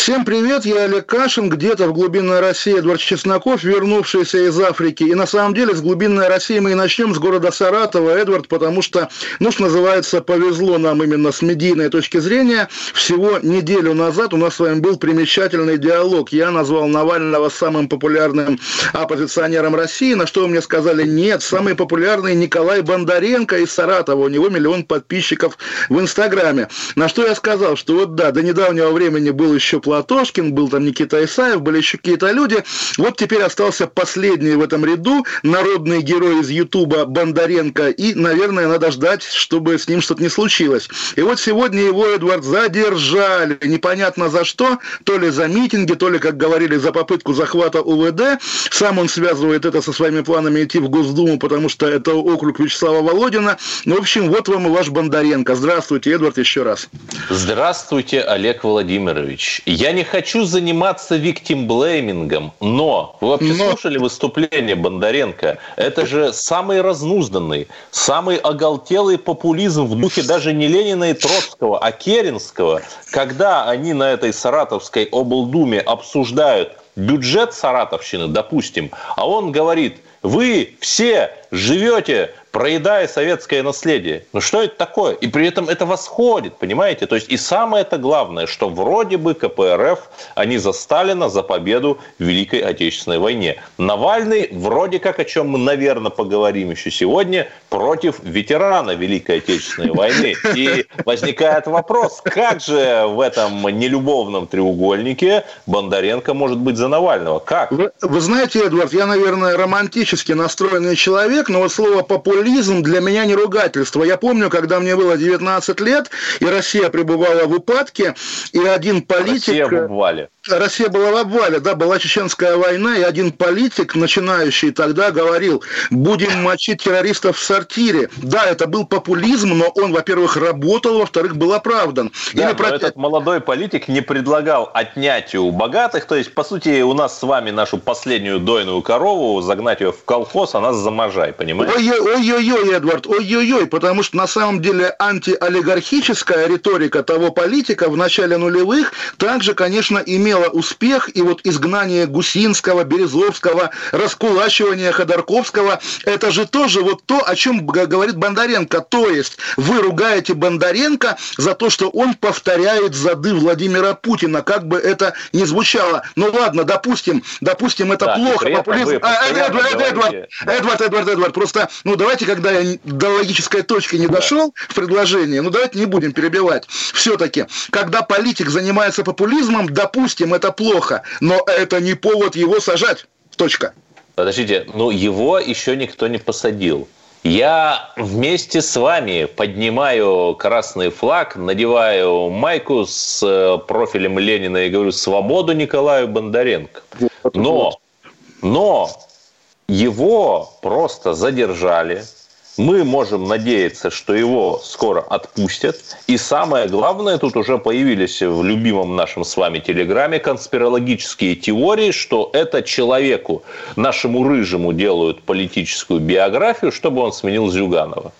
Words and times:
Всем 0.00 0.24
привет, 0.24 0.64
я 0.64 0.84
Олег 0.84 1.04
Кашин, 1.04 1.50
где-то 1.50 1.86
в 1.86 1.92
глубинной 1.92 2.40
России 2.40 2.78
Эдвард 2.78 3.00
Чесноков, 3.00 3.62
вернувшийся 3.62 4.48
из 4.48 4.58
Африки. 4.58 5.02
И 5.02 5.14
на 5.14 5.26
самом 5.26 5.52
деле 5.52 5.74
с 5.74 5.82
глубинной 5.82 6.26
России 6.26 6.58
мы 6.58 6.70
и 6.70 6.74
начнем 6.74 7.14
с 7.14 7.18
города 7.18 7.50
Саратова, 7.50 8.08
Эдвард, 8.12 8.48
потому 8.48 8.80
что, 8.80 9.10
ну, 9.40 9.52
что 9.52 9.64
называется, 9.64 10.22
повезло 10.22 10.78
нам 10.78 11.04
именно 11.04 11.32
с 11.32 11.42
медийной 11.42 11.90
точки 11.90 12.16
зрения. 12.16 12.70
Всего 12.94 13.40
неделю 13.42 13.92
назад 13.92 14.32
у 14.32 14.38
нас 14.38 14.54
с 14.54 14.60
вами 14.60 14.80
был 14.80 14.96
примечательный 14.96 15.76
диалог. 15.76 16.32
Я 16.32 16.50
назвал 16.50 16.88
Навального 16.88 17.50
самым 17.50 17.86
популярным 17.86 18.58
оппозиционером 18.94 19.74
России, 19.74 20.14
на 20.14 20.26
что 20.26 20.40
вы 20.40 20.48
мне 20.48 20.62
сказали, 20.62 21.06
нет, 21.06 21.42
самый 21.42 21.74
популярный 21.74 22.34
Николай 22.34 22.80
Бондаренко 22.80 23.58
из 23.58 23.70
Саратова, 23.70 24.24
у 24.24 24.28
него 24.28 24.48
миллион 24.48 24.84
подписчиков 24.84 25.58
в 25.90 26.00
Инстаграме. 26.00 26.68
На 26.96 27.10
что 27.10 27.26
я 27.26 27.34
сказал, 27.34 27.76
что 27.76 27.96
вот 27.96 28.14
да, 28.14 28.30
до 28.30 28.42
недавнего 28.42 28.92
времени 28.92 29.28
был 29.28 29.54
еще 29.54 29.78
Платошкин, 29.90 30.54
был 30.54 30.68
там 30.68 30.84
Никита 30.84 31.24
Исаев, 31.24 31.62
были 31.62 31.78
еще 31.78 31.96
какие-то 31.98 32.30
люди. 32.30 32.62
Вот 32.96 33.16
теперь 33.16 33.42
остался 33.42 33.88
последний 33.88 34.52
в 34.52 34.62
этом 34.62 34.84
ряду, 34.84 35.26
народный 35.42 36.00
герой 36.00 36.42
из 36.42 36.48
Ютуба 36.48 37.06
Бондаренко, 37.06 37.88
и, 37.88 38.14
наверное, 38.14 38.68
надо 38.68 38.92
ждать, 38.92 39.24
чтобы 39.24 39.76
с 39.76 39.88
ним 39.88 40.00
что-то 40.00 40.22
не 40.22 40.28
случилось. 40.28 40.88
И 41.16 41.22
вот 41.22 41.40
сегодня 41.40 41.82
его, 41.82 42.06
Эдвард, 42.06 42.44
задержали, 42.44 43.58
непонятно 43.64 44.28
за 44.28 44.44
что, 44.44 44.78
то 45.02 45.18
ли 45.18 45.30
за 45.30 45.48
митинги, 45.48 45.94
то 45.94 46.08
ли, 46.08 46.20
как 46.20 46.36
говорили, 46.36 46.76
за 46.76 46.92
попытку 46.92 47.34
захвата 47.34 47.82
УВД. 47.82 48.40
Сам 48.70 48.98
он 48.98 49.08
связывает 49.08 49.64
это 49.64 49.82
со 49.82 49.92
своими 49.92 50.20
планами 50.20 50.62
идти 50.62 50.78
в 50.78 50.88
Госдуму, 50.88 51.40
потому 51.40 51.68
что 51.68 51.88
это 51.88 52.14
округ 52.14 52.60
Вячеслава 52.60 53.02
Володина. 53.02 53.58
Ну, 53.86 53.96
в 53.96 53.98
общем, 53.98 54.28
вот 54.28 54.46
вам 54.46 54.68
и 54.68 54.70
ваш 54.70 54.88
Бондаренко. 54.88 55.56
Здравствуйте, 55.56 56.12
Эдвард, 56.12 56.38
еще 56.38 56.62
раз. 56.62 56.88
Здравствуйте, 57.28 58.20
Олег 58.20 58.62
Владимирович. 58.62 59.62
Я 59.80 59.92
не 59.92 60.04
хочу 60.04 60.44
заниматься 60.44 61.16
виктимблеймингом, 61.16 62.52
но 62.60 63.16
вы 63.22 63.28
вообще 63.28 63.54
но... 63.54 63.70
слушали 63.70 63.96
выступление 63.96 64.74
Бондаренко? 64.76 65.56
Это 65.76 66.04
же 66.04 66.34
самый 66.34 66.82
разнузданный, 66.82 67.66
самый 67.90 68.36
оголтелый 68.36 69.16
популизм 69.16 69.86
в 69.86 69.98
духе 69.98 70.22
даже 70.22 70.52
не 70.52 70.66
Ленина 70.66 71.12
и 71.12 71.14
Троцкого, 71.14 71.78
а 71.78 71.92
Керенского, 71.92 72.82
когда 73.10 73.70
они 73.70 73.94
на 73.94 74.10
этой 74.12 74.34
саратовской 74.34 75.04
облдуме 75.04 75.80
обсуждают 75.80 76.76
бюджет 76.94 77.54
Саратовщины, 77.54 78.28
допустим, 78.28 78.90
а 79.16 79.26
он 79.26 79.50
говорит, 79.50 80.02
вы 80.22 80.76
все 80.80 81.30
живете 81.50 82.34
проедая 82.50 83.06
советское 83.08 83.62
наследие. 83.62 84.24
Ну 84.32 84.40
что 84.40 84.62
это 84.62 84.76
такое? 84.76 85.14
И 85.14 85.28
при 85.28 85.46
этом 85.46 85.68
это 85.68 85.86
восходит, 85.86 86.56
понимаете? 86.56 87.06
То 87.06 87.14
есть 87.14 87.28
и 87.28 87.36
самое 87.36 87.82
это 87.82 87.98
главное, 87.98 88.46
что 88.46 88.68
вроде 88.68 89.16
бы 89.16 89.34
КПРФ, 89.34 89.98
они 90.34 90.58
за 90.58 90.72
Сталина, 90.72 91.28
за 91.28 91.42
победу 91.42 91.98
в 92.18 92.22
Великой 92.22 92.60
Отечественной 92.60 93.18
войне. 93.18 93.62
Навальный 93.78 94.48
вроде 94.52 94.98
как, 94.98 95.18
о 95.18 95.24
чем 95.24 95.48
мы, 95.48 95.58
наверное, 95.58 96.10
поговорим 96.10 96.70
еще 96.70 96.90
сегодня, 96.90 97.48
против 97.68 98.20
ветерана 98.22 98.92
Великой 98.92 99.38
Отечественной 99.38 99.92
войны. 99.92 100.34
И 100.54 100.86
возникает 101.04 101.66
вопрос, 101.66 102.20
как 102.24 102.60
же 102.60 103.06
в 103.06 103.20
этом 103.20 103.62
нелюбовном 103.62 104.46
треугольнике 104.46 105.44
Бондаренко 105.66 106.34
может 106.34 106.58
быть 106.58 106.76
за 106.76 106.88
Навального? 106.88 107.38
Как? 107.38 107.70
Вы, 107.70 107.92
вы 108.00 108.20
знаете, 108.20 108.64
Эдвард, 108.66 108.92
я, 108.92 109.06
наверное, 109.06 109.56
романтически 109.56 110.32
настроенный 110.32 110.96
человек, 110.96 111.48
но 111.48 111.60
вот 111.60 111.72
слово 111.72 112.02
популярность 112.02 112.39
популизм 112.40 112.82
для 112.82 113.00
меня 113.00 113.26
не 113.26 113.34
ругательство. 113.34 114.02
Я 114.02 114.16
помню, 114.16 114.48
когда 114.48 114.80
мне 114.80 114.96
было 114.96 115.18
19 115.18 115.80
лет, 115.80 116.10
и 116.40 116.46
Россия 116.46 116.88
пребывала 116.88 117.44
в 117.44 117.52
упадке, 117.52 118.14
и 118.52 118.60
один 118.60 119.02
политик... 119.02 119.48
Россия 119.48 119.66
в 119.66 119.84
обвале. 119.84 120.30
Россия 120.48 120.88
была 120.88 121.10
в 121.10 121.16
обвале, 121.16 121.60
да, 121.60 121.74
была 121.74 121.98
чеченская 121.98 122.56
война, 122.56 122.96
и 122.96 123.02
один 123.02 123.30
политик, 123.30 123.94
начинающий 123.94 124.70
тогда, 124.70 125.10
говорил, 125.10 125.62
будем 125.90 126.42
мочить 126.42 126.82
террористов 126.82 127.36
в 127.36 127.44
сортире. 127.44 128.08
Да, 128.16 128.46
это 128.46 128.66
был 128.66 128.86
популизм, 128.86 129.50
но 129.50 129.66
он, 129.74 129.92
во-первых, 129.92 130.36
работал, 130.36 130.98
во-вторых, 130.98 131.36
был 131.36 131.52
оправдан. 131.52 132.10
Да, 132.32 132.42
Или 132.42 132.50
но 132.52 132.56
про... 132.56 132.68
этот 132.68 132.96
молодой 132.96 133.40
политик 133.40 133.88
не 133.88 134.00
предлагал 134.00 134.70
отнять 134.72 135.34
у 135.34 135.50
богатых, 135.50 136.06
то 136.06 136.14
есть, 136.14 136.32
по 136.32 136.42
сути, 136.42 136.80
у 136.80 136.94
нас 136.94 137.18
с 137.18 137.22
вами 137.22 137.50
нашу 137.50 137.76
последнюю 137.76 138.40
дойную 138.40 138.80
корову, 138.80 139.42
загнать 139.42 139.80
ее 139.80 139.92
в 139.92 140.04
колхоз, 140.04 140.54
а 140.54 140.60
нас 140.60 140.76
заможай, 140.76 141.34
понимаете? 141.34 141.74
Ой-ой-ой, 142.30 142.74
Эдвард, 142.74 143.06
ой-ой-ой, 143.06 143.66
потому 143.66 144.02
что 144.02 144.16
на 144.16 144.26
самом 144.26 144.62
деле 144.62 144.94
антиолигархическая 144.98 146.46
риторика 146.46 147.02
того 147.02 147.32
политика 147.32 147.90
в 147.90 147.96
начале 147.96 148.36
нулевых 148.36 148.92
также, 149.16 149.54
конечно, 149.54 149.98
имела 149.98 150.48
успех, 150.48 151.10
и 151.14 151.22
вот 151.22 151.40
изгнание 151.44 152.06
Гусинского, 152.06 152.84
Березовского, 152.84 153.70
раскулачивание 153.90 154.92
Ходорковского, 154.92 155.80
это 156.04 156.30
же 156.30 156.46
тоже 156.46 156.82
вот 156.82 157.04
то, 157.04 157.26
о 157.26 157.34
чем 157.34 157.66
говорит 157.66 158.16
Бондаренко. 158.16 158.80
То 158.80 159.10
есть 159.10 159.38
вы 159.56 159.80
ругаете 159.80 160.34
Бондаренко 160.34 161.16
за 161.36 161.54
то, 161.54 161.68
что 161.68 161.88
он 161.90 162.14
повторяет 162.14 162.94
зады 162.94 163.34
Владимира 163.34 163.94
Путина, 163.94 164.42
как 164.42 164.68
бы 164.68 164.78
это 164.78 165.14
ни 165.32 165.44
звучало. 165.44 166.04
Ну 166.14 166.30
ладно, 166.32 166.64
допустим, 166.64 167.24
допустим, 167.40 167.92
это 167.92 168.06
да, 168.06 168.14
плохо. 168.14 168.50
Популизм... 168.50 168.98
А, 169.02 169.26
Эдвард, 169.26 169.82
Эдвард, 169.82 170.28
Эдвард, 170.46 170.80
Эдвард, 170.80 171.08
Эдвард, 171.08 171.34
просто, 171.34 171.68
ну 171.84 171.96
давайте, 171.96 172.19
когда 172.24 172.50
я 172.50 172.78
до 172.84 173.08
логической 173.08 173.62
точки 173.62 173.96
не 173.96 174.06
дошел 174.06 174.54
в 174.54 174.74
предложении, 174.74 175.40
ну 175.40 175.50
давайте 175.50 175.78
не 175.78 175.86
будем 175.86 176.12
перебивать. 176.12 176.66
Все-таки, 176.68 177.46
когда 177.70 178.02
политик 178.02 178.48
занимается 178.48 179.04
популизмом, 179.04 179.68
допустим, 179.68 180.20
допустим, 180.20 180.34
это 180.34 180.52
плохо, 180.52 181.02
но 181.20 181.40
это 181.46 181.80
не 181.80 181.94
повод 181.94 182.36
его 182.36 182.60
сажать. 182.60 183.06
Точка. 183.36 183.72
Подождите, 184.14 184.66
ну 184.74 184.90
его 184.90 185.38
еще 185.38 185.76
никто 185.76 186.08
не 186.08 186.18
посадил. 186.18 186.88
Я 187.22 187.92
вместе 187.96 188.62
с 188.62 188.76
вами 188.76 189.26
поднимаю 189.26 190.34
красный 190.38 190.90
флаг, 190.90 191.36
надеваю 191.36 192.30
майку 192.30 192.86
с 192.86 193.22
э, 193.22 193.58
профилем 193.68 194.18
Ленина 194.18 194.58
и 194.58 194.70
говорю 194.70 194.90
«Свободу 194.92 195.52
Николаю 195.52 196.08
Бондаренко». 196.08 196.80
Но, 197.34 197.78
но 198.40 198.90
его 199.70 200.52
просто 200.62 201.14
задержали, 201.14 202.02
мы 202.56 202.84
можем 202.84 203.28
надеяться, 203.28 203.90
что 203.90 204.12
его 204.14 204.60
скоро 204.62 205.00
отпустят. 205.00 205.76
И 206.08 206.18
самое 206.18 206.66
главное, 206.68 207.16
тут 207.18 207.36
уже 207.36 207.56
появились 207.58 208.20
в 208.20 208.42
любимом 208.42 208.96
нашем 208.96 209.24
с 209.24 209.36
вами 209.36 209.60
телеграме 209.60 210.18
конспирологические 210.18 211.36
теории, 211.36 211.92
что 211.92 212.30
это 212.32 212.62
человеку, 212.62 213.44
нашему 213.76 214.24
рыжему, 214.24 214.72
делают 214.72 215.22
политическую 215.22 216.00
биографию, 216.00 216.72
чтобы 216.72 217.02
он 217.02 217.12
сменил 217.12 217.48
Зюганова. 217.48 218.12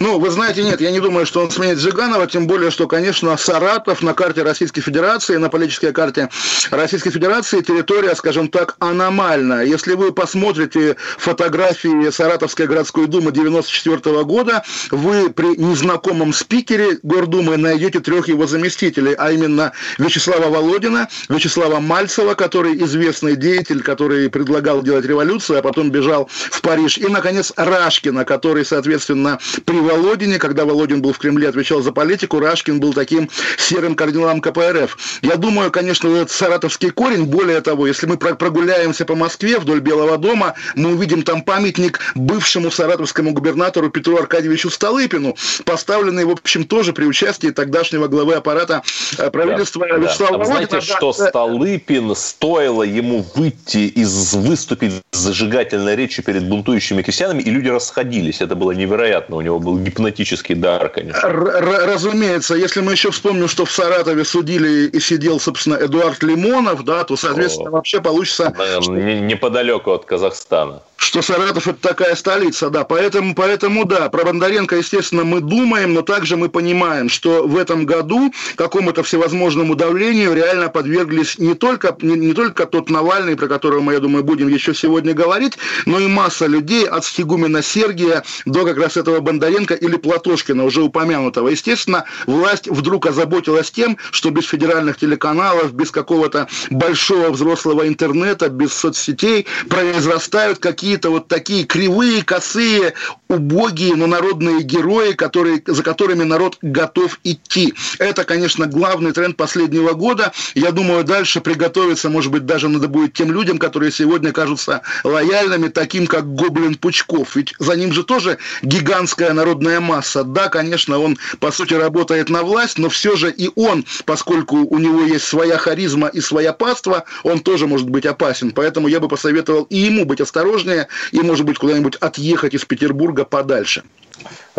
Ну, 0.00 0.18
вы 0.18 0.30
знаете, 0.30 0.62
нет, 0.62 0.80
я 0.80 0.90
не 0.90 1.00
думаю, 1.00 1.26
что 1.26 1.40
он 1.40 1.50
сменит 1.50 1.78
Жиганова, 1.78 2.26
тем 2.26 2.46
более, 2.46 2.70
что, 2.70 2.86
конечно, 2.86 3.36
Саратов 3.36 4.02
на 4.02 4.14
карте 4.14 4.42
Российской 4.42 4.80
Федерации, 4.80 5.36
на 5.36 5.48
политической 5.48 5.92
карте 5.92 6.28
Российской 6.70 7.10
Федерации 7.10 7.60
территория, 7.60 8.14
скажем 8.14 8.48
так, 8.48 8.76
аномальная. 8.78 9.64
Если 9.64 9.94
вы 9.94 10.12
посмотрите 10.12 10.96
фотографии 11.18 12.10
Саратовской 12.10 12.66
городской 12.66 13.06
думы 13.06 13.32
94 13.32 14.24
года, 14.24 14.62
вы 14.90 15.30
при 15.30 15.56
незнакомом 15.56 16.32
спикере 16.32 16.98
Гордумы 17.02 17.56
найдете 17.56 18.00
трех 18.00 18.28
его 18.28 18.46
заместителей, 18.46 19.14
а 19.14 19.32
именно 19.32 19.72
Вячеслава 19.98 20.48
Володина, 20.48 21.08
Вячеслава 21.28 21.80
Мальцева, 21.80 22.34
который 22.34 22.76
известный 22.84 23.36
деятель, 23.36 23.82
который 23.82 24.30
предлагал 24.30 24.82
делать 24.82 25.04
революцию, 25.04 25.58
а 25.58 25.62
потом 25.62 25.90
бежал 25.90 26.28
в 26.30 26.60
Париж, 26.60 26.98
и, 26.98 27.06
наконец, 27.08 27.52
Рашкина, 27.56 28.24
который, 28.24 28.64
соответственно, 28.64 29.38
при 29.64 29.78
Володине, 29.78 30.38
когда 30.38 30.64
Володин 30.64 31.02
был 31.02 31.12
в 31.12 31.18
Кремле, 31.18 31.48
отвечал 31.48 31.82
за 31.82 31.92
политику, 31.92 32.40
Рашкин 32.40 32.80
был 32.80 32.92
таким 32.92 33.28
серым 33.56 33.94
кардиналом 33.94 34.40
КПРФ. 34.40 34.96
Я 35.22 35.36
думаю, 35.36 35.70
конечно, 35.70 36.08
этот 36.08 36.30
саратовский 36.30 36.90
корень, 36.90 37.24
более 37.24 37.60
того, 37.60 37.86
если 37.86 38.06
мы 38.06 38.16
прогуляемся 38.16 39.04
по 39.04 39.14
Москве 39.14 39.58
вдоль 39.58 39.80
Белого 39.80 40.18
дома, 40.18 40.54
мы 40.74 40.94
увидим 40.94 41.22
там 41.22 41.42
памятник 41.42 42.00
бывшему 42.14 42.70
саратовскому 42.70 43.32
губернатору 43.32 43.90
Петру 43.90 44.16
Аркадьевичу 44.16 44.70
Столыпину, 44.70 45.36
поставленный, 45.64 46.24
в 46.24 46.30
общем, 46.30 46.64
тоже 46.64 46.92
при 46.92 47.04
участии 47.04 47.48
тогдашнего 47.48 48.08
главы 48.08 48.34
аппарата 48.34 48.82
э, 49.16 49.30
правительства 49.30 49.86
да, 49.88 49.96
Вячеслава 49.96 50.38
да. 50.38 50.44
Володина. 50.44 50.68
Знаете, 50.68 50.86
что 50.86 51.12
Столыпин, 51.12 52.14
стоило 52.14 52.82
ему 52.82 53.24
выйти 53.34 53.88
из 53.88 54.34
выступить 54.34 54.92
с 55.12 55.18
зажигательной 55.18 55.96
речью 55.96 56.24
перед 56.24 56.48
бунтующими 56.48 57.02
крестьянами, 57.02 57.42
и 57.42 57.50
люди 57.50 57.68
расходились. 57.68 58.40
Это 58.40 58.54
было 58.54 58.72
невероятно. 58.72 59.36
У 59.36 59.40
него 59.48 59.58
был 59.58 59.78
гипнотический 59.78 60.54
дар, 60.54 60.88
конечно. 60.88 61.26
Р- 61.26 61.86
разумеется. 61.86 62.54
Если 62.54 62.80
мы 62.80 62.92
еще 62.92 63.10
вспомним, 63.10 63.48
что 63.48 63.64
в 63.64 63.72
Саратове 63.72 64.24
судили 64.24 64.88
и 64.88 65.00
сидел, 65.00 65.40
собственно, 65.40 65.74
Эдуард 65.74 66.22
Лимонов, 66.22 66.84
да, 66.84 67.04
то, 67.04 67.16
соответственно, 67.16 67.70
О, 67.70 67.72
вообще 67.72 68.00
получится... 68.00 68.54
Неподалеку 68.88 69.92
от 69.92 70.04
Казахстана 70.04 70.82
что 70.98 71.22
Саратов 71.22 71.66
это 71.68 71.80
такая 71.80 72.14
столица, 72.16 72.70
да, 72.70 72.84
поэтому, 72.84 73.34
поэтому 73.34 73.84
да, 73.84 74.10
про 74.10 74.24
Бондаренко, 74.24 74.76
естественно, 74.76 75.24
мы 75.24 75.40
думаем, 75.40 75.94
но 75.94 76.02
также 76.02 76.36
мы 76.36 76.48
понимаем, 76.48 77.08
что 77.08 77.46
в 77.46 77.56
этом 77.56 77.86
году 77.86 78.32
какому-то 78.56 79.02
всевозможному 79.04 79.76
давлению 79.76 80.34
реально 80.34 80.68
подверглись 80.68 81.38
не 81.38 81.54
только, 81.54 81.96
не, 82.02 82.16
не 82.16 82.34
только 82.34 82.66
тот 82.66 82.90
Навальный, 82.90 83.36
про 83.36 83.46
которого 83.46 83.80
мы, 83.80 83.92
я 83.92 84.00
думаю, 84.00 84.24
будем 84.24 84.48
еще 84.48 84.74
сегодня 84.74 85.14
говорить, 85.14 85.56
но 85.86 86.00
и 86.00 86.08
масса 86.08 86.46
людей 86.46 86.86
от 86.86 87.04
Стигумина 87.04 87.62
Сергия 87.62 88.24
до 88.44 88.64
как 88.64 88.76
раз 88.76 88.96
этого 88.96 89.20
Бондаренко 89.20 89.37
или 89.46 89.96
Платошкина, 89.96 90.64
уже 90.64 90.82
упомянутого. 90.82 91.48
Естественно, 91.48 92.04
власть 92.26 92.68
вдруг 92.68 93.06
озаботилась 93.06 93.70
тем, 93.70 93.96
что 94.10 94.30
без 94.30 94.46
федеральных 94.46 94.98
телеканалов, 94.98 95.72
без 95.72 95.90
какого-то 95.90 96.48
большого 96.70 97.30
взрослого 97.30 97.86
интернета, 97.86 98.48
без 98.48 98.72
соцсетей 98.72 99.46
произрастают 99.68 100.58
какие 100.58 100.88
какие-то 100.88 101.10
вот 101.10 101.28
такие 101.28 101.64
кривые, 101.64 102.24
косые, 102.24 102.94
убогие, 103.28 103.94
но 103.94 104.06
народные 104.06 104.62
герои, 104.62 105.12
которые, 105.12 105.62
за 105.66 105.82
которыми 105.82 106.24
народ 106.24 106.58
готов 106.62 107.18
идти. 107.24 107.74
Это, 107.98 108.24
конечно, 108.24 108.66
главный 108.66 109.12
тренд 109.12 109.36
последнего 109.36 109.92
года. 109.92 110.32
Я 110.54 110.72
думаю, 110.72 111.04
дальше 111.04 111.40
приготовиться, 111.40 112.08
может 112.08 112.32
быть, 112.32 112.46
даже 112.46 112.68
надо 112.68 112.88
будет 112.88 113.12
тем 113.12 113.30
людям, 113.30 113.58
которые 113.58 113.92
сегодня 113.92 114.32
кажутся 114.32 114.82
лояльными, 115.04 115.68
таким 115.68 116.06
как 116.06 116.34
Гоблин 116.34 116.74
Пучков. 116.76 117.36
Ведь 117.36 117.54
за 117.58 117.76
ним 117.76 117.92
же 117.92 118.02
тоже 118.02 118.38
гигантская 118.62 119.32
народная 119.32 119.80
масса. 119.80 120.24
Да, 120.24 120.48
конечно, 120.48 120.98
он, 120.98 121.18
по 121.40 121.50
сути, 121.50 121.74
работает 121.74 122.30
на 122.30 122.42
власть, 122.42 122.78
но 122.78 122.88
все 122.88 123.16
же 123.16 123.30
и 123.30 123.50
он, 123.54 123.84
поскольку 124.06 124.56
у 124.56 124.78
него 124.78 125.02
есть 125.02 125.24
своя 125.26 125.58
харизма 125.58 126.08
и 126.08 126.20
своя 126.20 126.52
паства, 126.52 127.04
он 127.22 127.40
тоже 127.40 127.66
может 127.66 127.88
быть 127.90 128.06
опасен. 128.06 128.52
Поэтому 128.52 128.88
я 128.88 129.00
бы 129.00 129.08
посоветовал 129.08 129.64
и 129.64 129.76
ему 129.76 130.04
быть 130.04 130.20
осторожнее, 130.20 130.88
и, 131.12 131.20
может 131.20 131.44
быть, 131.44 131.58
куда-нибудь 131.58 131.96
отъехать 131.96 132.54
из 132.54 132.64
Петербурга 132.64 133.17
подальше. 133.24 133.82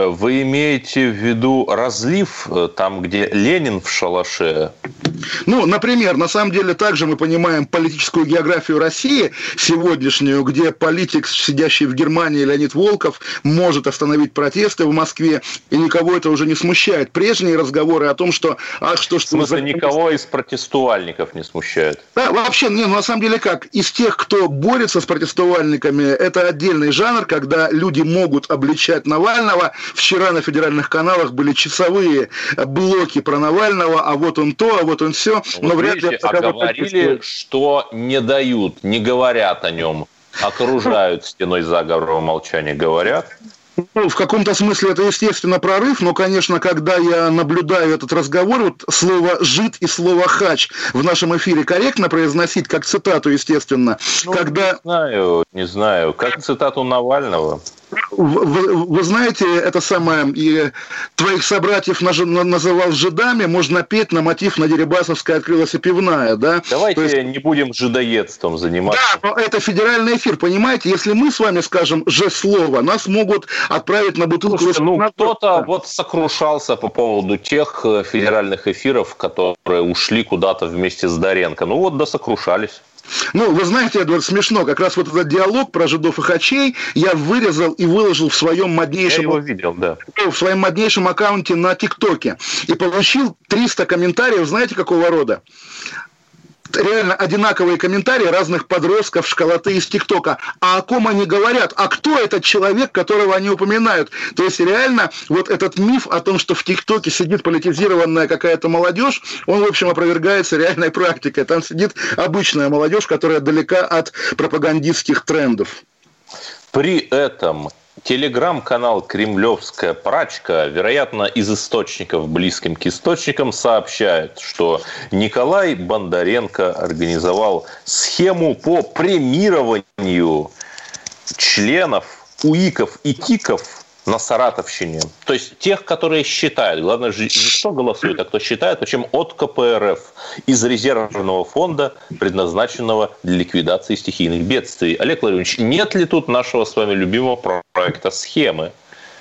Вы 0.07 0.43
имеете 0.43 1.09
в 1.09 1.13
виду 1.13 1.65
разлив 1.69 2.47
э, 2.49 2.69
там, 2.75 3.01
где 3.01 3.27
Ленин 3.31 3.81
в 3.81 3.89
шалаше? 3.89 4.71
Ну, 5.45 5.65
например, 5.65 6.15
на 6.15 6.27
самом 6.27 6.51
деле 6.51 6.73
также 6.73 7.05
мы 7.05 7.17
понимаем 7.17 7.65
политическую 7.65 8.25
географию 8.25 8.79
России 8.79 9.31
сегодняшнюю, 9.57 10.43
где 10.43 10.71
политик, 10.71 11.27
сидящий 11.27 11.85
в 11.85 11.93
Германии 11.93 12.43
Леонид 12.43 12.73
Волков, 12.73 13.19
может 13.43 13.87
остановить 13.87 14.33
протесты 14.33 14.85
в 14.85 14.93
Москве, 14.93 15.41
и 15.69 15.77
никого 15.77 16.15
это 16.15 16.29
уже 16.29 16.45
не 16.45 16.55
смущает. 16.55 17.11
Прежние 17.11 17.57
разговоры 17.57 18.07
о 18.07 18.13
том, 18.13 18.31
что... 18.31 18.57
А 18.79 18.95
что, 18.95 19.19
что 19.19 19.37
в 19.37 19.39
смысле, 19.41 19.57
за... 19.57 19.63
никого 19.63 20.11
из 20.11 20.21
протестуальников 20.21 21.33
не 21.33 21.43
смущает? 21.43 21.99
Да, 22.15 22.31
вообще, 22.31 22.69
не, 22.69 22.85
ну, 22.85 22.95
на 22.95 23.01
самом 23.01 23.21
деле 23.21 23.39
как? 23.39 23.65
Из 23.67 23.91
тех, 23.91 24.15
кто 24.15 24.47
борется 24.47 25.01
с 25.01 25.05
протестуальниками, 25.05 26.03
это 26.03 26.47
отдельный 26.47 26.91
жанр, 26.91 27.25
когда 27.25 27.69
люди 27.69 28.01
могут 28.01 28.49
обличать 28.49 29.05
Навального, 29.05 29.73
Вчера 29.93 30.31
на 30.31 30.41
федеральных 30.41 30.89
каналах 30.89 31.31
были 31.31 31.53
часовые 31.53 32.29
блоки 32.57 33.21
про 33.21 33.39
Навального, 33.39 34.01
а 34.01 34.15
вот 34.15 34.39
он 34.39 34.53
то, 34.53 34.79
а 34.79 34.83
вот 34.83 35.01
он 35.01 35.13
все. 35.13 35.41
Но 35.61 35.69
вот 35.69 35.77
вряд 35.77 35.95
ли... 35.97 36.19
А 36.21 36.33
говорили, 36.33 37.19
что 37.21 37.87
не 37.91 38.21
дают, 38.21 38.83
не 38.83 38.99
говорят 38.99 39.63
о 39.63 39.71
нем 39.71 40.07
окружают 40.41 41.25
стеной 41.25 41.61
заговора 41.61 42.19
молчания, 42.19 42.73
говорят. 42.73 43.27
Ну, 43.95 44.09
в 44.09 44.15
каком-то 44.15 44.53
смысле 44.53 44.91
это, 44.91 45.03
естественно, 45.03 45.57
прорыв, 45.59 46.01
но, 46.01 46.13
конечно, 46.13 46.59
когда 46.59 46.97
я 46.97 47.29
наблюдаю 47.29 47.93
этот 47.93 48.11
разговор, 48.11 48.59
вот 48.59 48.83
слово 48.89 49.41
«жид» 49.41 49.77
и 49.79 49.87
слово 49.87 50.27
«хач» 50.27 50.69
в 50.93 51.01
нашем 51.01 51.35
эфире 51.37 51.63
корректно 51.63 52.09
произносить, 52.09 52.67
как 52.67 52.85
цитату, 52.85 53.29
естественно. 53.29 53.97
Ну, 54.25 54.33
когда... 54.33 54.71
Не 54.71 54.79
знаю, 54.83 55.43
не 55.53 55.67
знаю. 55.67 56.13
Как 56.13 56.41
цитату 56.41 56.83
Навального. 56.83 57.61
Вы, 58.11 58.85
вы 58.85 59.03
знаете, 59.03 59.45
это 59.57 59.81
самое, 59.81 60.29
и 60.35 60.71
твоих 61.15 61.43
собратьев 61.43 62.01
называл 62.01 62.91
жидами, 62.91 63.45
можно 63.45 63.83
петь 63.83 64.11
на 64.11 64.21
мотив 64.21 64.57
на 64.57 64.67
Дерибасовской 64.67 65.37
открылась 65.37 65.73
и 65.73 65.77
пивная, 65.79 66.35
да? 66.35 66.61
Давайте 66.69 67.01
есть... 67.01 67.23
не 67.23 67.39
будем 67.39 67.73
жидоедством 67.73 68.57
заниматься. 68.57 69.01
Да, 69.21 69.29
но 69.29 69.35
это 69.35 69.59
федеральный 69.59 70.17
эфир, 70.17 70.37
понимаете? 70.37 70.89
Если 70.89 71.13
мы 71.13 71.31
с 71.31 71.39
вами 71.39 71.61
скажем 71.61 72.03
же 72.05 72.29
слово, 72.29 72.81
нас 72.81 73.07
могут 73.07 73.47
отправить 73.69 74.17
на 74.17 74.27
бутылку... 74.27 74.57
Слушайте, 74.57 74.83
ну, 74.83 75.09
кто-то 75.09 75.63
вот 75.65 75.87
сокрушался 75.87 76.75
по 76.75 76.89
поводу 76.89 77.37
тех 77.37 77.81
э, 77.83 78.03
федеральных 78.03 78.67
эфиров, 78.67 79.15
которые 79.15 79.81
ушли 79.81 80.23
куда-то 80.23 80.67
вместе 80.67 81.07
с 81.07 81.17
Доренко. 81.17 81.65
Ну 81.65 81.77
вот, 81.77 81.97
да 81.97 82.05
сокрушались. 82.05 82.81
Ну, 83.33 83.51
вы 83.51 83.65
знаете, 83.65 83.99
Эдвард, 83.99 84.23
смешно. 84.23 84.65
Как 84.65 84.79
раз 84.79 84.97
вот 84.97 85.07
этот 85.07 85.27
диалог 85.27 85.71
про 85.71 85.87
жидов 85.87 86.19
и 86.19 86.21
хачей 86.21 86.75
я 86.95 87.13
вырезал 87.13 87.73
и 87.73 87.85
выложил 87.85 88.29
в 88.29 88.35
своем 88.35 88.71
моднейшем... 88.71 89.23
Я 89.23 89.29
его 89.29 89.39
видел, 89.39 89.73
да. 89.73 89.97
В 90.15 90.35
своем 90.35 90.59
моднейшем 90.59 91.07
аккаунте 91.07 91.55
на 91.55 91.75
ТикТоке. 91.75 92.37
И 92.67 92.73
получил 92.73 93.37
300 93.47 93.85
комментариев, 93.85 94.47
знаете, 94.47 94.75
какого 94.75 95.09
рода? 95.09 95.41
Реально 96.75 97.15
одинаковые 97.15 97.77
комментарии 97.77 98.27
разных 98.27 98.67
подростков, 98.67 99.27
школоты 99.27 99.75
из 99.75 99.87
ТикТока. 99.87 100.37
А 100.61 100.77
о 100.77 100.81
ком 100.81 101.07
они 101.07 101.25
говорят? 101.25 101.73
А 101.75 101.87
кто 101.87 102.17
этот 102.17 102.43
человек, 102.43 102.91
которого 102.91 103.35
они 103.35 103.49
упоминают? 103.49 104.11
То 104.35 104.43
есть 104.43 104.59
реально 104.59 105.11
вот 105.29 105.49
этот 105.49 105.77
миф 105.77 106.07
о 106.07 106.19
том, 106.19 106.39
что 106.39 106.55
в 106.55 106.63
ТикТоке 106.63 107.11
сидит 107.11 107.43
политизированная 107.43 108.27
какая-то 108.27 108.69
молодежь, 108.69 109.21
он, 109.45 109.61
в 109.61 109.67
общем, 109.67 109.89
опровергается 109.89 110.57
реальной 110.57 110.91
практикой. 110.91 111.45
Там 111.45 111.63
сидит 111.63 111.95
обычная 112.17 112.69
молодежь, 112.69 113.07
которая 113.07 113.39
далека 113.39 113.85
от 113.85 114.13
пропагандистских 114.37 115.25
трендов. 115.25 115.83
При 116.71 116.99
этом 116.99 117.69
Телеграм-канал 118.03 119.01
«Кремлевская 119.01 119.93
прачка», 119.93 120.67
вероятно, 120.67 121.23
из 121.23 121.51
источников, 121.51 122.29
близким 122.29 122.75
к 122.75 122.85
источникам, 122.85 123.51
сообщает, 123.51 124.39
что 124.39 124.81
Николай 125.11 125.75
Бондаренко 125.75 126.71
организовал 126.71 127.65
схему 127.85 128.55
по 128.55 128.81
премированию 128.81 130.51
членов 131.37 132.27
УИКов 132.43 132.99
и 133.03 133.13
ТИКов 133.13 133.78
на 134.09 134.19
Саратовщине. 134.19 135.01
То 135.25 135.33
есть 135.33 135.57
тех, 135.59 135.85
которые 135.85 136.23
считают, 136.23 136.81
главное 136.81 137.11
же 137.11 137.23
не 137.23 137.59
кто 137.59 137.71
голосует, 137.71 138.19
а 138.19 138.25
кто 138.25 138.39
считает, 138.39 138.79
причем 138.79 139.05
от 139.11 139.33
КПРФ 139.33 139.99
из 140.47 140.63
резервного 140.63 141.45
фонда, 141.45 141.93
предназначенного 142.19 143.11
для 143.23 143.37
ликвидации 143.37 143.95
стихийных 143.95 144.43
бедствий. 144.43 144.95
Олег 144.95 145.21
Владимирович, 145.21 145.57
нет 145.59 145.95
ли 145.95 146.05
тут 146.05 146.27
нашего 146.27 146.65
с 146.65 146.75
вами 146.75 146.93
любимого 146.93 147.61
проекта 147.73 148.11
схемы? 148.11 148.71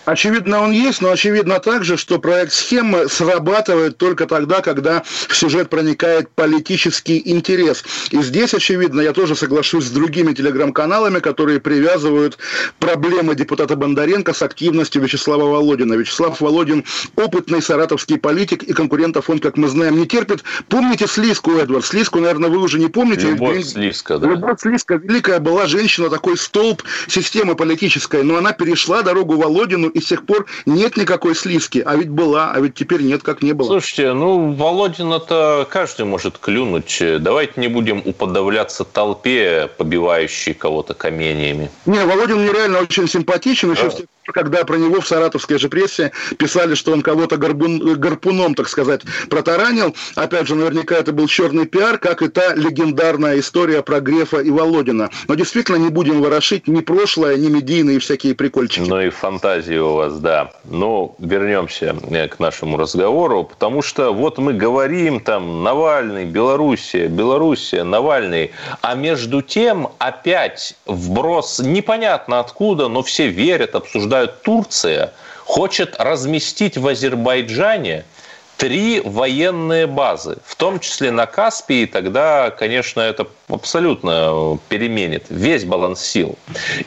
Очевидно, 0.09 0.63
он 0.63 0.73
есть, 0.73 1.03
но 1.03 1.11
очевидно 1.11 1.61
также, 1.61 1.99
что 1.99 2.19
проект 2.19 2.55
схемы 2.55 3.11
срабатывает 3.11 3.99
только 3.99 4.25
тогда, 4.25 4.63
когда 4.63 5.03
в 5.05 5.37
сюжет 5.37 5.69
проникает 5.69 6.31
политический 6.31 7.21
интерес. 7.27 7.85
И 8.11 8.23
здесь, 8.23 8.55
очевидно, 8.55 9.03
я 9.03 9.13
тоже 9.13 9.37
соглашусь 9.37 9.85
с 9.85 9.91
другими 9.91 10.33
телеграм-каналами, 10.33 11.19
которые 11.19 11.61
привязывают 11.61 12.39
проблемы 12.79 13.35
депутата 13.35 13.77
Бондаренко 13.77 14.33
с 14.33 14.41
активностью 14.41 15.03
Вячеслава 15.03 15.43
Володина. 15.43 15.93
Вячеслав 15.93 16.41
Володин– 16.41 16.85
опытный 17.17 17.61
саратовский 17.61 18.17
политик, 18.17 18.63
и 18.63 18.73
конкурентов 18.73 19.29
он, 19.29 19.41
как 19.41 19.59
мы 19.59 19.69
знаем, 19.69 19.99
не 19.99 20.07
терпит. 20.07 20.43
Помните 20.71 21.07
Слизку, 21.07 21.53
Эдвард? 21.53 21.85
Слизку, 21.85 22.19
наверное, 22.19 22.49
вы 22.49 22.61
уже 22.61 22.79
не 22.79 22.89
помните. 22.89 23.29
Любовь 23.33 23.63
Слизка, 23.63 24.17
да. 24.17 24.27
Любовь 24.29 24.59
Слизка, 24.59 24.95
великая 24.95 25.39
была 25.39 25.67
женщина, 25.67 26.09
такой 26.09 26.39
столб 26.39 26.83
системы 27.09 27.57
политической, 27.57 28.23
но 28.23 28.39
она 28.39 28.53
перешла 28.53 29.03
дорогу 29.03 29.37
Володину 29.37 29.93
и 29.99 30.01
с 30.01 30.07
тех 30.07 30.25
пор 30.25 30.47
нет 30.67 30.97
никакой 30.97 31.35
слизки. 31.35 31.83
А 31.85 31.97
ведь 31.97 32.09
была, 32.09 32.53
а 32.53 32.61
ведь 32.61 32.75
теперь 32.75 33.03
нет, 33.03 33.23
как 33.23 33.43
не 33.43 33.53
было. 33.53 33.67
Слушайте, 33.67 34.13
ну, 34.13 34.53
Володин 34.53 35.13
это 35.13 35.67
каждый 35.71 36.07
может 36.07 36.39
клюнуть. 36.39 37.03
Давайте 37.21 37.53
не 37.57 37.69
будем 37.69 38.03
уподавляться 38.05 38.85
толпе, 38.85 39.71
побивающей 39.77 40.55
кого-то 40.55 40.95
каменьями. 40.95 41.71
Не, 41.87 42.05
Володин 42.05 42.39
мне 42.39 42.53
реально 42.53 42.81
очень 42.81 43.09
симпатичен. 43.09 43.73
Еще 43.73 43.85
да. 43.85 43.91
с 43.91 43.95
тех 43.97 44.07
пор, 44.07 44.35
когда 44.35 44.65
про 44.65 44.77
него 44.77 45.01
в 45.01 45.07
саратовской 45.07 45.59
же 45.59 45.69
прессе 45.69 46.13
писали, 46.39 46.75
что 46.75 46.93
он 46.93 47.03
кого-то 47.03 47.37
гарпун, 47.37 47.95
гарпуном, 47.99 48.55
так 48.55 48.69
сказать, 48.69 49.03
протаранил. 49.29 49.95
Опять 50.15 50.47
же, 50.47 50.55
наверняка 50.55 50.97
это 50.97 51.13
был 51.13 51.27
черный 51.27 51.67
пиар, 51.67 51.99
как 51.99 52.23
и 52.23 52.29
та 52.29 52.55
легендарная 52.55 53.41
история 53.41 53.83
про 53.83 54.01
Грефа 54.01 54.39
и 54.39 54.51
Володина. 54.51 55.11
Но 55.27 55.35
действительно 55.35 55.77
не 55.77 55.89
будем 55.89 56.23
ворошить 56.23 56.69
ни 56.69 56.81
прошлое, 56.81 57.37
ни 57.37 57.49
медийные 57.49 57.99
всякие 57.99 58.35
прикольчики. 58.35 58.89
Ну 58.89 59.01
и 59.01 59.11
фантазии 59.11 59.79
у 59.89 59.95
вас, 59.97 60.19
да. 60.19 60.51
Ну, 60.65 61.15
вернемся 61.19 61.97
э, 62.11 62.29
к 62.29 62.39
нашему 62.39 62.77
разговору, 62.77 63.45
потому 63.45 63.83
что 63.83 64.13
вот 64.13 64.39
мы 64.39 64.53
говорим 64.53 65.21
там 65.21 65.63
Навальный, 65.63 66.25
Белоруссия, 66.25 67.09
Белоруссия, 67.09 67.83
Навальный, 67.83 68.53
а 68.81 68.95
между 68.95 69.43
тем 69.43 69.89
опять 69.99 70.75
вброс 70.87 71.59
непонятно 71.59 72.41
откуда, 72.41 72.89
но 72.89 73.03
все 73.03 73.29
верят, 73.29 73.75
обсуждают 73.75 74.43
Турция, 74.43 75.13
хочет 75.45 75.97
разместить 75.99 76.77
в 76.77 76.87
Азербайджане 76.87 78.05
три 78.59 79.01
военные 79.01 79.87
базы, 79.87 80.39
в 80.45 80.57
том 80.57 80.81
числе 80.81 81.11
на 81.11 81.27
Каспии, 81.27 81.87
тогда, 81.87 82.51
конечно, 82.51 83.01
это 83.01 83.27
абсолютно 83.49 84.59
переменит 84.69 85.27
весь 85.31 85.65
баланс 85.65 86.01
сил. 86.01 86.37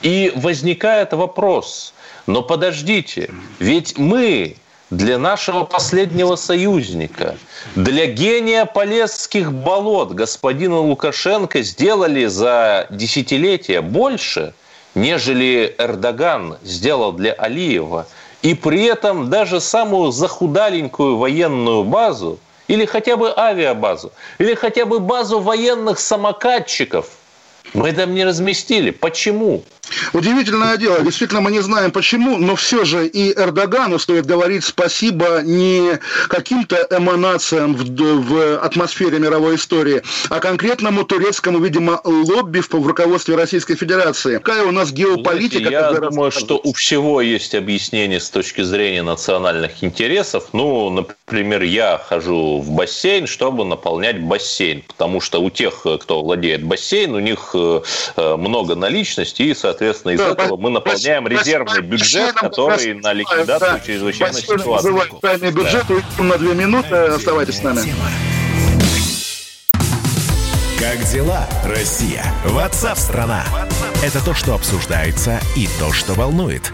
И 0.02 0.32
возникает 0.36 1.14
вопрос, 1.14 1.94
но 2.32 2.42
подождите, 2.42 3.30
ведь 3.60 3.98
мы 3.98 4.56
для 4.90 5.18
нашего 5.18 5.66
последнего 5.66 6.38
союзника, 6.38 7.36
для 7.76 8.06
гения 8.06 8.64
Полесских 8.64 9.52
болот 9.52 10.14
господина 10.14 10.80
Лукашенко 10.80 11.62
сделали 11.62 12.28
за 12.28 12.88
десятилетия 12.90 13.82
больше, 13.82 14.54
нежели 14.96 15.76
Эрдоган 15.78 16.58
сделал 16.64 17.12
для 17.12 17.34
Алиева. 17.34 18.08
И 18.44 18.54
при 18.54 18.86
этом 18.86 19.30
даже 19.30 19.60
самую 19.60 20.14
захудаленькую 20.14 21.18
военную 21.18 21.84
базу, 21.84 22.40
или 22.70 22.86
хотя 22.86 23.18
бы 23.18 23.34
авиабазу, 23.36 24.14
или 24.40 24.54
хотя 24.54 24.86
бы 24.86 25.02
базу 25.02 25.42
военных 25.42 26.00
самокатчиков 26.00 27.10
мы 27.74 27.92
там 27.94 28.14
не 28.14 28.26
разместили. 28.26 28.92
Почему? 28.92 29.64
Удивительное 30.14 30.78
дело. 30.78 31.02
Действительно, 31.02 31.42
мы 31.42 31.52
не 31.52 31.62
знаем 31.62 31.92
почему, 31.92 32.38
но 32.38 32.56
все 32.56 32.86
же 32.86 33.08
и 33.08 33.34
Эрдогану 33.34 34.00
стоит 34.00 34.26
говорить 34.26 34.64
спасибо 34.64 35.42
не 35.44 36.00
каким-то 36.28 36.88
эманациям 36.90 37.76
в, 37.76 37.84
в 37.86 38.60
атмосфере 38.60 39.20
мировой 39.20 39.56
истории, 39.56 40.02
а 40.30 40.40
конкретному 40.40 41.04
турецкому, 41.04 41.60
видимо, 41.60 42.00
лобби 42.04 42.60
в, 42.60 42.72
в 42.72 42.88
руководстве 42.88 43.36
Российской 43.36 43.76
Федерации. 43.76 44.38
Какая 44.38 44.64
у 44.64 44.72
нас 44.72 44.92
геополитика? 44.92 45.70
Знаете, 45.70 45.94
я 45.94 46.10
думаю, 46.10 46.32
что 46.32 46.60
у 46.64 46.74
всего 46.74 47.22
есть 47.22 47.56
объяснение 47.56 48.20
с 48.20 48.30
точки 48.30 48.62
зрения 48.62 49.04
национальных 49.04 49.84
интересов. 49.84 50.50
Ну, 50.54 50.90
например, 50.90 51.64
я 51.64 51.98
хожу 51.98 52.60
в 52.60 52.72
бассейн, 52.72 53.28
чтобы 53.28 53.66
наполнять 53.66 54.22
бассейн, 54.22 54.84
потому 54.88 55.22
что 55.22 55.42
у 55.42 55.50
тех, 55.50 55.86
кто 56.02 56.24
владеет 56.24 56.64
бассейн, 56.64 57.14
у 57.14 57.20
них 57.20 57.52
э, 57.54 57.61
много 58.16 58.76
наличности 58.76 59.44
и, 59.44 59.54
соответственно, 59.54 60.12
из 60.12 60.20
да, 60.20 60.30
этого 60.30 60.58
мы 60.58 60.70
наполняем 60.70 61.28
резервный 61.28 61.82
бюджет, 61.82 62.34
который 62.34 62.94
на 62.94 63.14
ликвидацию 63.14 63.74
да, 63.74 63.80
чрезвычайной 63.80 64.42
ситуации. 64.42 65.20
Тайный 65.22 65.52
бюджет, 65.52 65.86
да. 65.88 66.24
на 66.24 66.38
две 66.38 66.54
минуты, 66.54 66.96
оставайтесь 66.96 67.58
с 67.58 67.64
нами. 67.64 67.82
Как 70.80 71.04
дела, 71.12 71.48
Россия? 71.64 72.26
Ватсап-страна! 72.46 73.46
Это 74.04 74.24
то, 74.26 74.34
что 74.34 74.56
обсуждается 74.56 75.40
и 75.56 75.68
то, 75.80 75.94
что 75.94 76.14
волнует. 76.14 76.74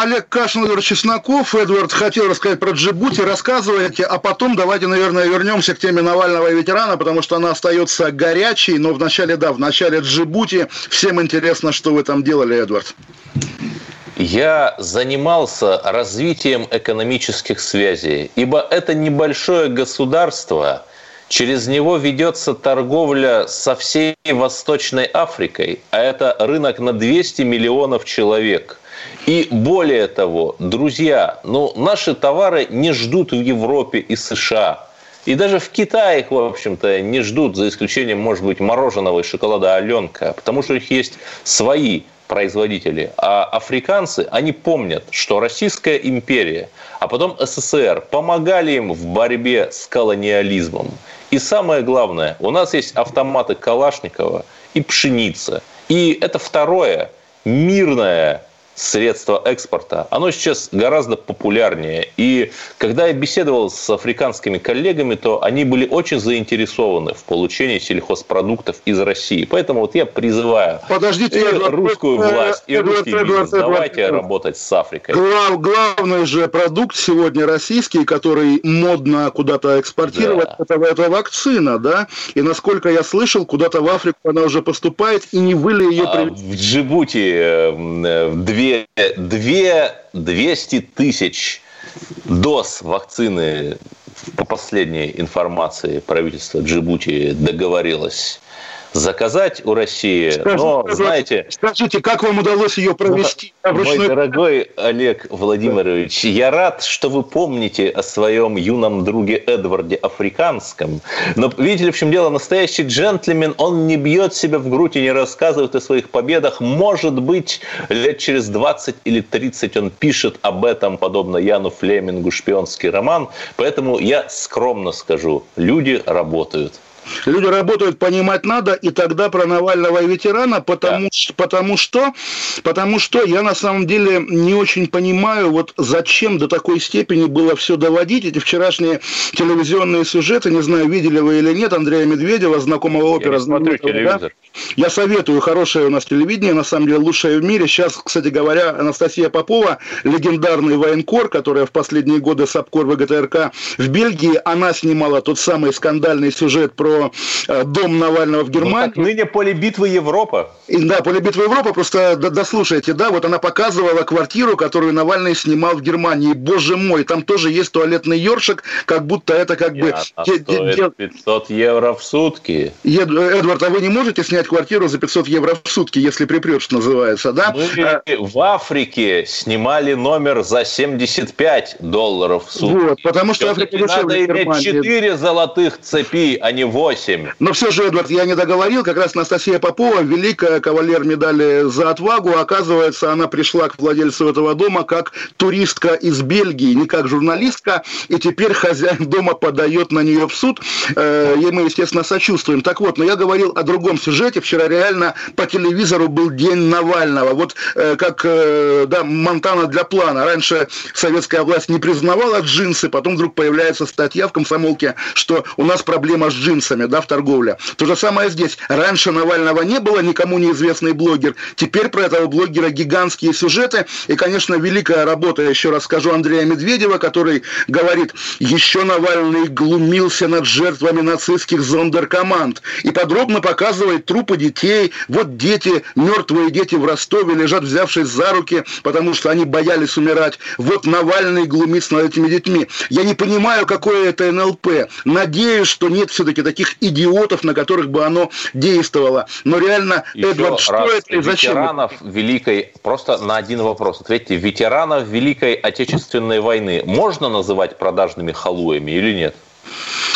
Олег 0.00 0.26
Кашин, 0.30 0.64
Эдвард 0.64 0.82
Чесноков. 0.82 1.54
Эдвард 1.54 1.92
хотел 1.92 2.26
рассказать 2.26 2.58
про 2.58 2.70
Джибути. 2.70 3.20
Рассказывайте, 3.20 4.04
а 4.04 4.18
потом 4.18 4.56
давайте, 4.56 4.86
наверное, 4.86 5.26
вернемся 5.26 5.74
к 5.74 5.78
теме 5.78 6.00
Навального 6.00 6.50
и 6.50 6.54
ветерана, 6.54 6.96
потому 6.96 7.20
что 7.20 7.36
она 7.36 7.50
остается 7.50 8.10
горячей. 8.10 8.78
Но 8.78 8.94
вначале, 8.94 9.36
да, 9.36 9.52
в 9.52 9.58
начале 9.58 9.98
Джибути. 9.98 10.66
Всем 10.88 11.20
интересно, 11.20 11.72
что 11.72 11.92
вы 11.92 12.04
там 12.04 12.24
делали, 12.24 12.56
Эдвард. 12.56 12.94
Я 14.16 14.74
занимался 14.78 15.78
развитием 15.84 16.66
экономических 16.70 17.60
связей, 17.60 18.30
ибо 18.34 18.66
это 18.70 18.94
небольшое 18.94 19.68
государство, 19.68 20.86
через 21.28 21.66
него 21.66 21.98
ведется 21.98 22.54
торговля 22.54 23.46
со 23.46 23.76
всей 23.76 24.14
Восточной 24.24 25.04
Африкой, 25.04 25.80
а 25.90 25.98
это 25.98 26.34
рынок 26.38 26.78
на 26.78 26.94
200 26.94 27.42
миллионов 27.42 28.06
человек– 28.06 28.78
и 29.26 29.48
более 29.50 30.08
того, 30.08 30.56
друзья, 30.58 31.38
ну, 31.44 31.72
наши 31.76 32.14
товары 32.14 32.66
не 32.70 32.92
ждут 32.92 33.32
в 33.32 33.40
Европе 33.40 33.98
и 33.98 34.16
США. 34.16 34.88
И 35.24 35.36
даже 35.36 35.60
в 35.60 35.68
Китае 35.68 36.20
их, 36.20 36.30
в 36.32 36.36
общем-то, 36.36 37.00
не 37.00 37.20
ждут, 37.20 37.56
за 37.56 37.68
исключением, 37.68 38.20
может 38.20 38.44
быть, 38.44 38.58
мороженого 38.58 39.20
и 39.20 39.22
шоколада 39.22 39.76
Аленка, 39.76 40.32
потому 40.32 40.62
что 40.62 40.72
у 40.72 40.74
них 40.74 40.90
есть 40.90 41.14
свои 41.44 42.02
производители. 42.26 43.12
А 43.18 43.44
африканцы, 43.44 44.26
они 44.30 44.52
помнят, 44.52 45.04
что 45.10 45.38
Российская 45.38 45.96
империя, 45.96 46.68
а 46.98 47.06
потом 47.06 47.36
СССР 47.38 48.00
помогали 48.10 48.72
им 48.72 48.92
в 48.92 49.06
борьбе 49.06 49.68
с 49.70 49.86
колониализмом. 49.86 50.90
И 51.30 51.38
самое 51.38 51.82
главное, 51.82 52.36
у 52.40 52.50
нас 52.50 52.74
есть 52.74 52.92
автоматы 52.96 53.54
Калашникова 53.54 54.44
и 54.74 54.80
пшеница. 54.80 55.62
И 55.88 56.18
это 56.20 56.38
второе 56.38 57.10
мирное 57.44 58.42
средство 58.74 59.42
экспорта, 59.44 60.06
оно 60.10 60.30
сейчас 60.30 60.68
гораздо 60.72 61.16
популярнее. 61.16 62.08
И 62.16 62.52
когда 62.78 63.06
я 63.06 63.12
беседовал 63.12 63.70
с 63.70 63.90
африканскими 63.90 64.58
коллегами, 64.58 65.14
то 65.14 65.42
они 65.42 65.64
были 65.64 65.86
очень 65.88 66.18
заинтересованы 66.18 67.14
в 67.14 67.24
получении 67.24 67.78
сельхозпродуктов 67.78 68.76
из 68.84 68.98
России. 69.00 69.44
Поэтому 69.44 69.80
вот 69.80 69.94
я 69.94 70.06
призываю 70.06 70.80
Подождите, 70.88 71.40
и 71.40 71.44
русскую 71.44 72.16
власть, 72.16 72.64
и 72.66 72.74
Эдвард, 72.74 72.98
русский 72.98 73.12
бизнес, 73.12 73.50
давайте 73.50 74.08
работать 74.08 74.56
с 74.56 74.72
Африкой. 74.72 75.14
Глав, 75.14 75.60
главный 75.60 76.26
же 76.26 76.48
продукт 76.48 76.96
сегодня 76.96 77.46
российский, 77.46 78.04
который 78.04 78.60
модно 78.62 79.30
куда-то 79.30 79.80
экспортировать, 79.80 80.48
да. 80.58 80.64
это, 80.64 80.74
это 80.84 81.10
вакцина, 81.10 81.78
да? 81.78 82.08
И 82.34 82.42
насколько 82.42 82.88
я 82.88 83.02
слышал, 83.02 83.44
куда-то 83.44 83.80
в 83.80 83.88
Африку 83.88 84.18
она 84.24 84.42
уже 84.42 84.62
поступает, 84.62 85.24
и 85.32 85.38
не 85.38 85.54
вы 85.54 85.74
ли 85.74 85.86
ее 85.86 86.04
а, 86.04 86.24
В 86.26 86.54
Джибути 86.54 87.32
э, 87.34 88.32
две 88.34 88.61
две, 88.62 88.86
две 89.16 89.94
200 90.12 90.80
тысяч 90.94 91.62
доз 92.24 92.82
вакцины 92.82 93.76
по 94.36 94.44
последней 94.44 95.12
информации 95.16 95.98
правительства 95.98 96.60
Джибути 96.60 97.32
договорилось 97.32 98.40
заказать 98.92 99.64
у 99.64 99.74
России. 99.74 100.30
Скажите, 100.30 100.56
но, 100.56 100.86
знаете... 100.90 101.46
Скажите, 101.50 102.00
как 102.00 102.22
вам 102.22 102.38
удалось 102.38 102.78
ее 102.78 102.94
провести? 102.94 103.52
Мой 103.64 103.98
дорогой 103.98 104.70
Олег 104.76 105.26
Владимирович, 105.30 106.24
я 106.24 106.50
рад, 106.50 106.82
что 106.82 107.08
вы 107.08 107.22
помните 107.22 107.88
о 107.88 108.02
своем 108.02 108.56
юном 108.56 109.04
друге 109.04 109.36
Эдварде 109.36 109.96
Африканском. 109.96 111.00
Но 111.36 111.52
видите 111.56 111.84
ли, 111.86 111.90
в 111.90 111.96
чем 111.96 112.10
дело? 112.10 112.28
Настоящий 112.28 112.82
джентльмен, 112.82 113.54
он 113.58 113.86
не 113.86 113.96
бьет 113.96 114.34
себя 114.34 114.58
в 114.58 114.68
грудь 114.68 114.96
и 114.96 115.00
не 115.00 115.12
рассказывает 115.12 115.74
о 115.74 115.80
своих 115.80 116.10
победах. 116.10 116.60
Может 116.60 117.20
быть, 117.20 117.60
лет 117.88 118.18
через 118.18 118.48
20 118.48 118.96
или 119.04 119.20
30 119.20 119.76
он 119.76 119.90
пишет 119.90 120.38
об 120.42 120.64
этом, 120.64 120.98
подобно 120.98 121.36
Яну 121.36 121.70
Флемингу, 121.70 122.30
шпионский 122.30 122.90
роман. 122.90 123.28
Поэтому 123.56 123.98
я 123.98 124.28
скромно 124.28 124.92
скажу, 124.92 125.44
люди 125.56 126.02
работают. 126.06 126.74
Люди 127.26 127.46
работают, 127.46 127.98
понимать 127.98 128.44
надо, 128.44 128.72
и 128.74 128.90
тогда 128.90 129.28
про 129.28 129.46
Навального 129.46 130.02
и 130.02 130.06
ветерана, 130.06 130.60
потому, 130.60 131.04
да. 131.04 131.08
что, 131.12 131.34
потому 131.34 131.76
что, 131.76 132.12
потому 132.62 132.98
что 132.98 133.22
я 133.22 133.42
на 133.42 133.54
самом 133.54 133.86
деле 133.86 134.24
не 134.28 134.54
очень 134.54 134.86
понимаю, 134.86 135.50
вот 135.50 135.74
зачем 135.76 136.38
до 136.38 136.48
такой 136.48 136.80
степени 136.80 137.26
было 137.26 137.56
все 137.56 137.76
доводить. 137.76 138.24
Эти 138.24 138.38
вчерашние 138.38 139.00
телевизионные 139.34 140.04
сюжеты, 140.04 140.50
не 140.50 140.62
знаю, 140.62 140.88
видели 140.88 141.18
вы 141.18 141.38
или 141.38 141.52
нет, 141.52 141.72
Андрея 141.72 142.04
Медведева, 142.04 142.60
знакомого 142.60 143.06
опера. 143.06 143.34
Я 143.34 143.40
смотрю 143.40 143.76
телевизор. 143.78 144.20
Да? 144.20 144.28
Я 144.76 144.90
советую, 144.90 145.40
хорошее 145.40 145.86
у 145.86 145.90
нас 145.90 146.04
телевидение, 146.04 146.54
на 146.54 146.64
самом 146.64 146.86
деле 146.86 146.98
лучшее 146.98 147.38
в 147.38 147.44
мире. 147.44 147.66
Сейчас, 147.66 147.96
кстати 147.96 148.28
говоря, 148.28 148.70
Анастасия 148.70 149.28
Попова, 149.28 149.78
легендарный 150.04 150.76
военкор, 150.76 151.28
которая 151.28 151.66
в 151.66 151.72
последние 151.72 152.18
годы 152.18 152.46
САПКОР 152.46 152.86
ВГТРК 152.86 153.52
в 153.78 153.88
Бельгии, 153.88 154.40
она 154.44 154.72
снимала 154.72 155.22
тот 155.22 155.38
самый 155.38 155.72
скандальный 155.72 156.32
сюжет 156.32 156.74
про 156.74 156.91
э, 157.48 157.64
дом 157.64 157.98
Навального 157.98 158.44
в 158.44 158.50
ну, 158.50 158.52
Германии. 158.52 158.92
Ну, 158.96 159.02
ныне 159.02 159.26
поле 159.26 159.52
битвы 159.52 159.88
Европа. 159.88 160.50
И, 160.68 160.78
да, 160.78 161.02
поле 161.02 161.20
битвы 161.20 161.44
Европа, 161.44 161.72
просто 161.72 162.16
дослушайте, 162.16 162.92
да, 162.92 163.10
вот 163.10 163.24
она 163.24 163.38
показывала 163.38 164.02
квартиру, 164.02 164.56
которую 164.56 164.92
Навальный 164.92 165.34
снимал 165.34 165.74
в 165.74 165.82
Германии. 165.82 166.32
Боже 166.32 166.76
мой, 166.76 167.04
там 167.04 167.22
тоже 167.22 167.50
есть 167.50 167.72
туалетный 167.72 168.18
ёршик, 168.18 168.62
как 168.86 169.06
будто 169.06 169.34
это 169.34 169.56
как 169.56 169.74
бы... 169.74 169.94
Стоит 170.22 170.46
500 170.96 171.50
евро 171.50 171.94
в 171.94 172.02
сутки. 172.02 172.72
Эдвард, 172.84 173.62
а 173.62 173.70
вы 173.70 173.80
не 173.80 173.88
можете 173.88 174.24
снять 174.24 174.46
квартиру 174.46 174.88
за 174.88 174.98
500 174.98 175.28
евро 175.28 175.56
в 175.62 175.70
сутки, 175.70 175.98
если 175.98 176.24
припрет, 176.24 176.62
что 176.62 176.76
называется, 176.76 177.32
да? 177.32 177.54
Мы 177.54 177.82
а... 177.82 178.02
в 178.18 178.38
Африке 178.38 179.24
снимали 179.26 179.94
номер 179.94 180.42
за 180.42 180.64
75 180.64 181.76
долларов 181.80 182.46
в 182.46 182.52
сутки. 182.52 182.74
Вот, 182.74 183.02
потому 183.02 183.34
что 183.34 183.50
Африка 183.50 183.78
надо 183.78 184.24
иметь 184.24 184.62
4 184.62 185.16
золотых 185.16 185.80
цепи, 185.80 186.38
а 186.40 186.52
не 186.52 186.64
8. 186.64 186.81
Но 187.38 187.52
все 187.52 187.70
же, 187.70 187.84
Эдвард, 187.84 188.10
я 188.10 188.24
не 188.24 188.34
договорил, 188.34 188.82
как 188.82 188.96
раз 188.96 189.14
Анастасия 189.14 189.58
Попова, 189.58 190.00
великая 190.00 190.60
кавалер 190.60 191.04
медали 191.04 191.62
за 191.68 191.90
отвагу, 191.90 192.36
оказывается, 192.36 193.12
она 193.12 193.28
пришла 193.28 193.68
к 193.68 193.78
владельцу 193.78 194.28
этого 194.28 194.54
дома 194.54 194.82
как 194.82 195.12
туристка 195.36 195.94
из 195.94 196.22
Бельгии, 196.22 196.74
не 196.74 196.86
как 196.86 197.08
журналистка, 197.08 197.82
и 198.08 198.18
теперь 198.18 198.52
хозяин 198.52 199.06
дома 199.06 199.34
подает 199.34 199.92
на 199.92 200.00
нее 200.00 200.26
в 200.26 200.34
суд, 200.34 200.60
э, 200.96 201.36
и 201.40 201.50
мы, 201.52 201.62
естественно, 201.62 202.02
сочувствуем. 202.02 202.62
Так 202.62 202.80
вот, 202.80 202.98
но 202.98 203.04
я 203.04 203.16
говорил 203.16 203.52
о 203.54 203.62
другом 203.62 203.98
сюжете, 203.98 204.40
вчера 204.40 204.66
реально 204.66 205.14
по 205.36 205.46
телевизору 205.46 206.08
был 206.08 206.30
День 206.30 206.68
Навального, 206.68 207.34
вот 207.34 207.54
э, 207.74 207.96
как, 207.96 208.22
э, 208.24 208.86
да, 208.88 209.04
Монтана 209.04 209.66
для 209.66 209.84
плана. 209.84 210.24
Раньше 210.24 210.68
советская 210.94 211.42
власть 211.42 211.68
не 211.68 211.78
признавала 211.78 212.40
джинсы, 212.40 212.88
потом 212.88 213.14
вдруг 213.14 213.34
появляется 213.34 213.86
статья 213.86 214.26
в 214.26 214.32
комсомолке, 214.32 214.94
что 215.14 215.44
у 215.56 215.64
нас 215.64 215.82
проблема 215.82 216.30
с 216.30 216.34
джинсами, 216.34 216.71
да, 216.76 217.00
в 217.00 217.06
торговле. 217.06 217.56
То 217.76 217.86
же 217.86 217.96
самое 217.96 218.30
здесь. 218.30 218.58
Раньше 218.68 219.12
Навального 219.12 219.62
не 219.62 219.80
было, 219.80 220.00
никому 220.00 220.38
неизвестный 220.38 220.92
блогер. 220.92 221.34
Теперь 221.56 221.88
про 221.88 222.02
этого 222.02 222.26
блогера 222.26 222.70
гигантские 222.70 223.32
сюжеты. 223.34 223.86
И, 224.08 224.16
конечно, 224.16 224.54
великая 224.54 225.04
работа, 225.04 225.42
еще 225.42 225.70
раз 225.70 225.84
скажу, 225.84 226.12
Андрея 226.12 226.44
Медведева, 226.44 226.98
который 226.98 227.42
говорит, 227.68 228.14
еще 228.38 228.84
Навальный 228.84 229.48
глумился 229.48 230.28
над 230.28 230.44
жертвами 230.44 231.00
нацистских 231.00 231.62
зондеркоманд. 231.62 232.62
И 232.82 232.90
подробно 232.90 233.40
показывает 233.40 234.06
трупы 234.06 234.36
детей. 234.36 234.92
Вот 235.08 235.36
дети, 235.36 235.82
мертвые 235.96 236.50
дети 236.50 236.74
в 236.74 236.84
Ростове 236.84 237.34
лежат, 237.34 237.64
взявшись 237.64 238.08
за 238.08 238.32
руки, 238.32 238.64
потому 238.82 239.14
что 239.14 239.30
они 239.30 239.44
боялись 239.44 239.96
умирать. 239.96 240.38
Вот 240.58 240.86
Навальный 240.86 241.44
глумится 241.44 241.94
над 241.94 242.10
этими 242.10 242.28
детьми. 242.28 242.68
Я 242.90 243.04
не 243.04 243.14
понимаю, 243.14 243.66
какое 243.66 244.08
это 244.08 244.30
НЛП. 244.30 244.88
Надеюсь, 245.04 245.68
что 245.68 245.88
нет 245.88 246.10
все-таки 246.10 246.42
таких 246.42 246.61
идиотов, 246.80 247.44
на 247.44 247.54
которых 247.54 247.90
бы 247.90 248.04
оно 248.04 248.30
действовало. 248.54 249.26
Но 249.44 249.58
реально, 249.58 250.04
Еще 250.14 250.30
Эдвард, 250.30 250.60
что 250.60 250.86
это 250.86 251.16
и 251.16 251.22
зачем? 251.22 251.52
Ветеранов 251.52 251.92
Великой, 252.00 252.72
просто 252.82 253.18
на 253.18 253.36
один 253.36 253.62
вопрос 253.62 254.00
ответьте, 254.00 254.36
ветеранов 254.36 255.06
Великой 255.06 255.54
Отечественной 255.54 256.40
войны 256.40 256.82
можно 256.84 257.28
называть 257.28 257.78
продажными 257.78 258.32
халуями 258.32 258.92
или 258.92 259.14
нет? 259.14 259.34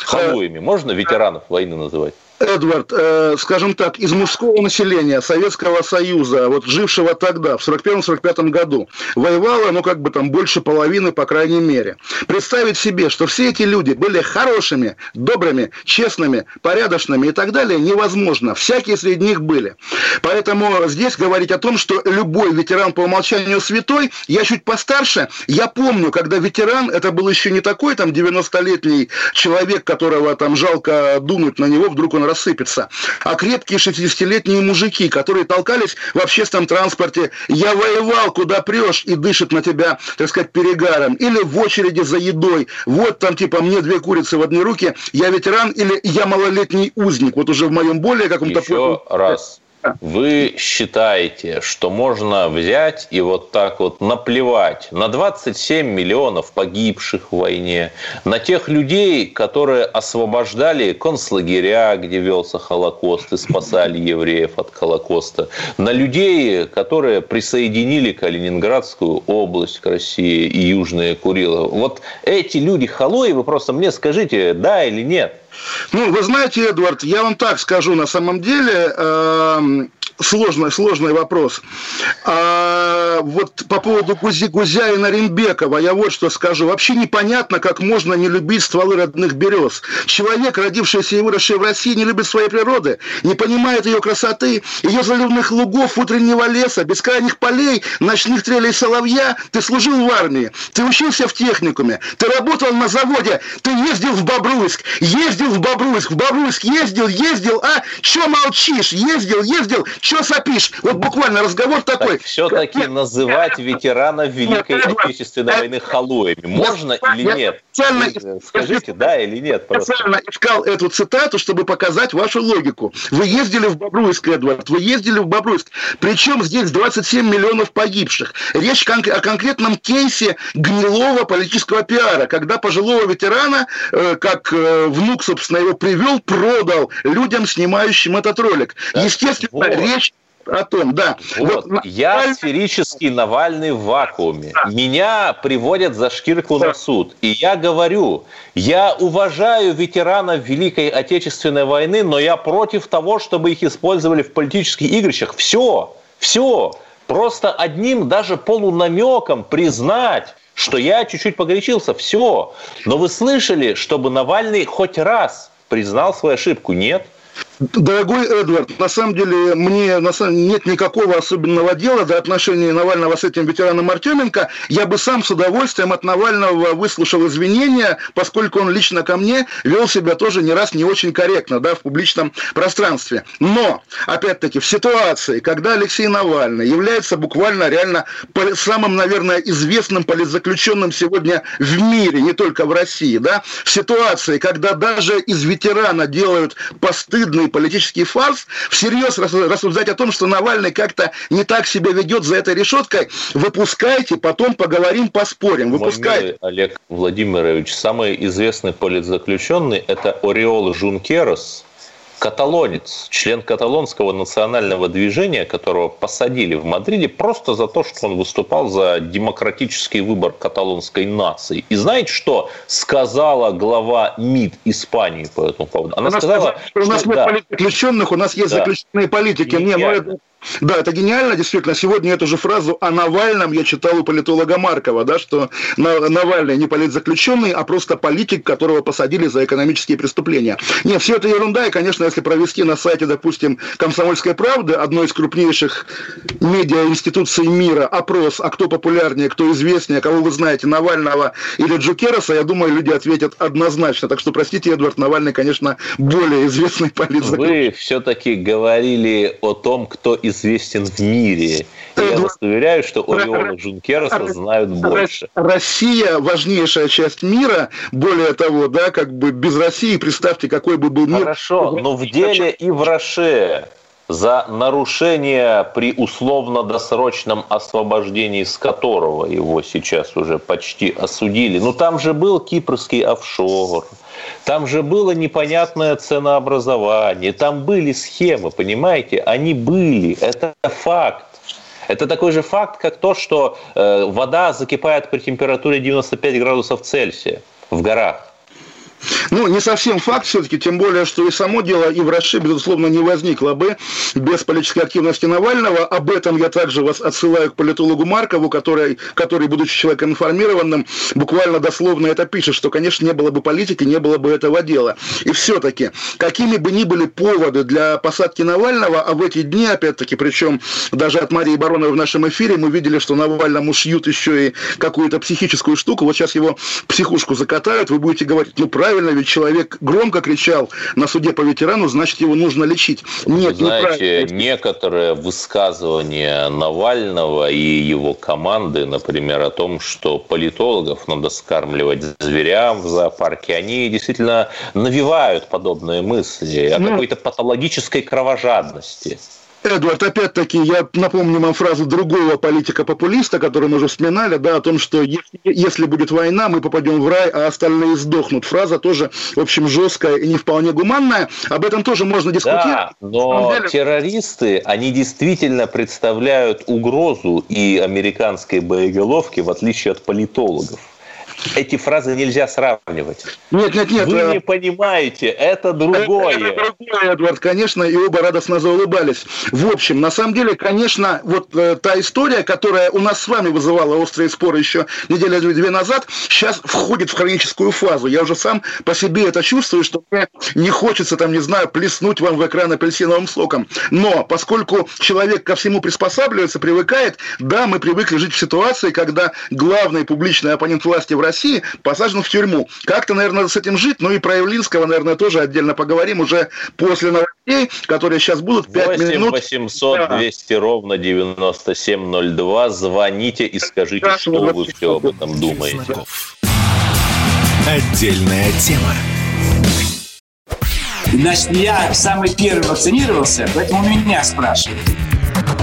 Халуями 0.04 0.58
можно 0.58 0.92
ветеранов 0.92 1.44
войны 1.48 1.76
называть? 1.76 2.14
Эдвард, 2.38 2.92
э, 2.92 3.36
скажем 3.38 3.74
так, 3.74 3.98
из 3.98 4.12
мужского 4.12 4.60
населения 4.60 5.20
Советского 5.22 5.82
Союза, 5.82 6.48
вот 6.48 6.66
жившего 6.66 7.14
тогда, 7.14 7.56
в 7.56 7.66
41-45 7.66 8.50
году, 8.50 8.88
воевало, 9.14 9.70
ну, 9.70 9.82
как 9.82 10.00
бы 10.00 10.10
там, 10.10 10.30
больше 10.30 10.60
половины, 10.60 11.12
по 11.12 11.24
крайней 11.24 11.60
мере. 11.60 11.96
Представить 12.26 12.76
себе, 12.76 13.08
что 13.08 13.26
все 13.26 13.50
эти 13.50 13.62
люди 13.62 13.92
были 13.92 14.20
хорошими, 14.20 14.96
добрыми, 15.14 15.70
честными, 15.84 16.44
порядочными 16.60 17.28
и 17.28 17.32
так 17.32 17.52
далее, 17.52 17.78
невозможно. 17.78 18.54
Всякие 18.54 18.96
среди 18.96 19.24
них 19.24 19.40
были. 19.40 19.76
Поэтому 20.20 20.88
здесь 20.88 21.16
говорить 21.16 21.50
о 21.50 21.58
том, 21.58 21.78
что 21.78 22.02
любой 22.04 22.52
ветеран 22.52 22.92
по 22.92 23.00
умолчанию 23.00 23.60
святой, 23.60 24.10
я 24.28 24.44
чуть 24.44 24.64
постарше, 24.64 25.28
я 25.46 25.68
помню, 25.68 26.10
когда 26.10 26.36
ветеран, 26.36 26.90
это 26.90 27.12
был 27.12 27.28
еще 27.28 27.50
не 27.50 27.60
такой 27.60 27.94
там 27.94 28.10
90-летний 28.10 29.08
человек, 29.32 29.84
которого 29.84 30.36
там 30.36 30.54
жалко 30.54 31.18
дунуть 31.20 31.58
на 31.58 31.64
него, 31.64 31.88
вдруг 31.88 32.14
он 32.14 32.25
рассыпется. 32.26 32.88
А 33.24 33.34
крепкие 33.34 33.78
60-летние 33.78 34.60
мужики, 34.60 35.08
которые 35.08 35.44
толкались 35.44 35.96
в 36.14 36.18
общественном 36.18 36.66
транспорте, 36.66 37.30
я 37.48 37.74
воевал, 37.74 38.32
куда 38.32 38.62
прешь, 38.62 39.04
и 39.04 39.14
дышит 39.14 39.52
на 39.52 39.62
тебя, 39.62 39.98
так 40.16 40.28
сказать, 40.28 40.52
перегаром. 40.52 41.14
Или 41.14 41.42
в 41.42 41.58
очереди 41.58 42.02
за 42.02 42.18
едой. 42.18 42.68
Вот 42.84 43.18
там 43.18 43.36
типа 43.36 43.62
мне 43.62 43.80
две 43.80 44.00
курицы 44.00 44.36
в 44.36 44.42
одни 44.42 44.60
руки, 44.62 44.94
я 45.12 45.30
ветеран 45.30 45.70
или 45.70 45.98
я 46.02 46.26
малолетний 46.26 46.92
узник. 46.94 47.36
Вот 47.36 47.48
уже 47.48 47.66
в 47.66 47.70
моем 47.70 48.00
более 48.00 48.28
каком-то... 48.28 48.60
Еще 48.60 49.02
раз 49.08 49.60
вы 50.00 50.54
считаете, 50.58 51.60
что 51.60 51.90
можно 51.90 52.48
взять 52.48 53.08
и 53.10 53.20
вот 53.20 53.50
так 53.50 53.80
вот 53.80 54.00
наплевать 54.00 54.88
на 54.90 55.08
27 55.08 55.86
миллионов 55.86 56.52
погибших 56.52 57.32
в 57.32 57.36
войне, 57.36 57.92
на 58.24 58.38
тех 58.38 58.68
людей, 58.68 59.26
которые 59.26 59.84
освобождали 59.84 60.92
концлагеря, 60.92 61.96
где 61.96 62.18
велся 62.18 62.58
Холокост 62.58 63.32
и 63.32 63.36
спасали 63.36 63.98
евреев 63.98 64.58
от 64.58 64.72
Холокоста, 64.72 65.48
на 65.78 65.90
людей, 65.90 66.66
которые 66.66 67.20
присоединили 67.20 68.12
Калининградскую 68.12 69.22
область 69.26 69.80
к 69.80 69.86
России 69.86 70.46
и 70.46 70.60
Южные 70.68 71.14
Курилы. 71.14 71.68
Вот 71.68 72.00
эти 72.22 72.58
люди 72.58 72.86
халуи, 72.86 73.32
вы 73.32 73.44
просто 73.44 73.72
мне 73.72 73.90
скажите, 73.90 74.54
да 74.54 74.84
или 74.84 75.02
нет? 75.02 75.40
Ну, 75.92 76.10
вы 76.10 76.22
знаете, 76.22 76.68
Эдвард, 76.68 77.02
я 77.02 77.22
вам 77.22 77.36
так 77.36 77.58
скажу, 77.58 77.94
на 77.94 78.06
самом 78.06 78.40
деле, 78.40 78.94
э, 78.96 79.86
сложный, 80.20 80.70
сложный 80.70 81.12
вопрос. 81.12 81.62
А, 82.24 83.20
вот 83.22 83.64
по 83.68 83.80
поводу 83.80 84.16
Гузи, 84.16 84.46
Гузя 84.46 84.90
и 84.90 84.96
Наримбекова, 84.96 85.78
я 85.78 85.94
вот 85.94 86.12
что 86.12 86.30
скажу. 86.30 86.66
Вообще 86.66 86.94
непонятно, 86.94 87.58
как 87.58 87.80
можно 87.80 88.14
не 88.14 88.28
любить 88.28 88.62
стволы 88.62 88.96
родных 88.96 89.34
берез. 89.34 89.82
Человек, 90.06 90.58
родившийся 90.58 91.16
и 91.16 91.20
выросший 91.20 91.58
в 91.58 91.62
России, 91.62 91.94
не 91.94 92.04
любит 92.04 92.26
своей 92.26 92.48
природы, 92.48 92.98
не 93.22 93.34
понимает 93.34 93.86
ее 93.86 94.00
красоты, 94.00 94.62
ее 94.82 95.02
заливных 95.02 95.50
лугов, 95.50 95.98
утреннего 95.98 96.48
леса, 96.48 96.84
бескрайних 96.84 97.38
полей, 97.38 97.82
ночных 98.00 98.42
трелей 98.42 98.72
соловья. 98.72 99.36
Ты 99.50 99.60
служил 99.60 100.06
в 100.06 100.12
армии, 100.12 100.50
ты 100.72 100.84
учился 100.84 101.28
в 101.28 101.32
техникуме, 101.32 102.00
ты 102.16 102.26
работал 102.28 102.72
на 102.72 102.88
заводе, 102.88 103.40
ты 103.62 103.70
ездил 103.70 104.12
в 104.12 104.24
Бобруйск, 104.24 104.82
ездил 105.00 105.50
в 105.50 105.60
Бобруйск, 105.60 106.10
в 106.10 106.16
Бобруйск 106.16 106.64
ездил, 106.64 107.08
ездил, 107.08 107.60
а? 107.62 107.82
Че 108.00 108.26
молчишь? 108.26 108.92
Ездил, 108.92 109.42
ездил, 109.42 109.86
что 110.06 110.22
сопишь? 110.22 110.70
Вот 110.82 110.94
буквально 110.94 111.42
разговор 111.42 111.82
такой. 111.82 112.18
Так 112.18 112.22
все-таки 112.22 112.86
называть 112.86 113.58
ветеранов 113.58 114.30
Великой 114.32 114.80
Отечественной 114.80 115.52
войны 115.58 115.80
халуями 115.80 116.46
можно 116.46 116.92
или 116.92 117.32
нет? 117.36 117.62
Скажите, 118.44 118.92
да 118.92 119.20
или 119.20 119.38
нет? 119.38 119.66
Я 119.68 119.80
специально 119.80 120.20
искал 120.28 120.64
эту 120.64 120.88
цитату, 120.88 121.38
чтобы 121.38 121.64
показать 121.64 122.14
вашу 122.14 122.42
логику. 122.42 122.94
Вы 123.10 123.26
ездили 123.26 123.66
в 123.66 123.76
Бобруйск, 123.76 124.28
Эдвард, 124.28 124.68
вы 124.70 124.80
ездили 124.80 125.18
в 125.18 125.26
Бобруйск. 125.26 125.70
Причем 125.98 126.42
здесь 126.42 126.70
27 126.70 127.28
миллионов 127.28 127.72
погибших. 127.72 128.34
Речь 128.54 128.86
о 128.86 129.20
конкретном 129.20 129.76
кейсе 129.76 130.36
гнилого 130.54 131.24
политического 131.24 131.82
пиара, 131.82 132.26
когда 132.26 132.58
пожилого 132.58 133.06
ветерана, 133.06 133.66
э, 133.92 134.16
как 134.16 134.52
э, 134.52 134.86
внук, 134.86 135.24
собственно, 135.24 135.58
его 135.58 135.74
привел, 135.74 136.20
продал 136.20 136.90
людям, 137.04 137.46
снимающим 137.46 138.16
этот 138.16 138.38
ролик. 138.38 138.76
Естественно, 138.94 139.48
вот. 139.52 139.74
Речь 139.96 140.12
о 140.46 140.64
том, 140.64 140.94
да. 140.94 141.16
Вот. 141.38 141.66
вот. 141.66 141.84
Я 141.84 142.32
сферический 142.34 143.10
Навальный 143.10 143.72
в 143.72 143.80
вакууме. 143.80 144.52
Да. 144.54 144.70
Меня 144.70 145.32
приводят 145.32 145.96
за 145.96 146.08
шкирку 146.08 146.60
да. 146.60 146.68
на 146.68 146.74
суд. 146.74 147.16
И 147.20 147.28
я 147.28 147.56
говорю, 147.56 148.24
я 148.54 148.94
уважаю 148.94 149.74
ветеранов 149.74 150.46
Великой 150.46 150.88
Отечественной 150.88 151.64
войны, 151.64 152.04
но 152.04 152.20
я 152.20 152.36
против 152.36 152.86
того, 152.86 153.18
чтобы 153.18 153.50
их 153.50 153.64
использовали 153.64 154.22
в 154.22 154.32
политических 154.32 154.88
игрищах. 154.88 155.34
Все, 155.34 155.96
все. 156.18 156.72
Просто 157.08 157.52
одним 157.52 158.08
даже 158.08 158.36
полунамеком 158.36 159.42
признать, 159.42 160.34
что 160.54 160.76
я 160.78 161.04
чуть-чуть 161.04 161.36
погорячился, 161.36 161.92
все. 161.92 162.54
Но 162.84 162.98
вы 162.98 163.08
слышали, 163.08 163.74
чтобы 163.74 164.10
Навальный 164.10 164.64
хоть 164.64 164.96
раз 164.96 165.50
признал 165.68 166.14
свою 166.14 166.34
ошибку? 166.34 166.72
Нет. 166.72 167.06
Дорогой 167.58 168.26
Эдвард, 168.26 168.78
на 168.78 168.88
самом 168.88 169.14
деле 169.14 169.54
мне 169.54 169.98
на 169.98 170.12
самом, 170.12 170.34
нет 170.34 170.66
никакого 170.66 171.16
особенного 171.16 171.74
дела 171.74 172.04
до 172.04 172.18
отношения 172.18 172.70
Навального 172.70 173.16
с 173.16 173.24
этим 173.24 173.46
ветераном 173.46 173.90
Артеменко. 173.90 174.50
Я 174.68 174.84
бы 174.84 174.98
сам 174.98 175.24
с 175.24 175.30
удовольствием 175.30 175.92
от 175.94 176.04
Навального 176.04 176.74
выслушал 176.74 177.26
извинения, 177.26 177.96
поскольку 178.12 178.60
он 178.60 178.68
лично 178.68 179.02
ко 179.02 179.16
мне 179.16 179.46
вел 179.64 179.88
себя 179.88 180.16
тоже 180.16 180.42
не 180.42 180.52
раз 180.52 180.74
не 180.74 180.84
очень 180.84 181.14
корректно 181.14 181.58
да, 181.60 181.74
в 181.74 181.80
публичном 181.80 182.32
пространстве. 182.52 183.24
Но, 183.40 183.82
опять-таки, 184.06 184.58
в 184.58 184.66
ситуации, 184.66 185.40
когда 185.40 185.72
Алексей 185.72 186.08
Навальный 186.08 186.68
является 186.68 187.16
буквально 187.16 187.70
реально 187.70 188.04
самым, 188.54 188.96
наверное, 188.96 189.38
известным 189.38 190.04
политзаключенным 190.04 190.92
сегодня 190.92 191.42
в 191.58 191.80
мире, 191.80 192.20
не 192.20 192.34
только 192.34 192.66
в 192.66 192.72
России, 192.72 193.16
да, 193.16 193.42
в 193.64 193.70
ситуации, 193.70 194.36
когда 194.36 194.74
даже 194.74 195.20
из 195.20 195.42
ветерана 195.44 196.06
делают 196.06 196.54
постыдные 196.80 197.45
очередной 197.46 197.48
политический 197.48 198.04
фарс, 198.04 198.46
всерьез 198.70 199.18
рассуждать 199.18 199.88
о 199.88 199.94
том, 199.94 200.12
что 200.12 200.26
Навальный 200.26 200.72
как-то 200.72 201.12
не 201.30 201.44
так 201.44 201.66
себя 201.66 201.92
ведет 201.92 202.24
за 202.24 202.36
этой 202.36 202.54
решеткой, 202.54 203.08
выпускайте, 203.34 204.16
потом 204.16 204.54
поговорим, 204.54 205.08
поспорим. 205.08 205.70
Выпускайте. 205.70 206.36
Олег 206.40 206.78
Владимирович, 206.88 207.74
самый 207.74 208.16
известный 208.26 208.72
политзаключенный– 208.72 209.78
это 209.88 210.12
Ореол 210.22 210.74
Жункерос, 210.74 211.64
каталонец, 212.18 213.08
член 213.10 213.42
каталонского 213.42 214.12
национального 214.12 214.88
движения, 214.88 215.44
которого 215.44 215.88
посадили 215.88 216.54
в 216.54 216.64
Мадриде 216.64 217.08
просто 217.08 217.54
за 217.54 217.66
то, 217.66 217.84
что 217.84 218.06
он 218.06 218.16
выступал 218.16 218.68
за 218.68 219.00
демократический 219.00 220.00
выбор 220.00 220.32
каталонской 220.32 221.06
нации. 221.06 221.64
И 221.68 221.74
знаете, 221.76 222.12
что 222.12 222.50
сказала 222.66 223.52
глава 223.52 224.14
МИД 224.18 224.54
Испании 224.64 225.26
по 225.34 225.46
этому 225.46 225.66
поводу? 225.66 225.94
Она 225.96 226.10
сказала, 226.10 226.56
что 226.68 226.80
у 226.80 226.86
нас 226.86 227.04
нет 227.04 227.16
да, 227.16 227.24
политзаключенных, 227.26 228.12
у 228.12 228.16
нас 228.16 228.34
есть 228.34 228.50
да, 228.50 228.58
заключенные 228.58 229.08
политики. 229.08 229.56
Не, 229.56 229.76
ну 229.76 229.90
это, 229.90 230.18
да, 230.60 230.76
это 230.76 230.92
гениально, 230.92 231.36
действительно. 231.36 231.74
Сегодня 231.74 232.12
эту 232.12 232.26
же 232.26 232.36
фразу 232.36 232.78
о 232.80 232.90
Навальном 232.90 233.52
я 233.52 233.64
читал 233.64 233.98
у 233.98 234.04
политолога 234.04 234.58
Маркова, 234.58 235.04
да, 235.04 235.18
что 235.18 235.50
Навальный 235.76 236.56
не 236.56 236.66
политзаключенный, 236.66 237.50
а 237.50 237.64
просто 237.64 237.96
политик, 237.96 238.44
которого 238.44 238.80
посадили 238.80 239.26
за 239.26 239.44
экономические 239.44 239.98
преступления. 239.98 240.56
Нет, 240.84 241.02
все 241.02 241.16
это 241.16 241.28
ерунда, 241.28 241.66
и, 241.66 241.70
конечно, 241.70 242.04
если 242.04 242.20
провести 242.20 242.62
на 242.62 242.76
сайте, 242.76 243.06
допустим, 243.06 243.58
«Комсомольской 243.76 244.34
правды», 244.34 244.74
одной 244.74 245.06
из 245.06 245.12
крупнейших 245.12 245.86
медиа-институций 246.40 247.46
мира, 247.46 247.86
опрос, 247.86 248.40
а 248.40 248.50
кто 248.50 248.68
популярнее, 248.68 249.28
кто 249.28 249.50
известнее, 249.52 250.00
кого 250.00 250.22
вы 250.22 250.30
знаете, 250.30 250.66
Навального 250.66 251.32
или 251.58 251.76
Джукероса, 251.76 252.34
я 252.34 252.44
думаю, 252.44 252.72
люди 252.72 252.90
ответят 252.90 253.34
однозначно. 253.38 254.08
Так 254.08 254.20
что, 254.20 254.32
простите, 254.32 254.70
Эдвард 254.72 254.98
Навальный, 254.98 255.32
конечно, 255.32 255.76
более 255.98 256.46
известный 256.46 256.90
политзаключенный. 256.90 257.66
Вы 257.66 257.74
все-таки 257.76 258.34
говорили 258.34 259.38
о 259.40 259.54
том, 259.54 259.86
кто 259.86 260.18
известен 260.28 260.84
в 260.84 260.98
мире. 261.00 261.66
И 261.96 262.00
я 262.00 262.18
вас 262.18 262.36
уверяю, 262.40 262.82
что 262.82 263.04
Ориона 263.10 263.54
Джункероса 263.54 264.32
знают 264.32 264.70
больше. 264.70 265.28
Россия 265.34 266.18
важнейшая 266.18 266.88
часть 266.88 267.22
мира. 267.22 267.70
Более 267.92 268.32
того, 268.34 268.68
да, 268.68 268.90
как 268.90 269.12
бы 269.12 269.30
без 269.30 269.56
России, 269.56 269.96
представьте, 269.96 270.48
какой 270.48 270.76
бы 270.76 270.90
был 270.90 271.06
мир. 271.06 271.20
Хорошо, 271.20 271.72
но 271.72 271.96
в 271.96 272.06
деле 272.10 272.50
и 272.50 272.70
в 272.70 272.82
Роше 272.82 273.68
за 274.08 274.46
нарушение 274.48 275.64
при 275.74 275.92
условно-досрочном 275.96 277.44
освобождении, 277.48 278.44
с 278.44 278.56
которого 278.56 279.26
его 279.26 279.62
сейчас 279.62 280.16
уже 280.16 280.38
почти 280.38 280.90
осудили. 280.90 281.58
Ну, 281.58 281.72
там 281.72 281.98
же 281.98 282.12
был 282.12 282.38
кипрский 282.40 283.00
офшор, 283.00 283.86
там 284.44 284.66
же 284.66 284.82
было 284.82 285.10
непонятное 285.10 285.96
ценообразование, 285.96 287.32
там 287.32 287.64
были 287.64 287.92
схемы, 287.92 288.50
понимаете? 288.50 289.18
Они 289.18 289.54
были, 289.54 290.16
это 290.20 290.54
факт. 290.62 291.24
Это 291.88 292.06
такой 292.06 292.32
же 292.32 292.42
факт, 292.42 292.80
как 292.80 292.96
то, 292.96 293.14
что 293.14 293.58
э, 293.74 294.04
вода 294.06 294.52
закипает 294.52 295.08
при 295.08 295.20
температуре 295.20 295.78
95 295.78 296.38
градусов 296.40 296.82
Цельсия 296.82 297.42
в 297.70 297.80
горах. 297.80 298.25
Ну, 299.30 299.46
не 299.48 299.60
совсем 299.60 299.98
факт 299.98 300.26
все-таки, 300.26 300.58
тем 300.58 300.78
более, 300.78 301.04
что 301.04 301.26
и 301.26 301.30
само 301.30 301.60
дело 301.60 301.90
и 301.90 302.00
в 302.00 302.08
Раши, 302.08 302.38
безусловно, 302.38 302.86
не 302.86 302.98
возникло 302.98 303.54
бы 303.54 303.76
без 304.14 304.44
политической 304.44 304.80
активности 304.80 305.26
Навального. 305.26 305.84
Об 305.84 306.10
этом 306.10 306.36
я 306.36 306.48
также 306.48 306.82
вас 306.82 307.00
отсылаю 307.00 307.50
к 307.50 307.54
политологу 307.54 308.04
Маркову, 308.04 308.48
который, 308.50 308.98
который 309.14 309.48
будучи 309.48 309.76
человеком 309.76 310.10
информированным, 310.10 310.86
буквально 311.14 311.58
дословно 311.58 312.06
это 312.06 312.26
пишет, 312.26 312.54
что, 312.54 312.70
конечно, 312.70 313.04
не 313.04 313.12
было 313.12 313.30
бы 313.30 313.42
политики, 313.42 313.84
не 313.84 313.98
было 313.98 314.18
бы 314.18 314.30
этого 314.30 314.62
дела. 314.62 314.96
И 315.24 315.32
все-таки, 315.32 315.90
какими 316.18 316.56
бы 316.56 316.72
ни 316.72 316.84
были 316.84 317.06
поводы 317.06 317.64
для 317.64 317.98
посадки 317.98 318.42
Навального, 318.42 319.02
а 319.02 319.14
в 319.14 319.22
эти 319.22 319.42
дни, 319.42 319.66
опять-таки, 319.66 320.16
причем 320.16 320.60
даже 320.92 321.18
от 321.18 321.32
Марии 321.32 321.56
Бароновой 321.56 321.92
в 321.92 321.96
нашем 321.96 322.28
эфире, 322.28 322.56
мы 322.56 322.70
видели, 322.70 322.98
что 322.98 323.14
Навальному 323.14 323.72
шьют 323.72 324.06
еще 324.06 324.48
и 324.48 324.54
какую-то 324.78 325.18
психическую 325.18 325.76
штуку, 325.76 326.04
вот 326.04 326.16
сейчас 326.16 326.34
его 326.34 326.56
психушку 326.86 327.34
закатают, 327.34 327.90
вы 327.90 327.98
будете 327.98 328.24
говорить, 328.24 328.54
ну, 328.56 328.68
правильно, 328.68 328.95
правильно, 328.96 329.18
ведь 329.18 329.28
человек 329.28 329.76
громко 329.80 330.20
кричал 330.20 330.70
на 330.94 331.06
суде 331.06 331.32
по 331.32 331.42
ветерану, 331.42 331.88
значит, 331.88 332.20
его 332.20 332.34
нужно 332.34 332.64
лечить. 332.64 333.02
Нет, 333.26 333.56
Знаете, 333.56 334.26
некоторые 334.30 335.14
высказывания 335.14 336.48
Навального 336.48 337.50
и 337.50 337.58
его 337.58 338.14
команды, 338.14 338.86
например, 338.86 339.42
о 339.42 339.50
том, 339.50 339.80
что 339.80 340.18
политологов 340.18 341.08
надо 341.08 341.28
скармливать 341.28 342.02
зверям 342.20 342.80
в 342.80 342.88
зоопарке, 342.88 343.54
они 343.56 343.88
действительно 343.88 344.48
навевают 344.74 345.48
подобные 345.48 346.02
мысли 346.02 346.68
о 346.68 346.78
ну, 346.78 346.90
какой-то 346.90 347.16
патологической 347.16 348.02
кровожадности. 348.02 349.18
Эдвард, 349.66 350.02
опять-таки, 350.02 350.58
я 350.58 350.88
напомню 350.94 351.40
вам 351.40 351.52
фразу 351.52 351.86
другого 351.86 352.36
политика-популиста, 352.36 353.38
который 353.38 353.68
мы 353.68 353.76
уже 353.76 353.88
вспоминали, 353.88 354.36
да, 354.36 354.56
о 354.56 354.60
том, 354.60 354.78
что 354.78 355.02
если, 355.02 355.40
если 355.44 355.86
будет 355.86 356.10
война, 356.10 356.48
мы 356.48 356.60
попадем 356.60 357.00
в 357.00 357.08
рай, 357.08 357.28
а 357.30 357.46
остальные 357.46 357.96
сдохнут. 357.96 358.44
Фраза 358.44 358.78
тоже, 358.78 359.10
в 359.34 359.40
общем, 359.40 359.68
жесткая 359.68 360.16
и 360.16 360.28
не 360.28 360.36
вполне 360.36 360.72
гуманная. 360.72 361.28
Об 361.50 361.64
этом 361.64 361.82
тоже 361.82 362.04
можно 362.04 362.32
дискутировать. 362.32 362.66
Да, 362.66 362.92
но 363.00 363.52
деле... 363.54 363.68
террористы, 363.68 364.58
они 364.64 364.92
действительно 364.92 365.66
представляют 365.66 366.62
угрозу 366.66 367.44
и 367.48 367.80
американской 367.82 368.60
боеголовки, 368.60 369.40
в 369.40 369.50
отличие 369.50 369.92
от 369.92 370.02
политологов 370.02 370.78
эти 371.54 371.76
фразы 371.76 372.14
нельзя 372.14 372.48
сравнивать. 372.48 373.24
Нет, 373.50 373.74
нет, 373.74 373.90
нет. 373.90 374.08
Вы 374.08 374.32
не 374.34 374.40
понимаете, 374.40 375.28
это 375.28 375.72
другое. 375.72 376.36
Это, 376.36 376.46
это 376.46 376.74
другое, 376.78 377.12
Эдвард, 377.12 377.40
конечно, 377.40 377.82
и 377.82 377.96
оба 377.96 378.20
радостно 378.20 378.60
заулыбались. 378.60 379.24
В 379.52 379.68
общем, 379.68 380.00
на 380.00 380.10
самом 380.10 380.34
деле, 380.34 380.54
конечно, 380.54 381.20
вот 381.24 381.54
э, 381.54 381.76
та 381.76 381.98
история, 381.98 382.42
которая 382.42 382.90
у 382.90 382.98
нас 382.98 383.20
с 383.22 383.28
вами 383.28 383.48
вызывала 383.48 383.96
острые 383.96 384.28
споры 384.28 384.58
еще 384.58 384.86
неделю 385.08 385.40
две 385.54 385.70
назад, 385.70 386.06
сейчас 386.28 386.60
входит 386.64 387.10
в 387.10 387.14
хроническую 387.14 387.70
фазу. 387.70 388.06
Я 388.06 388.22
уже 388.22 388.34
сам 388.34 388.62
по 388.84 388.94
себе 388.94 389.28
это 389.28 389.42
чувствую, 389.42 389.84
что 389.84 390.02
мне 390.10 390.28
не 390.54 390.70
хочется, 390.70 391.16
там, 391.16 391.32
не 391.32 391.40
знаю, 391.40 391.68
плеснуть 391.68 392.20
вам 392.20 392.36
в 392.36 392.46
экран 392.46 392.72
апельсиновым 392.72 393.28
соком. 393.28 393.68
Но 393.90 394.24
поскольку 394.24 394.88
человек 394.98 395.44
ко 395.44 395.54
всему 395.54 395.80
приспосабливается, 395.80 396.58
привыкает, 396.58 397.18
да, 397.38 397.66
мы 397.66 397.78
привыкли 397.78 398.16
жить 398.16 398.32
в 398.32 398.38
ситуации, 398.38 398.90
когда 398.90 399.32
главный 399.50 400.04
публичный 400.04 400.52
оппонент 400.52 400.84
власти 400.84 401.14
в 401.14 401.20
России 401.20 401.35
посажен 401.82 402.22
в 402.22 402.28
тюрьму. 402.28 402.68
Как-то, 402.84 403.14
наверное, 403.14 403.42
надо 403.42 403.48
с 403.48 403.56
этим 403.56 403.76
жить, 403.76 403.96
ну 404.00 404.10
и 404.10 404.18
про 404.18 404.36
Явлинского, 404.36 404.86
наверное, 404.86 405.16
тоже 405.16 405.40
отдельно 405.40 405.74
поговорим 405.74 406.20
уже 406.20 406.48
после 406.76 407.10
новостей, 407.10 407.70
которые 407.86 408.20
сейчас 408.20 408.40
будут 408.40 408.72
5 408.72 408.86
8 408.86 409.08
минут. 409.08 409.32
800 409.32 410.08
200 410.18 410.52
да. 410.52 410.60
ровно 410.60 410.98
9702. 410.98 412.70
Звоните 412.70 413.46
и 413.46 413.58
скажите, 413.58 414.06
да, 414.06 414.18
что 414.18 414.32
вы 414.32 414.66
все 414.66 414.96
об 414.96 415.06
этом 415.06 415.38
думаете. 415.40 416.04
Отдельная 417.66 418.52
тема. 418.60 418.94
Значит, 421.12 421.50
я 421.52 421.94
самый 421.94 422.34
первый 422.34 422.66
вакцинировался, 422.68 423.48
поэтому 423.54 423.88
меня 423.88 424.22
спрашивают. 424.24 424.80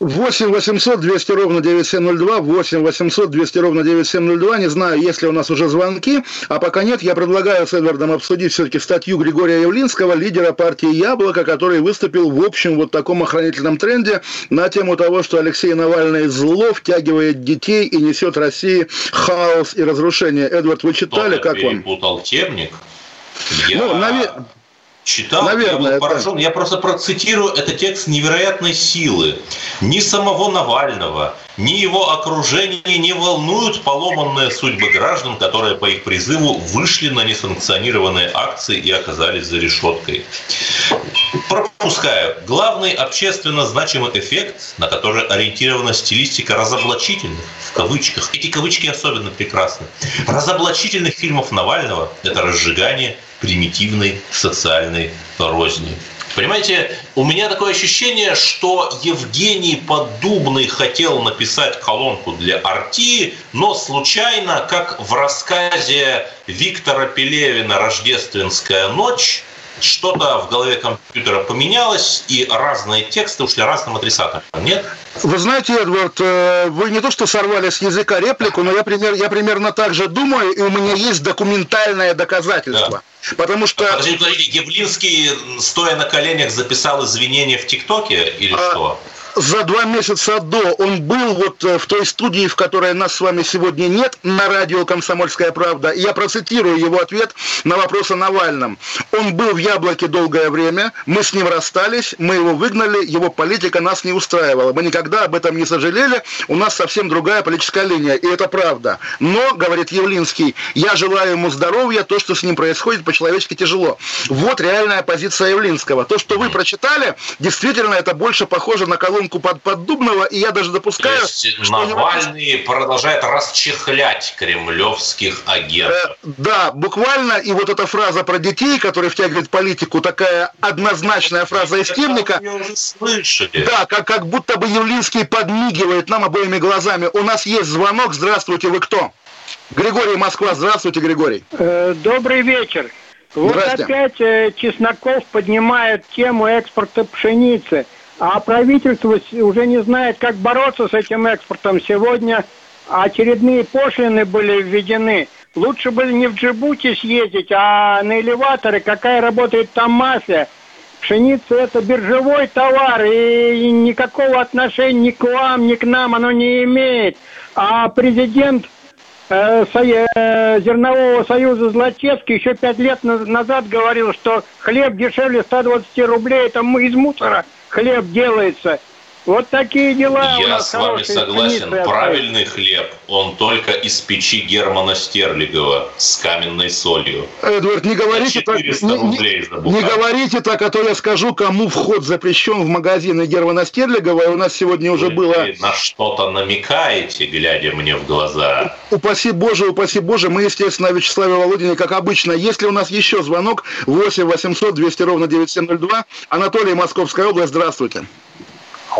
8 0.00 0.46
800 0.46 1.00
200 1.00 1.32
ровно 1.32 1.60
9702, 1.60 2.40
8 2.40 2.78
800 2.78 3.30
200 3.30 3.58
ровно 3.58 3.82
9702. 3.82 4.58
Не 4.58 4.70
знаю, 4.70 4.98
есть 4.98 5.20
ли 5.20 5.28
у 5.28 5.32
нас 5.32 5.50
уже 5.50 5.68
звонки, 5.68 6.22
а 6.48 6.58
пока 6.58 6.82
нет, 6.84 7.02
я 7.02 7.14
предлагаю 7.14 7.66
с 7.66 7.74
Эдвардом 7.74 8.10
обсудить 8.10 8.54
все-таки 8.54 8.78
статью 8.78 9.18
Григория 9.18 9.60
Явлинского, 9.60 10.14
лидера 10.14 10.52
партии 10.52 10.90
«Яблоко», 10.90 11.44
который 11.44 11.80
выступил 11.80 12.30
в 12.30 12.42
общем 12.42 12.76
вот 12.76 12.90
таком 12.90 13.22
охранительном 13.22 13.76
тренде 13.76 14.22
на 14.48 14.70
тему 14.70 14.96
того, 14.96 15.22
что 15.22 15.38
Алексей 15.38 15.74
Навальный 15.74 16.28
зло 16.28 16.72
втягивает 16.72 17.44
детей 17.44 17.84
и 17.86 17.98
несет 17.98 18.38
России 18.38 18.86
хаос 19.12 19.74
и 19.76 19.84
разрушение. 19.84 20.48
Эдвард, 20.48 20.82
вы 20.82 20.94
читали, 20.94 21.36
как 21.36 21.62
вам? 21.62 21.74
перепутал 21.74 22.22
термик. 22.22 22.72
Я... 23.68 23.78
Ну, 23.78 23.94
наве- 23.98 24.30
читал, 25.04 25.42
Наверное, 25.42 25.72
я 25.72 25.78
был 25.78 25.86
это- 25.86 25.98
поражен. 26.00 26.36
Я 26.36 26.50
просто 26.50 26.76
процитирую, 26.78 27.52
это 27.54 27.72
текст 27.74 28.06
невероятной 28.06 28.74
силы. 28.74 29.38
Ни 29.80 30.00
самого 30.00 30.50
Навального, 30.50 31.34
ни 31.56 31.72
его 31.72 32.10
окружение 32.10 32.98
не 32.98 33.12
волнуют 33.12 33.82
поломанные 33.82 34.50
судьбы 34.50 34.90
граждан, 34.90 35.36
которые 35.38 35.76
по 35.76 35.86
их 35.86 36.04
призыву 36.04 36.58
вышли 36.58 37.08
на 37.08 37.24
несанкционированные 37.24 38.30
акции 38.32 38.78
и 38.78 38.90
оказались 38.90 39.46
за 39.46 39.58
решеткой. 39.58 40.24
Пропускаю. 41.48 42.36
Главный 42.46 42.92
общественно 42.92 43.66
значимый 43.66 44.10
эффект, 44.14 44.74
на 44.78 44.86
который 44.88 45.26
ориентирована 45.26 45.92
стилистика 45.94 46.54
разоблачительных, 46.54 47.40
в 47.68 47.72
кавычках, 47.72 48.30
эти 48.34 48.48
кавычки 48.48 48.86
особенно 48.86 49.30
прекрасны, 49.30 49.86
разоблачительных 50.26 51.14
фильмов 51.14 51.52
Навального– 51.52 52.12
это 52.22 52.42
разжигание 52.42 53.16
примитивной 53.40 54.20
социальной 54.30 55.10
розни. 55.38 55.96
Понимаете, 56.36 56.96
у 57.16 57.24
меня 57.24 57.48
такое 57.48 57.72
ощущение, 57.72 58.36
что 58.36 59.00
Евгений 59.02 59.76
Поддубный 59.76 60.68
хотел 60.68 61.22
написать 61.22 61.80
колонку 61.80 62.32
для 62.32 62.58
Арти, 62.58 63.34
но 63.52 63.74
случайно, 63.74 64.64
как 64.70 65.00
в 65.00 65.12
рассказе 65.12 66.28
Виктора 66.46 67.06
Пелевина 67.06 67.78
«Рождественская 67.78 68.88
ночь», 68.88 69.42
что-то 69.82 70.38
в 70.38 70.50
голове 70.50 70.76
компьютера 70.76 71.42
поменялось, 71.44 72.24
и 72.28 72.46
разные 72.50 73.04
тексты 73.04 73.44
ушли 73.44 73.62
разным 73.62 73.96
адресатам. 73.96 74.42
Нет? 74.60 74.84
Вы 75.22 75.38
знаете, 75.38 75.74
Эдвард, 75.74 76.20
э, 76.20 76.66
вы 76.68 76.90
не 76.90 77.00
то 77.00 77.10
что 77.10 77.26
сорвали 77.26 77.70
с 77.70 77.82
языка 77.82 78.20
реплику, 78.20 78.62
но 78.62 78.72
я, 78.72 78.82
пример, 78.84 79.14
я 79.14 79.28
примерно 79.28 79.72
так 79.72 79.94
же 79.94 80.08
думаю, 80.08 80.52
и 80.52 80.60
у 80.60 80.70
меня 80.70 80.94
есть 80.94 81.22
документальное 81.22 82.14
доказательство. 82.14 83.02
Потому 83.36 83.66
что... 83.66 83.84
Подождите, 83.84 84.18
подождите, 84.18 84.58
Явлинский, 84.58 85.30
стоя 85.58 85.96
на 85.96 86.04
коленях, 86.04 86.50
записал 86.50 87.04
извинения 87.04 87.58
в 87.58 87.66
ТикТоке 87.66 88.34
или 88.38 88.54
А, 88.54 88.70
что? 88.70 89.00
За 89.36 89.64
два 89.64 89.84
месяца 89.84 90.40
до 90.40 90.72
он 90.72 91.02
был 91.02 91.34
вот 91.34 91.64
э, 91.64 91.78
в 91.78 91.86
той 91.86 92.06
студии, 92.06 92.46
в 92.46 92.56
которой 92.56 92.94
нас 92.94 93.14
с 93.14 93.20
вами 93.20 93.42
сегодня 93.42 93.88
нет, 93.88 94.18
на 94.22 94.48
радио 94.48 94.84
«Комсомольская 94.84 95.52
правда». 95.52 95.92
Я 95.92 96.12
процитирую 96.12 96.78
его 96.78 97.00
ответ 97.00 97.34
на 97.64 97.76
вопрос 97.76 98.10
о 98.10 98.16
Навальном. 98.16 98.78
Он 99.12 99.34
был 99.34 99.52
в 99.52 99.58
«Яблоке» 99.58 100.06
долгое 100.06 100.50
время, 100.50 100.92
мы 101.06 101.22
с 101.22 101.32
ним 101.32 101.48
расстались, 101.48 102.14
мы 102.18 102.36
его 102.36 102.54
выгнали, 102.54 103.04
его 103.04 103.30
политика 103.30 103.80
нас 103.80 104.04
не 104.04 104.12
устраивала. 104.12 104.72
Мы 104.72 104.82
никогда 104.82 105.24
об 105.24 105.34
этом 105.34 105.56
не 105.56 105.66
сожалели, 105.66 106.22
у 106.48 106.56
нас 106.56 106.74
совсем 106.74 107.08
другая 107.08 107.42
политическая 107.42 107.84
линия, 107.84 108.14
и 108.14 108.26
это 108.26 108.48
правда. 108.48 108.98
Но, 109.18 109.54
говорит 109.54 109.92
Явлинский, 109.92 110.54
я 110.74 110.96
желаю 110.96 111.32
ему 111.32 111.50
здоровья, 111.50 112.02
то, 112.02 112.18
что 112.18 112.34
с 112.34 112.42
ним 112.42 112.56
происходит, 112.56 113.04
по-человечески 113.04 113.54
тяжело. 113.54 113.98
Вот 114.28 114.60
реальная 114.60 115.02
позиция 115.02 115.50
Явлинского. 115.50 116.04
То, 116.04 116.18
что 116.18 116.38
вы 116.38 116.50
прочитали, 116.50 117.14
действительно, 117.38 117.94
это 117.94 118.14
больше 118.14 118.46
похоже 118.46 118.86
на 118.86 118.96
колонку 119.20 119.40
под 119.40 119.62
Поддубного, 119.62 120.24
и 120.24 120.38
я 120.38 120.50
даже 120.50 120.68
То 120.68 120.74
допускаю, 120.74 121.20
есть 121.20 121.46
что 121.64 121.76
у 121.78 121.84
него- 121.86 121.98
Навальный 122.00 122.58
продолжает 122.66 123.22
расчехлять 123.24 124.34
кремлевских 124.38 125.42
агентов. 125.46 126.16
Э, 126.22 126.30
Да, 126.38 126.70
буквально, 126.72 127.34
и 127.34 127.52
вот 127.52 127.68
эта 127.68 127.86
фраза 127.86 128.24
про 128.24 128.38
детей, 128.38 128.78
которые 128.78 129.10
втягивают 129.10 129.50
политику, 129.50 130.00
такая 130.00 130.52
однозначная 130.60 131.44
фраза 131.44 131.76
из 131.76 131.88
темника, 131.90 132.40
да, 133.52 133.86
как, 133.86 134.06
как 134.06 134.26
будто 134.26 134.58
бы 134.58 134.66
Явлинский 134.66 135.24
подмигивает 135.24 136.08
нам 136.08 136.24
обоими 136.24 136.58
глазами. 136.58 137.08
У 137.12 137.22
нас 137.22 137.46
есть 137.46 137.68
звонок, 137.68 138.14
здравствуйте, 138.14 138.68
вы 138.68 138.80
кто? 138.80 139.12
Григорий 139.70 140.16
Москва, 140.16 140.54
здравствуйте, 140.54 141.00
Григорий. 141.00 141.44
Э, 141.52 141.94
Добрый 141.96 142.42
вечер. 142.42 142.90
Вот 143.34 143.52
Здрасте. 143.52 143.84
опять 143.84 144.20
э, 144.20 144.52
Чесноков 144.56 145.24
поднимает 145.26 146.04
тему 146.16 146.46
экспорта 146.46 147.04
пшеницы, 147.04 147.86
а 148.20 148.38
правительство 148.40 149.18
уже 149.42 149.66
не 149.66 149.82
знает, 149.82 150.18
как 150.18 150.36
бороться 150.36 150.86
с 150.88 150.92
этим 150.92 151.26
экспортом. 151.26 151.80
Сегодня 151.80 152.44
очередные 152.86 153.64
пошлины 153.64 154.26
были 154.26 154.62
введены. 154.62 155.30
Лучше 155.56 155.90
бы 155.90 156.04
не 156.12 156.28
в 156.28 156.34
Джибути 156.34 156.94
съездить, 156.96 157.50
а 157.50 158.02
на 158.02 158.20
элеваторы, 158.20 158.80
какая 158.80 159.22
работает 159.22 159.72
там 159.72 159.92
мафия. 159.92 160.50
Пшеница 161.00 161.54
это 161.54 161.80
биржевой 161.80 162.48
товар, 162.48 163.02
и 163.06 163.70
никакого 163.70 164.42
отношения 164.42 165.00
ни 165.00 165.10
к 165.12 165.24
вам, 165.24 165.66
ни 165.66 165.76
к 165.76 165.84
нам 165.84 166.14
оно 166.14 166.30
не 166.30 166.62
имеет. 166.64 167.16
А 167.54 167.88
президент 167.88 168.66
э, 169.30 169.64
э, 169.64 170.60
Зернового 170.60 171.24
союза 171.24 171.70
Злочевский 171.70 172.34
еще 172.34 172.52
пять 172.52 172.76
лет 172.78 173.02
на- 173.02 173.24
назад 173.24 173.66
говорил, 173.66 174.12
что 174.12 174.44
хлеб 174.58 174.96
дешевле 174.96 175.42
120 175.42 175.98
рублей, 176.00 176.48
это 176.48 176.58
м- 176.58 176.78
из 176.80 176.94
мусора 176.94 177.46
хлеб 177.70 178.10
делается. 178.12 178.80
Вот 179.26 179.48
такие 179.50 179.94
дела 179.94 180.36
у 180.38 180.40
Я 180.40 180.48
нас 180.48 180.70
с 180.70 180.74
вами 180.74 181.02
согласен. 181.02 181.64
остались. 181.64 181.84
Правильный 181.86 182.44
хлеб, 182.46 182.90
он 183.06 183.36
только 183.36 183.72
из 183.72 184.00
печи 184.00 184.40
Германа 184.40 184.94
Стерлигова 184.94 185.90
с 185.98 186.16
каменной 186.16 186.70
солью. 186.70 187.26
Эдвард, 187.42 187.84
не 187.84 187.94
говорите 187.94 188.40
так, 188.40 188.56
400 188.56 188.86
не, 188.86 188.92
не- 188.94 189.72
не 189.72 189.82
говорите 189.82 190.40
так, 190.40 190.62
а 190.62 190.70
то 190.70 190.80
я 190.82 190.94
скажу, 190.94 191.34
кому 191.34 191.68
вход 191.68 192.02
запрещен 192.02 192.62
в 192.62 192.66
магазины 192.66 193.26
Германа 193.26 193.66
Стерлигова. 193.66 194.22
И 194.22 194.28
у 194.28 194.36
нас 194.36 194.54
сегодня 194.54 194.90
уже 194.90 195.06
Вы 195.08 195.12
было... 195.12 195.46
на 195.60 195.72
что-то 195.74 196.30
намекаете, 196.30 197.26
глядя 197.26 197.72
мне 197.76 197.96
в 197.96 198.06
глаза. 198.06 198.74
Упаси 198.90 199.32
Боже, 199.32 199.66
упаси 199.68 200.00
Боже, 200.00 200.30
мы, 200.30 200.44
естественно, 200.44 200.88
Вячеславе 200.92 201.34
Володине, 201.34 201.76
как 201.76 201.92
обычно. 201.92 202.32
Если 202.32 202.64
у 202.66 202.72
нас 202.72 202.90
еще 202.90 203.22
звонок, 203.22 203.64
8 203.86 204.24
800 204.24 204.74
200 204.74 205.02
ровно 205.02 205.26
9702. 205.26 206.04
Анатолий, 206.30 206.72
Московская 206.74 207.26
область, 207.26 207.48
здравствуйте. 207.50 208.04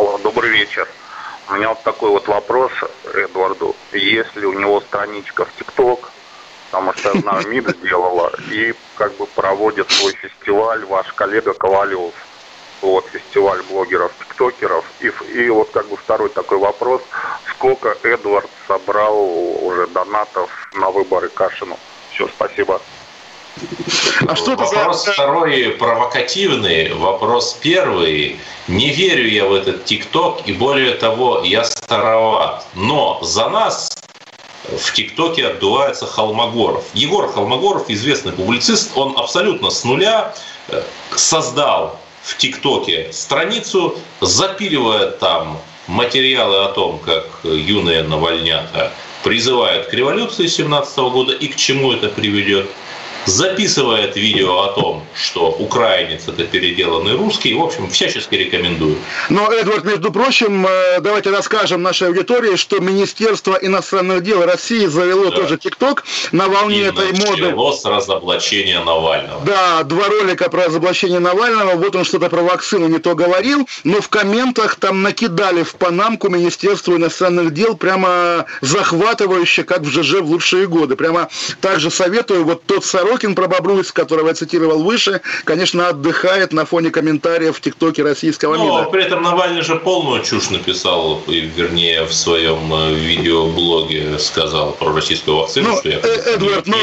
Алло, 0.01 0.17
добрый 0.17 0.51
вечер. 0.53 0.89
У 1.47 1.53
меня 1.53 1.69
вот 1.69 1.83
такой 1.85 2.09
вот 2.09 2.27
вопрос 2.27 2.73
Эдварду. 3.05 3.77
Есть 3.93 4.35
ли 4.35 4.47
у 4.47 4.55
него 4.55 4.81
страничка 4.81 5.45
в 5.45 5.53
ТикТок? 5.53 6.15
Потому 6.71 6.95
что 6.95 7.11
я 7.11 7.21
знаю, 7.21 7.47
МИД 7.51 7.77
сделала 7.77 8.33
и 8.51 8.73
как 8.95 9.19
бы 9.19 9.27
проводит 9.27 9.91
свой 9.99 10.15
фестиваль 10.15 10.87
ваш 10.87 11.07
коллега 11.17 11.53
Ковалев. 11.53 12.15
Вот, 12.81 13.11
фестиваль 13.11 13.63
блогеров-тиктокеров. 13.65 14.87
И, 15.01 15.09
ф- 15.09 15.23
и 15.29 15.51
вот 15.51 15.71
как 15.75 15.91
бы 15.91 15.99
второй 15.99 16.31
такой 16.31 16.57
вопрос. 16.57 17.03
Сколько 17.57 17.91
Эдвард 18.03 18.51
собрал 18.69 19.19
уже 19.63 19.87
донатов 19.89 20.51
на 20.73 20.91
выборы 20.93 21.29
Кашину? 21.29 21.79
Все, 22.09 22.27
спасибо. 22.29 22.87
А 24.27 24.37
что 24.37 24.57
вопрос 24.57 25.05
за... 25.05 25.13
второй 25.13 25.71
провокативный, 25.79 26.93
вопрос 26.93 27.59
первый. 27.61 28.39
Не 28.69 28.91
верю 28.91 29.29
я 29.29 29.45
в 29.47 29.55
этот 29.55 29.85
ТикТок, 29.85 30.47
и 30.47 30.53
более 30.53 30.93
того, 30.93 31.43
я 31.45 31.65
староват. 31.65 32.67
Но 32.75 33.19
за 33.23 33.49
нас 33.49 34.01
в 34.65 34.93
ТикТоке 34.93 35.47
отдувается 35.47 36.07
Холмогоров. 36.07 36.85
Егор 36.95 37.31
Холмогоров, 37.33 37.89
известный 37.89 38.33
публицист, 38.33 38.93
он 38.97 39.17
абсолютно 39.17 39.71
с 39.71 39.85
нуля 39.85 40.35
э, 40.69 40.83
создал 41.17 41.99
в 42.23 42.37
ТикТоке 42.37 43.13
страницу, 43.13 43.99
запиливая 44.21 45.11
там 45.11 45.59
материалы 45.87 46.65
о 46.65 46.69
том, 46.69 46.99
как 47.01 47.27
юные 47.43 48.03
навальнята 48.03 48.93
призывают 49.25 49.89
к 49.89 49.95
революции 49.95 50.47
17 50.47 50.99
года 50.99 51.33
и 51.33 51.49
к 51.49 51.57
чему 51.57 51.93
это 51.93 52.09
приведет 52.09 52.71
записывает 53.26 54.16
видео 54.16 54.62
о 54.62 54.72
том, 54.72 55.06
что 55.14 55.50
украинец 55.50 56.22
это 56.28 56.44
переделанный 56.44 57.14
русский. 57.16 57.54
В 57.54 57.62
общем, 57.62 57.90
всячески 57.90 58.35
рекомендую. 58.35 58.96
Но, 59.28 59.52
Эдвард, 59.52 59.85
между 59.85 60.11
прочим, 60.11 60.66
э, 60.66 61.00
давайте 61.00 61.30
расскажем 61.30 61.83
нашей 61.83 62.09
аудитории, 62.09 62.56
что 62.56 62.80
Министерство 62.80 63.54
иностранных 63.61 64.22
дел 64.22 64.44
России 64.44 64.87
завело 64.87 65.26
Да. 65.30 65.37
тоже 65.37 65.59
ТикТок 65.59 66.04
на 66.33 66.48
волне 66.48 66.78
И 66.80 66.85
этой 66.85 67.12
моды. 67.12 67.42
началось 67.42 67.85
разоблачение 67.85 68.80
Навального. 68.83 69.40
Да, 69.44 69.83
два 69.85 70.09
ролика 70.09 70.48
про 70.48 70.66
разоблачение 70.66 71.18
Навального, 71.20 71.74
вот 71.76 71.94
он 71.96 72.04
что-то 72.04 72.28
про 72.30 72.42
вакцину 72.42 72.88
не 72.88 72.98
то 72.98 73.14
говорил, 73.14 73.68
но 73.85 74.00
в 74.00 74.09
комментах 74.09 74.76
там 74.76 75.02
накидали 75.02 75.62
в 75.62 75.74
панамку 75.74 76.28
Министерству 76.28 76.96
иностранных 76.96 77.52
дел 77.52 77.76
прямо 77.76 78.46
захватывающе, 78.61 79.64
как 79.64 79.80
в 79.83 79.90
ЖЖ 79.90 80.20
в 80.20 80.30
лучшие 80.30 80.66
годы. 80.66 80.96
Прямо 80.96 81.28
также 81.61 81.90
советую, 81.90 82.44
вот 82.44 82.64
тот 82.64 82.85
сорок 82.85 83.10
Сорокин 83.11 83.35
про 83.35 83.49
Бобруйск, 83.49 83.92
которого 83.92 84.29
я 84.29 84.35
цитировал 84.35 84.85
выше, 84.85 85.20
конечно, 85.42 85.88
отдыхает 85.88 86.53
на 86.53 86.64
фоне 86.64 86.90
комментариев 86.90 87.57
в 87.57 87.61
ТикТоке 87.61 88.05
российского 88.05 88.57
Но 88.57 88.79
МИДа. 88.79 88.90
при 88.90 89.03
этом 89.03 89.23
Навальный 89.23 89.62
же 89.62 89.75
полную 89.75 90.23
чушь 90.23 90.51
написал, 90.51 91.20
вернее, 91.27 92.05
в 92.05 92.12
своем 92.12 92.73
э, 92.73 92.94
видеоблоге 92.94 94.16
сказал 94.20 94.75
про 94.75 94.92
российскую 94.94 95.38
вакцину, 95.38 95.70
ну, 95.70 95.79
что 95.79 95.88
я... 95.88 95.99
Э, 95.99 96.35
Эдвард, 96.35 96.68
ну, 96.68 96.77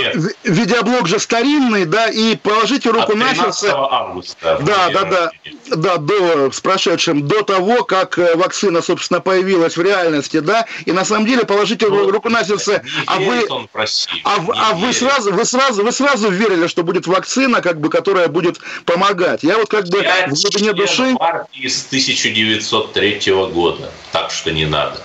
видеоблог 0.44 1.08
же 1.08 1.18
старинный, 1.18 1.86
да, 1.86 2.08
и 2.10 2.36
положите 2.36 2.90
руку 2.90 3.14
От 3.14 3.16
на 3.16 3.34
сердце. 3.34 3.74
августа. 3.74 4.60
Да, 4.64 4.90
да, 4.90 5.04
да, 5.06 5.32
да, 5.78 5.98
до, 5.98 6.52
с 6.52 6.60
прошедшим, 6.60 7.26
до 7.26 7.42
того, 7.44 7.86
как 7.86 8.20
э, 8.20 8.36
вакцина, 8.36 8.82
собственно, 8.82 9.22
появилась 9.22 9.78
в 9.78 9.82
реальности, 9.82 10.42
да, 10.42 10.66
и 10.84 10.92
на 10.92 11.06
самом 11.06 11.26
деле 11.26 11.46
положите 11.46 11.88
ну, 11.88 12.12
руку 12.12 12.28
на 12.28 12.44
сердце, 12.44 12.84
а 13.06 13.18
вы, 13.18 13.48
а, 14.26 14.36
а 14.36 14.74
вы 14.74 14.92
сразу, 14.92 15.32
вы 15.32 15.46
сразу, 15.46 15.84
вы 15.86 15.94
сразу 15.94 16.17
верили, 16.30 16.68
что 16.68 16.84
будет 16.84 17.08
вакцина, 17.08 17.62
как 17.62 17.80
бы, 17.80 17.90
которая 17.90 18.28
будет 18.28 18.60
помогать. 18.86 19.44
Я 19.44 19.58
вот 19.58 19.70
как 19.70 19.88
бы 19.88 20.02
я 20.02 20.28
в 20.28 20.32
глубине 20.32 20.74
души... 20.74 21.16
партии 21.18 21.68
с 21.68 21.86
1903 21.88 23.34
года, 23.54 23.92
так 24.12 24.32
что 24.32 24.52
не 24.52 24.66
надо. 24.66 25.02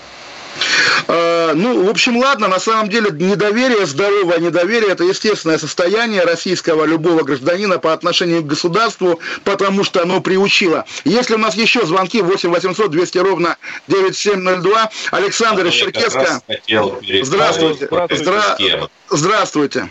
А, 1.09 1.53
ну, 1.55 1.87
в 1.87 1.91
общем, 1.91 2.17
ладно, 2.19 2.49
на 2.49 2.61
самом 2.61 2.89
деле 2.89 3.11
недоверие, 3.11 3.87
здоровое 3.87 4.39
недоверие– 4.39 4.91
это 4.93 5.05
естественное 5.05 5.59
состояние 5.59 6.23
российского 6.23 6.85
любого 6.85 7.23
гражданина 7.23 7.79
по 7.79 7.93
отношению 7.93 8.43
к 8.43 8.47
государству, 8.47 9.21
потому 9.45 9.85
что 9.85 10.03
оно 10.03 10.21
приучило. 10.21 10.85
Если 11.05 11.35
у 11.35 11.39
нас 11.39 11.55
еще 11.55 11.87
звонки 11.87 12.21
8 12.21 12.51
800 12.51 12.91
200 12.91 13.19
ровно 13.19 13.57
9702, 13.89 14.91
Александр 15.11 15.67
из 15.67 15.75
Черкеска. 15.75 16.43
Здравствуйте. 17.23 17.89
Здравствуйте. 18.19 18.89
Здравствуйте. 19.11 19.89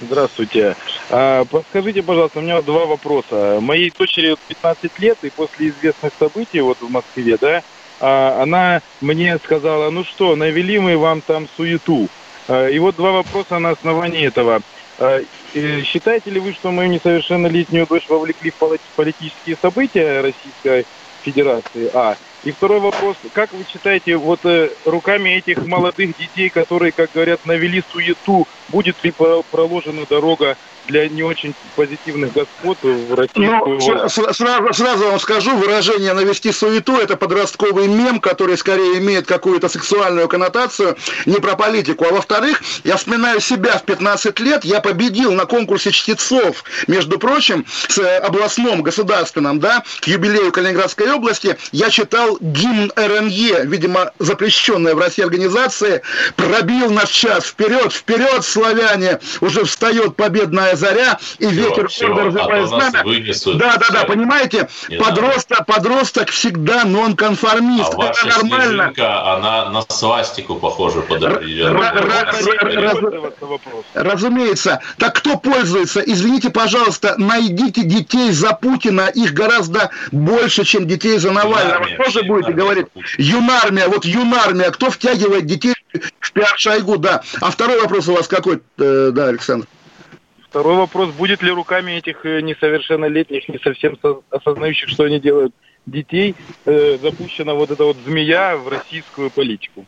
Здравствуйте. 0.00 0.76
А, 1.10 1.44
подскажите, 1.44 2.02
пожалуйста, 2.02 2.38
у 2.38 2.42
меня 2.42 2.62
два 2.62 2.86
вопроса. 2.86 3.58
Моей 3.60 3.92
дочери 3.96 4.34
15 4.46 4.98
лет, 4.98 5.18
и 5.22 5.30
после 5.30 5.68
известных 5.68 6.12
событий 6.18 6.60
вот 6.60 6.80
в 6.80 6.88
Москве, 6.88 7.36
да, 7.38 7.60
а, 7.98 8.42
она 8.42 8.80
мне 9.00 9.38
сказала, 9.44 9.90
ну 9.90 10.04
что, 10.04 10.36
навели 10.36 10.78
мы 10.78 10.96
вам 10.96 11.20
там 11.20 11.46
суету. 11.48 12.08
А, 12.48 12.68
и 12.68 12.78
вот 12.78 12.96
два 12.96 13.12
вопроса 13.12 13.58
на 13.58 13.70
основании 13.70 14.26
этого. 14.26 14.62
А, 14.98 15.18
считаете 15.52 16.30
ли 16.30 16.40
вы, 16.40 16.54
что 16.54 16.70
мою 16.70 16.88
несовершеннолетнюю 16.88 17.86
дочь 17.86 18.08
вовлекли 18.08 18.52
в 18.52 18.94
политические 18.94 19.58
события 19.60 20.22
Российской 20.22 20.86
Федерации? 21.20 21.90
А. 21.92 22.16
И 22.42 22.52
второй 22.52 22.80
вопрос. 22.80 23.16
Как 23.34 23.52
вы 23.52 23.64
считаете, 23.70 24.16
вот 24.16 24.44
э, 24.46 24.70
руками 24.86 25.30
этих 25.30 25.66
молодых 25.66 26.16
детей, 26.16 26.48
которые, 26.48 26.90
как 26.90 27.12
говорят, 27.12 27.44
навели 27.44 27.82
суету, 27.90 28.46
будет 28.68 29.02
ли 29.04 29.12
проложена 29.50 30.06
дорога 30.08 30.56
для 30.86 31.08
не 31.08 31.22
очень 31.22 31.54
позитивных 31.76 32.32
господ 32.32 32.78
в 32.82 33.14
российскую 33.14 33.78
ну, 33.78 34.08
сразу, 34.08 34.72
сразу 34.72 35.04
вам 35.06 35.20
скажу, 35.20 35.56
выражение 35.56 36.12
«навести 36.12 36.52
суету»– 36.52 36.96
это 37.00 37.16
подростковый 37.16 37.86
мем, 37.86 38.20
который 38.20 38.56
скорее 38.56 38.98
имеет 38.98 39.26
какую-то 39.26 39.68
сексуальную 39.68 40.28
коннотацию, 40.28 40.96
не 41.26 41.36
про 41.36 41.56
политику. 41.56 42.06
А 42.08 42.12
во-вторых, 42.12 42.62
я 42.84 42.96
вспоминаю 42.96 43.40
себя 43.40 43.78
в 43.78 43.84
15 43.84 44.40
лет, 44.40 44.64
я 44.64 44.80
победил 44.80 45.32
на 45.32 45.46
конкурсе 45.46 45.92
чтецов, 45.92 46.64
между 46.86 47.18
прочим, 47.18 47.64
с 47.88 47.98
э, 47.98 48.18
областном, 48.18 48.82
государственном, 48.82 49.60
да, 49.60 49.84
к 50.00 50.08
юбилею 50.08 50.52
Калининградской 50.52 51.10
области, 51.12 51.56
я 51.72 51.90
читал 51.90 52.38
гимн 52.40 52.92
РНЕ, 52.96 53.66
видимо, 53.66 54.12
запрещенная 54.18 54.94
в 54.94 54.98
России 54.98 55.22
организация, 55.22 56.02
пробил 56.36 56.90
наш 56.90 57.10
час, 57.10 57.44
вперед, 57.46 57.92
вперед, 57.92 58.44
славяне, 58.44 59.20
уже 59.40 59.64
встает 59.64 60.16
победная 60.16 60.76
заря, 60.80 61.18
и 61.38 61.46
все, 61.46 61.54
ветер 61.54 61.88
все, 61.88 62.06
а 62.06 62.66
знамя. 62.66 63.04
Да, 63.54 63.76
да, 63.76 63.86
да, 63.92 64.04
понимаете, 64.04 64.68
подросток, 64.98 65.66
подросток 65.66 66.30
всегда 66.30 66.84
нонконформист. 66.84 67.94
А 67.96 68.06
Это 68.06 68.26
нормально. 68.26 68.92
Снежинка, 68.94 69.34
она 69.34 69.70
на 69.70 69.82
свастику 69.88 70.56
похожа 70.56 71.02
под 71.02 71.22
Разумеется. 73.94 74.80
Так 74.98 75.16
кто 75.16 75.36
пользуется? 75.36 76.00
Извините, 76.00 76.50
пожалуйста, 76.50 77.14
найдите 77.18 77.82
детей 77.82 78.32
за 78.32 78.52
Путина, 78.54 79.08
их 79.08 79.32
гораздо 79.34 79.90
больше, 80.10 80.64
чем 80.64 80.86
детей 80.86 81.18
за 81.18 81.30
Навального. 81.32 81.86
Тоже 82.04 82.22
будете 82.22 82.52
говорить? 82.52 82.86
Юнармия, 83.18 83.88
вот 83.88 84.04
юнармия, 84.04 84.70
кто 84.70 84.90
втягивает 84.90 85.46
детей 85.46 85.74
в 86.20 86.32
пиар 86.32 86.54
Шойгу, 86.56 86.96
да. 86.98 87.22
А 87.40 87.50
второй 87.50 87.80
вопрос 87.80 88.08
у 88.08 88.14
вас 88.14 88.28
какой, 88.28 88.60
э, 88.78 89.10
да, 89.12 89.26
Александр? 89.26 89.66
Второй 90.50 90.76
вопрос, 90.76 91.14
будет 91.14 91.42
ли 91.42 91.50
руками 91.52 91.92
этих 91.92 92.26
э, 92.26 92.40
несовершеннолетних, 92.40 93.48
не 93.48 93.58
совсем 93.58 93.96
осознающих, 94.30 94.88
что 94.88 95.04
они 95.04 95.20
делают, 95.20 95.54
детей, 95.86 96.34
э, 96.64 96.98
запущена 96.98 97.54
вот 97.54 97.70
эта 97.70 97.84
вот 97.84 97.96
змея 97.98 98.56
в 98.56 98.66
российскую 98.66 99.30
политику? 99.30 99.86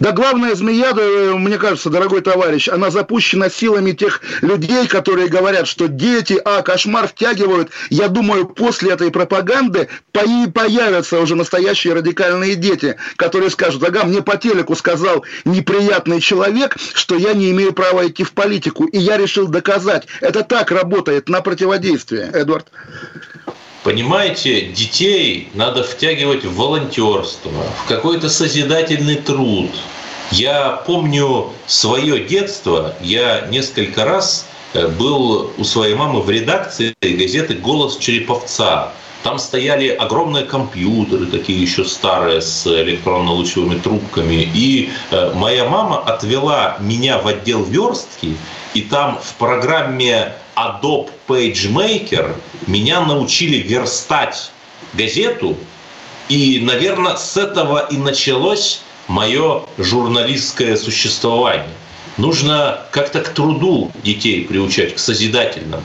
Да 0.00 0.12
главная 0.12 0.54
змея, 0.54 0.94
мне 0.94 1.58
кажется, 1.58 1.90
дорогой 1.90 2.20
товарищ, 2.20 2.68
она 2.68 2.90
запущена 2.90 3.50
силами 3.50 3.92
тех 3.92 4.20
людей, 4.40 4.86
которые 4.86 5.28
говорят, 5.28 5.66
что 5.66 5.88
дети, 5.88 6.40
а, 6.44 6.62
кошмар 6.62 7.08
втягивают. 7.08 7.70
Я 7.90 8.08
думаю, 8.08 8.46
после 8.46 8.92
этой 8.92 9.10
пропаганды 9.10 9.88
появятся 10.12 11.20
уже 11.20 11.36
настоящие 11.36 11.94
радикальные 11.94 12.54
дети, 12.54 12.96
которые 13.16 13.50
скажут, 13.50 13.82
ага, 13.84 14.04
мне 14.04 14.22
по 14.22 14.36
телеку 14.36 14.74
сказал 14.74 15.24
неприятный 15.44 16.20
человек, 16.20 16.76
что 16.94 17.16
я 17.16 17.32
не 17.34 17.50
имею 17.50 17.72
права 17.72 18.06
идти 18.06 18.24
в 18.24 18.32
политику, 18.32 18.84
и 18.84 18.98
я 18.98 19.16
решил 19.16 19.48
доказать. 19.48 20.06
Это 20.20 20.42
так 20.42 20.70
работает 20.70 21.28
на 21.28 21.40
противодействие, 21.40 22.30
Эдвард. 22.32 22.68
Понимаете, 23.84 24.62
детей 24.62 25.50
надо 25.52 25.84
втягивать 25.84 26.42
в 26.42 26.56
волонтерство, 26.56 27.52
в 27.84 27.86
какой-то 27.86 28.30
созидательный 28.30 29.16
труд. 29.16 29.70
Я 30.30 30.82
помню 30.86 31.52
свое 31.66 32.24
детство, 32.24 32.94
я 33.02 33.46
несколько 33.50 34.06
раз 34.06 34.46
э, 34.72 34.88
был 34.88 35.52
у 35.58 35.64
своей 35.64 35.94
мамы 35.94 36.22
в 36.22 36.30
редакции 36.30 36.94
газеты 37.02 37.54
«Голос 37.54 37.98
Череповца». 37.98 38.94
Там 39.24 39.38
стояли 39.38 39.88
огромные 39.88 40.44
компьютеры, 40.44 41.24
такие 41.24 41.60
еще 41.60 41.86
старые, 41.86 42.42
с 42.42 42.66
электронно-лучевыми 42.66 43.78
трубками. 43.78 44.46
И 44.54 44.90
э, 45.10 45.32
моя 45.34 45.66
мама 45.66 45.98
отвела 45.98 46.76
меня 46.78 47.16
в 47.16 47.26
отдел 47.26 47.64
верстки, 47.64 48.36
и 48.74 48.82
там 48.82 49.18
в 49.22 49.34
программе 49.36 50.34
Adobe 50.54 51.08
PageMaker 51.26 52.36
меня 52.66 53.00
научили 53.00 53.56
верстать 53.56 54.50
газету, 54.92 55.56
и, 56.28 56.60
наверное, 56.62 57.16
с 57.16 57.38
этого 57.38 57.86
и 57.90 57.96
началось 57.96 58.82
мое 59.08 59.62
журналистское 59.78 60.76
существование. 60.76 61.72
Нужно 62.18 62.80
как-то 62.90 63.22
к 63.22 63.30
труду 63.30 63.90
детей 64.02 64.44
приучать, 64.44 64.96
к 64.96 64.98
созидательному. 64.98 65.82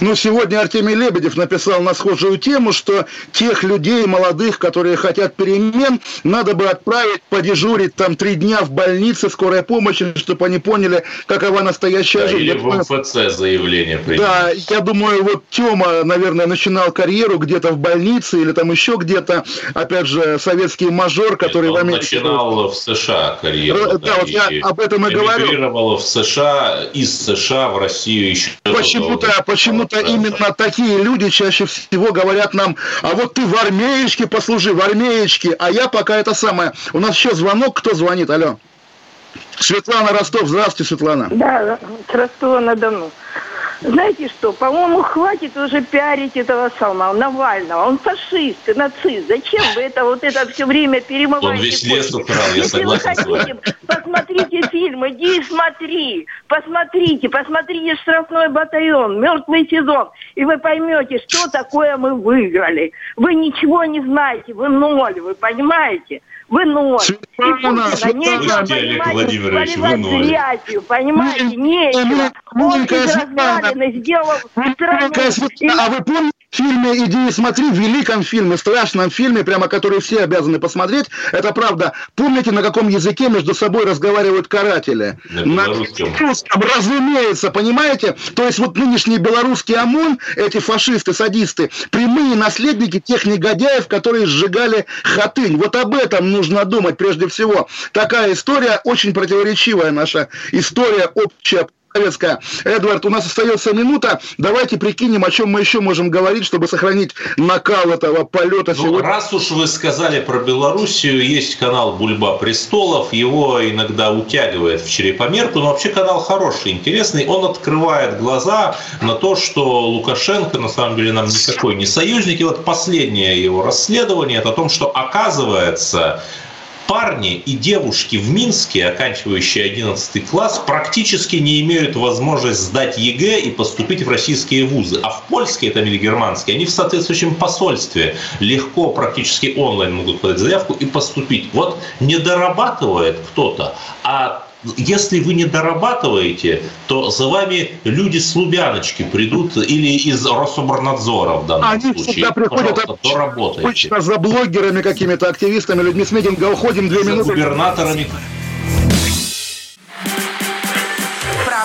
Но 0.00 0.14
сегодня 0.14 0.60
Артемий 0.60 0.94
Лебедев 0.94 1.36
написал 1.36 1.80
на 1.80 1.94
схожую 1.94 2.38
тему, 2.38 2.72
что 2.72 3.06
тех 3.32 3.62
людей 3.62 4.06
молодых, 4.06 4.58
которые 4.58 4.96
хотят 4.96 5.34
перемен, 5.34 6.00
надо 6.22 6.54
бы 6.54 6.66
отправить 6.66 7.22
подежурить 7.30 7.94
там 7.94 8.16
три 8.16 8.34
дня 8.34 8.60
в 8.62 8.70
больнице 8.70 9.28
скорой 9.28 9.62
помощи, 9.62 10.12
чтобы 10.16 10.46
они 10.46 10.58
поняли, 10.58 11.04
какова 11.26 11.62
настоящая 11.62 12.20
да, 12.20 12.28
жизнь. 12.28 12.44
Или 12.44 12.58
в 12.58 12.66
МФЦ 12.66 13.36
заявление 13.36 13.98
принять. 13.98 14.20
Да, 14.20 14.50
я 14.70 14.80
думаю, 14.80 15.24
вот 15.24 15.44
Тёма, 15.50 16.04
наверное, 16.04 16.46
начинал 16.46 16.92
карьеру 16.92 17.38
где-то 17.38 17.72
в 17.72 17.78
больнице 17.78 18.40
или 18.40 18.52
там 18.52 18.70
еще 18.70 18.96
где-то. 18.96 19.44
Опять 19.74 20.06
же, 20.06 20.38
советский 20.38 20.90
мажор, 20.90 21.36
который 21.36 21.70
Нет, 21.70 21.78
в 21.78 21.80
Америке... 21.80 22.16
начинал 22.16 22.68
в 22.68 22.74
США 22.74 23.38
карьеру. 23.40 23.98
Да, 23.98 23.98
да 23.98 24.14
вот 24.20 24.28
я 24.28 24.48
об 24.62 24.80
этом 24.80 25.06
и 25.06 25.14
говорю. 25.14 25.96
в 25.96 26.02
США, 26.02 26.84
из 26.92 27.24
США 27.24 27.68
в 27.68 27.78
Россию 27.78 28.30
еще. 28.30 28.50
Почему-то, 28.62 29.42
почему 29.46 29.63
почему-то 29.64 30.00
именно 30.00 30.52
такие 30.52 31.02
люди 31.02 31.30
чаще 31.30 31.64
всего 31.64 32.12
говорят 32.12 32.52
нам, 32.52 32.76
а 33.02 33.14
вот 33.14 33.34
ты 33.34 33.46
в 33.46 33.54
армеечке 33.54 34.26
послужи, 34.26 34.74
в 34.74 34.80
армеечке, 34.80 35.56
а 35.58 35.70
я 35.70 35.88
пока 35.88 36.16
это 36.16 36.34
самое. 36.34 36.72
У 36.92 37.00
нас 37.00 37.14
еще 37.14 37.34
звонок, 37.34 37.78
кто 37.78 37.94
звонит, 37.94 38.28
алло? 38.28 38.58
Светлана 39.58 40.12
Ростов, 40.12 40.48
здравствуйте, 40.48 40.88
Светлана. 40.88 41.28
Да, 41.30 41.78
Ростова-на-Дону. 42.12 43.10
Знаете 43.84 44.28
что, 44.28 44.54
по-моему, 44.54 45.02
хватит 45.02 45.54
уже 45.58 45.82
пиарить 45.82 46.36
этого 46.36 46.70
самого 46.78 47.12
Навального. 47.12 47.84
Он 47.84 47.98
фашист 47.98 48.66
и 48.66 48.72
нацист. 48.72 49.28
Зачем 49.28 49.62
вы 49.74 49.82
это 49.82 50.04
вот 50.04 50.24
это 50.24 50.48
все 50.48 50.64
время 50.64 51.02
перемываете? 51.02 51.46
Он 51.46 51.56
весь 51.56 51.84
лес 51.84 52.14
украл, 52.14 52.48
я 52.54 52.62
Если 52.62 52.82
вы 52.84 52.98
хотите, 52.98 53.58
посмотрите 53.86 54.62
фильм, 54.68 55.06
иди 55.06 55.38
и 55.38 55.42
смотри. 55.42 56.26
Посмотрите, 56.48 57.28
посмотрите 57.28 57.94
«Штрафной 57.96 58.48
батальон», 58.48 59.20
«Мертвый 59.20 59.68
сезон», 59.68 60.08
и 60.34 60.46
вы 60.46 60.56
поймете, 60.56 61.18
что 61.28 61.50
такое 61.50 61.98
мы 61.98 62.14
выиграли. 62.14 62.92
Вы 63.16 63.34
ничего 63.34 63.84
не 63.84 64.00
знаете, 64.00 64.54
вы 64.54 64.70
ноль, 64.70 65.20
вы 65.20 65.34
понимаете? 65.34 66.22
Вы 66.54 66.64
ноль. 66.66 67.00
Светлана, 67.00 67.88
и 67.88 67.96
Слушайте, 67.96 68.74
Олег 68.74 69.02
понимаете, 69.02 69.12
Владимирович, 69.12 69.76
вы 69.76 69.82
заливать 69.88 69.98
ноль. 69.98 70.22
грязью, 70.28 70.82
понимаете, 70.82 71.56
нечего. 71.56 72.32
Он 72.54 72.86
Светлана. 72.86 73.60
развалины 73.60 73.92
сделал 74.00 74.32
страну. 74.74 75.14
Светлана, 75.32 75.84
А 75.84 75.90
вы 75.90 76.04
помните 76.04 76.32
фильме 76.54 77.04
«Иди 77.04 77.28
и 77.28 77.32
смотри», 77.32 77.70
в 77.70 77.74
великом 77.74 78.22
фильме, 78.22 78.56
страшном 78.56 79.10
фильме, 79.10 79.42
прямо 79.44 79.68
который 79.68 80.00
все 80.00 80.20
обязаны 80.20 80.58
посмотреть, 80.58 81.06
это 81.32 81.52
правда. 81.52 81.92
Помните, 82.14 82.52
на 82.52 82.62
каком 82.62 82.88
языке 82.88 83.28
между 83.28 83.54
собой 83.54 83.84
разговаривают 83.84 84.48
каратели? 84.48 85.18
На 85.30 85.66
белорусском. 85.66 86.14
русском, 86.18 86.62
разумеется, 86.76 87.50
понимаете? 87.50 88.16
То 88.34 88.44
есть 88.44 88.58
вот 88.58 88.76
нынешний 88.76 89.18
белорусский 89.18 89.74
ОМОН, 89.74 90.18
эти 90.36 90.58
фашисты, 90.58 91.12
садисты, 91.12 91.70
прямые 91.90 92.36
наследники 92.36 93.00
тех 93.00 93.26
негодяев, 93.26 93.88
которые 93.88 94.26
сжигали 94.26 94.86
Хатынь. 95.02 95.56
Вот 95.56 95.74
об 95.76 95.94
этом 95.94 96.30
нужно 96.30 96.64
думать 96.64 96.96
прежде 96.96 97.28
всего. 97.28 97.68
Такая 97.92 98.32
история, 98.32 98.80
очень 98.84 99.12
противоречивая 99.12 99.90
наша 99.90 100.28
история 100.52 101.10
общая 101.14 101.66
советская. 101.96 102.40
Эдвард, 102.64 103.06
у 103.06 103.08
нас 103.08 103.24
остается 103.24 103.72
минута. 103.72 104.18
Давайте 104.36 104.76
прикинем, 104.76 105.24
о 105.24 105.30
чем 105.30 105.50
мы 105.50 105.60
еще 105.60 105.78
можем 105.78 106.10
говорить, 106.10 106.44
чтобы 106.44 106.66
сохранить 106.66 107.14
накал 107.36 107.88
этого 107.90 108.24
полета 108.24 108.74
Ну, 108.76 108.82
сегодня. 108.82 109.08
раз 109.08 109.32
уж 109.32 109.52
вы 109.52 109.68
сказали 109.68 110.18
про 110.20 110.40
Белоруссию, 110.40 111.24
есть 111.24 111.56
канал 111.56 111.92
«Бульба 111.92 112.38
престолов», 112.38 113.12
его 113.12 113.64
иногда 113.64 114.10
утягивает 114.10 114.80
в 114.80 114.90
черепомерку, 114.90 115.60
но 115.60 115.66
вообще 115.66 115.90
канал 115.90 116.18
хороший, 116.18 116.72
интересный, 116.72 117.26
он 117.26 117.44
открывает 117.44 118.18
глаза 118.18 118.76
на 119.00 119.14
то, 119.14 119.36
что 119.36 119.82
Лукашенко 119.82 120.58
на 120.58 120.68
самом 120.68 120.96
деле 120.96 121.12
нам 121.12 121.26
никакой 121.26 121.76
не 121.76 121.86
союзник, 121.86 122.40
и 122.40 122.44
вот 122.44 122.64
последнее 122.64 123.40
его 123.40 123.62
расследование, 123.62 124.40
это 124.40 124.48
о 124.48 124.52
том, 124.52 124.68
что 124.68 124.90
оказывается 124.90 126.24
парни 126.86 127.34
и 127.34 127.56
девушки 127.56 128.16
в 128.16 128.30
Минске, 128.30 128.86
оканчивающие 128.86 129.64
11 129.64 130.28
класс, 130.28 130.62
практически 130.66 131.36
не 131.36 131.60
имеют 131.62 131.96
возможность 131.96 132.60
сдать 132.60 132.98
ЕГЭ 132.98 133.40
и 133.40 133.50
поступить 133.50 134.02
в 134.02 134.08
российские 134.08 134.66
вузы. 134.66 135.00
А 135.02 135.10
в 135.10 135.22
польские 135.24 135.70
там 135.70 135.84
или 135.84 135.98
германские, 135.98 136.56
они 136.56 136.66
в 136.66 136.70
соответствующем 136.70 137.34
посольстве 137.34 138.16
легко, 138.40 138.90
практически 138.90 139.54
онлайн 139.56 139.94
могут 139.94 140.20
подать 140.20 140.38
заявку 140.38 140.74
и 140.74 140.86
поступить. 140.86 141.50
Вот 141.52 141.80
не 142.00 142.18
дорабатывает 142.18 143.18
кто-то, 143.32 143.74
а 144.02 144.43
если 144.76 145.20
вы 145.20 145.34
не 145.34 145.44
дорабатываете, 145.44 146.62
то 146.86 147.10
за 147.10 147.28
вами 147.28 147.72
люди 147.84 148.18
с 148.18 148.34
Лубяночки 148.34 149.02
придут 149.04 149.56
или 149.56 149.88
из 149.88 150.24
Рособорнадзора 150.26 151.38
в 151.38 151.46
данном 151.46 151.70
Они 151.70 151.80
случае. 151.82 152.04
всегда 152.04 152.30
приходят 152.32 152.74
Пожалуйста, 152.76 153.08
доработайте. 153.08 153.66
обычно 153.68 154.00
за 154.00 154.18
блогерами, 154.18 154.82
какими-то 154.82 155.28
активистами, 155.28 155.82
людьми 155.82 156.04
с 156.04 156.12
митинга 156.12 156.50
уходим 156.50 156.88
две 156.88 157.04
За 157.04 157.10
минуты. 157.12 157.30
губернаторами 157.30 158.06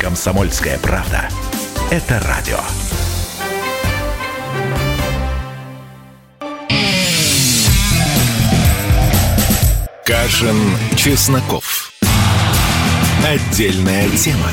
Комсомольская 0.00 0.78
правда. 0.78 1.28
Это 1.90 2.20
радио. 2.20 2.58
Кашин, 10.04 10.76
Чесноков. 10.96 11.92
Отдельная 13.24 14.08
тема. 14.10 14.50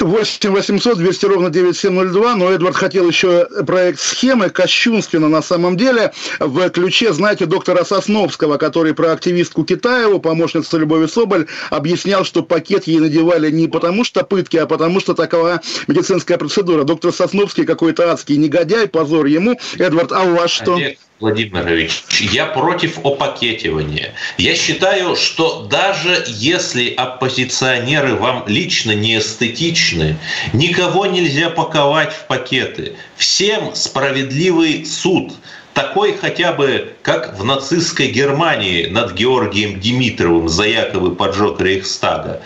8 0.00 0.50
800 0.50 0.98
200 0.98 1.26
ровно 1.26 1.50
9702, 1.50 2.36
но 2.36 2.50
Эдвард 2.52 2.76
хотел 2.76 3.08
еще 3.08 3.46
проект 3.66 4.00
схемы, 4.00 4.50
кощунственно 4.50 5.28
на 5.28 5.42
самом 5.42 5.76
деле, 5.76 6.12
в 6.38 6.68
ключе, 6.70 7.12
знаете, 7.12 7.46
доктора 7.46 7.84
Сосновского, 7.84 8.58
который 8.58 8.94
про 8.94 9.12
активистку 9.12 9.64
Китаеву, 9.64 10.20
помощницу 10.20 10.78
Любови 10.78 11.06
Соболь, 11.06 11.46
объяснял, 11.70 12.24
что 12.24 12.42
пакет 12.42 12.86
ей 12.86 12.98
надевали 12.98 13.50
не 13.50 13.68
потому 13.68 14.04
что 14.04 14.22
пытки, 14.22 14.58
а 14.58 14.66
потому 14.66 15.00
что 15.00 15.14
такова 15.14 15.62
медицинская 15.86 16.36
процедура. 16.36 16.84
Доктор 16.84 17.12
Сосновский 17.12 17.64
какой-то 17.64 18.10
адский 18.10 18.36
негодяй, 18.36 18.88
позор 18.88 19.26
ему. 19.26 19.58
Эдвард, 19.78 20.12
а 20.12 20.24
у 20.24 20.34
вас 20.34 20.50
что? 20.50 20.74
Олег 20.74 20.98
Владимирович, 21.18 22.02
я 22.20 22.44
против 22.44 22.98
опакетивания. 22.98 24.12
Я 24.36 24.54
считаю, 24.54 25.16
что 25.16 25.62
даже 25.62 26.22
если 26.28 26.90
оппозиционеры 26.90 28.16
вам 28.16 28.44
лично 28.46 28.92
не 28.92 29.18
эстетичны, 29.18 30.18
никого 30.52 31.06
нельзя 31.06 31.48
паковать 31.48 32.12
в 32.12 32.26
пакеты. 32.26 32.96
Всем 33.16 33.74
справедливый 33.74 34.84
суд. 34.84 35.32
Такой 35.72 36.14
хотя 36.14 36.52
бы, 36.52 36.92
как 37.00 37.38
в 37.38 37.44
нацистской 37.44 38.08
Германии 38.08 38.86
над 38.86 39.14
Георгием 39.14 39.80
Димитровым 39.80 40.50
за 40.50 40.64
якобы 40.64 41.14
поджог 41.14 41.58
Рейхстага. 41.62 42.42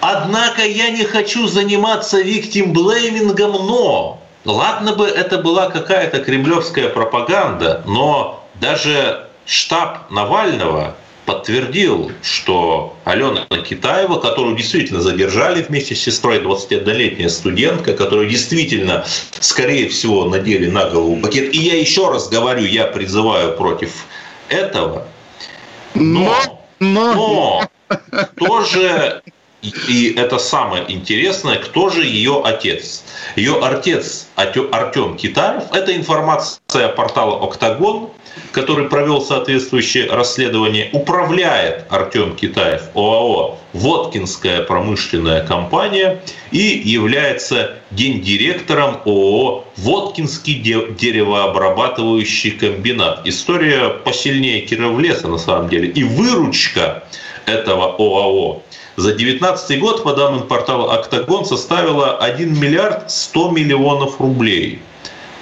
Однако 0.00 0.62
я 0.62 0.90
не 0.90 1.04
хочу 1.04 1.48
заниматься 1.48 2.20
виктимблеймингом, 2.20 3.52
но 3.52 4.20
Ладно 4.44 4.94
бы 4.94 5.06
это 5.06 5.38
была 5.38 5.70
какая-то 5.70 6.20
кремлевская 6.20 6.88
пропаганда, 6.88 7.82
но 7.86 8.42
даже 8.60 9.26
штаб 9.44 10.10
Навального 10.10 10.96
подтвердил, 11.26 12.10
что 12.22 12.96
Алена 13.04 13.46
Китаева, 13.46 14.18
которую 14.18 14.56
действительно 14.56 15.00
задержали 15.00 15.62
вместе 15.62 15.94
с 15.94 16.00
сестрой, 16.00 16.40
21-летняя 16.40 17.28
студентка, 17.28 17.92
которую 17.92 18.28
действительно, 18.28 19.04
скорее 19.38 19.88
всего, 19.88 20.24
надели 20.24 20.68
на 20.70 20.88
голову 20.88 21.16
пакет. 21.18 21.54
И 21.54 21.58
я 21.58 21.78
еще 21.78 22.10
раз 22.10 22.28
говорю, 22.28 22.64
я 22.64 22.86
призываю 22.86 23.56
против 23.56 24.06
этого. 24.48 25.06
Но, 25.94 26.34
но, 26.78 27.14
но 27.14 27.68
тоже 28.36 29.22
и, 29.62 30.14
это 30.16 30.38
самое 30.38 30.90
интересное, 30.90 31.56
кто 31.56 31.90
же 31.90 32.04
ее 32.04 32.42
отец. 32.44 33.04
Ее 33.36 33.58
отец 33.62 34.28
Артем 34.34 35.16
Китаев, 35.16 35.64
это 35.72 35.94
информация 35.94 36.88
портала 36.88 37.44
«Октагон», 37.44 38.10
который 38.52 38.88
провел 38.88 39.20
соответствующее 39.20 40.06
расследование, 40.06 40.88
управляет 40.92 41.84
Артем 41.90 42.36
Китаев 42.36 42.82
ОАО 42.94 43.58
«Воткинская 43.72 44.62
промышленная 44.62 45.46
компания» 45.46 46.22
и 46.50 46.80
является 46.84 47.76
гендиректором 47.90 49.00
ООО 49.04 49.64
«Воткинский 49.76 50.54
деревообрабатывающий 50.54 52.52
комбинат». 52.52 53.26
История 53.26 53.90
посильнее 53.90 54.62
Кировлеса 54.62 55.28
на 55.28 55.38
самом 55.38 55.68
деле. 55.68 55.88
И 55.88 56.02
выручка 56.02 57.04
этого 57.46 57.96
ОАО 57.98 58.62
за 58.96 59.14
2019 59.14 59.80
год, 59.80 60.02
по 60.02 60.12
данным 60.14 60.46
портала 60.46 60.94
«Октагон», 60.94 61.44
составила 61.44 62.18
1 62.18 62.58
миллиард 62.58 63.10
100 63.10 63.50
миллионов 63.52 64.20
рублей. 64.20 64.82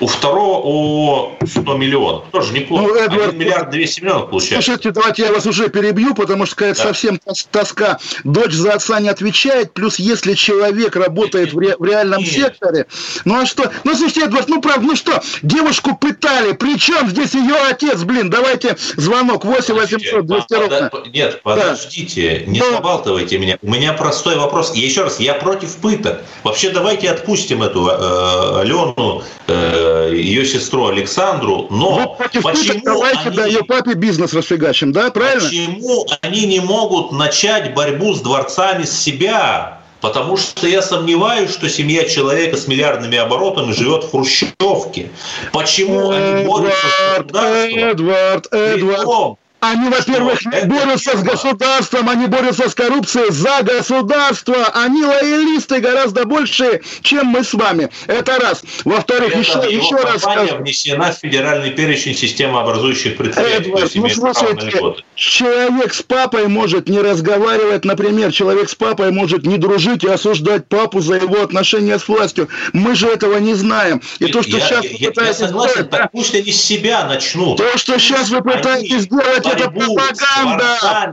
У 0.00 0.06
второго 0.06 0.58
ООО 0.58 1.36
100 1.44 1.76
миллионов. 1.76 2.24
Тоже 2.30 2.52
неплохо. 2.52 2.84
Ну, 2.84 2.94
Эдвард, 2.94 3.28
1 3.28 3.38
миллиард 3.38 3.70
200 3.70 4.00
миллионов 4.00 4.30
получается. 4.30 4.66
Слушайте, 4.66 4.90
давайте 4.92 5.22
я 5.22 5.32
вас 5.32 5.46
уже 5.46 5.68
перебью, 5.68 6.14
потому 6.14 6.46
что 6.46 6.56
какая-то 6.56 6.82
да. 6.82 6.88
совсем 6.88 7.20
тоска. 7.50 7.98
Дочь 8.24 8.52
за 8.52 8.74
отца 8.74 9.00
не 9.00 9.08
отвечает, 9.08 9.72
плюс 9.72 9.98
если 9.98 10.34
человек 10.34 10.96
работает 10.96 11.52
в, 11.52 11.58
ре, 11.58 11.76
в 11.78 11.84
реальном 11.84 12.20
Нет. 12.20 12.32
секторе, 12.32 12.86
ну 13.24 13.40
а 13.40 13.46
что? 13.46 13.70
Ну, 13.84 13.94
слушайте, 13.94 14.24
Эдвард, 14.24 14.48
ну 14.48 14.60
правда, 14.60 14.86
ну 14.86 14.96
что, 14.96 15.20
девушку 15.42 15.96
пытали, 15.96 16.52
при 16.52 16.78
чем 16.78 17.08
здесь 17.08 17.34
ее 17.34 17.56
отец, 17.68 18.02
блин, 18.02 18.30
давайте 18.30 18.76
звонок 18.96 19.44
8 19.44 19.74
800 19.74 20.26
200 20.26 20.54
ровно. 20.54 20.90
Нет, 21.12 21.42
подождите, 21.42 22.42
да. 22.44 22.50
не 22.50 22.60
Но... 22.60 22.70
забалтывайте 22.72 23.38
меня. 23.38 23.58
У 23.62 23.70
меня 23.70 23.92
простой 23.92 24.36
вопрос. 24.36 24.74
Еще 24.74 25.02
раз, 25.02 25.20
я 25.20 25.34
против 25.34 25.76
пыток. 25.76 26.22
Вообще 26.44 26.70
давайте 26.70 27.10
отпустим 27.10 27.62
эту 27.62 27.88
э, 27.88 28.60
Алену 28.60 29.22
э, 29.46 29.87
ее 30.12 30.44
сестру 30.44 30.86
Александру, 30.86 31.66
но 31.70 32.16
Вы 32.18 32.42
почему 32.42 32.80
давайте, 32.84 33.20
они... 33.28 33.36
да, 33.36 33.46
ее 33.46 33.64
папе 33.64 33.94
бизнес 33.94 34.32
расфигачим, 34.32 34.92
да, 34.92 35.10
правильно? 35.10 35.48
Почему 35.48 36.06
они 36.22 36.46
не 36.46 36.60
могут 36.60 37.12
начать 37.12 37.74
борьбу 37.74 38.14
с 38.14 38.20
дворцами 38.20 38.84
с 38.84 38.92
себя? 38.92 39.78
Потому 40.00 40.36
что 40.36 40.68
я 40.68 40.80
сомневаюсь, 40.80 41.50
что 41.50 41.68
семья 41.68 42.04
человека 42.04 42.56
с 42.56 42.68
миллиардными 42.68 43.18
оборотами 43.18 43.72
живет 43.72 44.04
в 44.04 44.10
хрущевке. 44.12 45.10
Почему 45.52 46.12
Эдвард, 46.12 46.36
они 46.36 46.46
борются 46.46 46.86
с 46.86 47.18
государством? 47.18 47.78
Эдвард, 47.78 48.52
Эдвард. 48.52 49.38
Они, 49.60 49.88
во-первых, 49.88 50.44
не 50.46 50.64
борются 50.66 51.18
с 51.18 51.22
государством, 51.22 52.08
они 52.08 52.26
борются 52.26 52.68
с 52.68 52.74
коррупцией 52.74 53.32
за 53.32 53.62
государство. 53.62 54.54
Они 54.74 55.02
лоялисты 55.02 55.80
гораздо 55.80 56.24
больше, 56.24 56.80
чем 57.02 57.26
мы 57.26 57.42
с 57.42 57.54
вами. 57.54 57.88
Это 58.06 58.38
раз. 58.38 58.62
Во-вторых, 58.84 59.34
еще, 59.34 59.58
еще 59.68 59.96
раз 59.96 60.22
скажу. 60.22 60.56
внесена 60.56 61.12
в 61.12 61.18
федеральный 61.18 61.70
перечень 61.70 62.14
системы 62.14 62.60
образующих 62.60 63.16
предприятий. 63.16 63.70
Эдвард, 63.70 63.94
ну, 63.96 64.08
слушайте, 64.08 65.02
человек 65.18 65.92
с 65.92 66.02
папой 66.02 66.46
может 66.46 66.88
не 66.88 67.00
разговаривать, 67.00 67.84
например, 67.84 68.32
человек 68.32 68.70
с 68.70 68.74
папой 68.74 69.10
может 69.10 69.44
не 69.44 69.58
дружить 69.58 70.04
и 70.04 70.08
осуждать 70.08 70.68
папу 70.68 71.00
за 71.00 71.16
его 71.16 71.42
отношения 71.42 71.98
с 71.98 72.06
властью. 72.06 72.48
Мы 72.72 72.94
же 72.94 73.08
этого 73.08 73.38
не 73.38 73.54
знаем. 73.54 74.00
И 74.20 74.26
я, 74.26 74.32
то, 74.32 74.42
что 74.42 74.58
я, 74.58 74.60
сейчас 74.60 74.84
я, 74.84 74.90
вы 74.90 75.06
пытаетесь 75.08 75.40
я 75.40 75.46
согласен, 75.46 75.72
сделать... 75.72 75.90
Так 75.90 76.12
пусть 76.12 76.34
они 76.34 76.52
с 76.52 76.62
себя 76.62 77.04
начнут. 77.04 77.58
То, 77.58 77.76
что 77.76 77.98
сейчас 77.98 78.30
вы 78.30 78.42
пытаетесь 78.42 78.92
они... 78.92 79.00
сделать 79.00 79.46
это 79.46 79.70
пропаганда. 79.70 81.12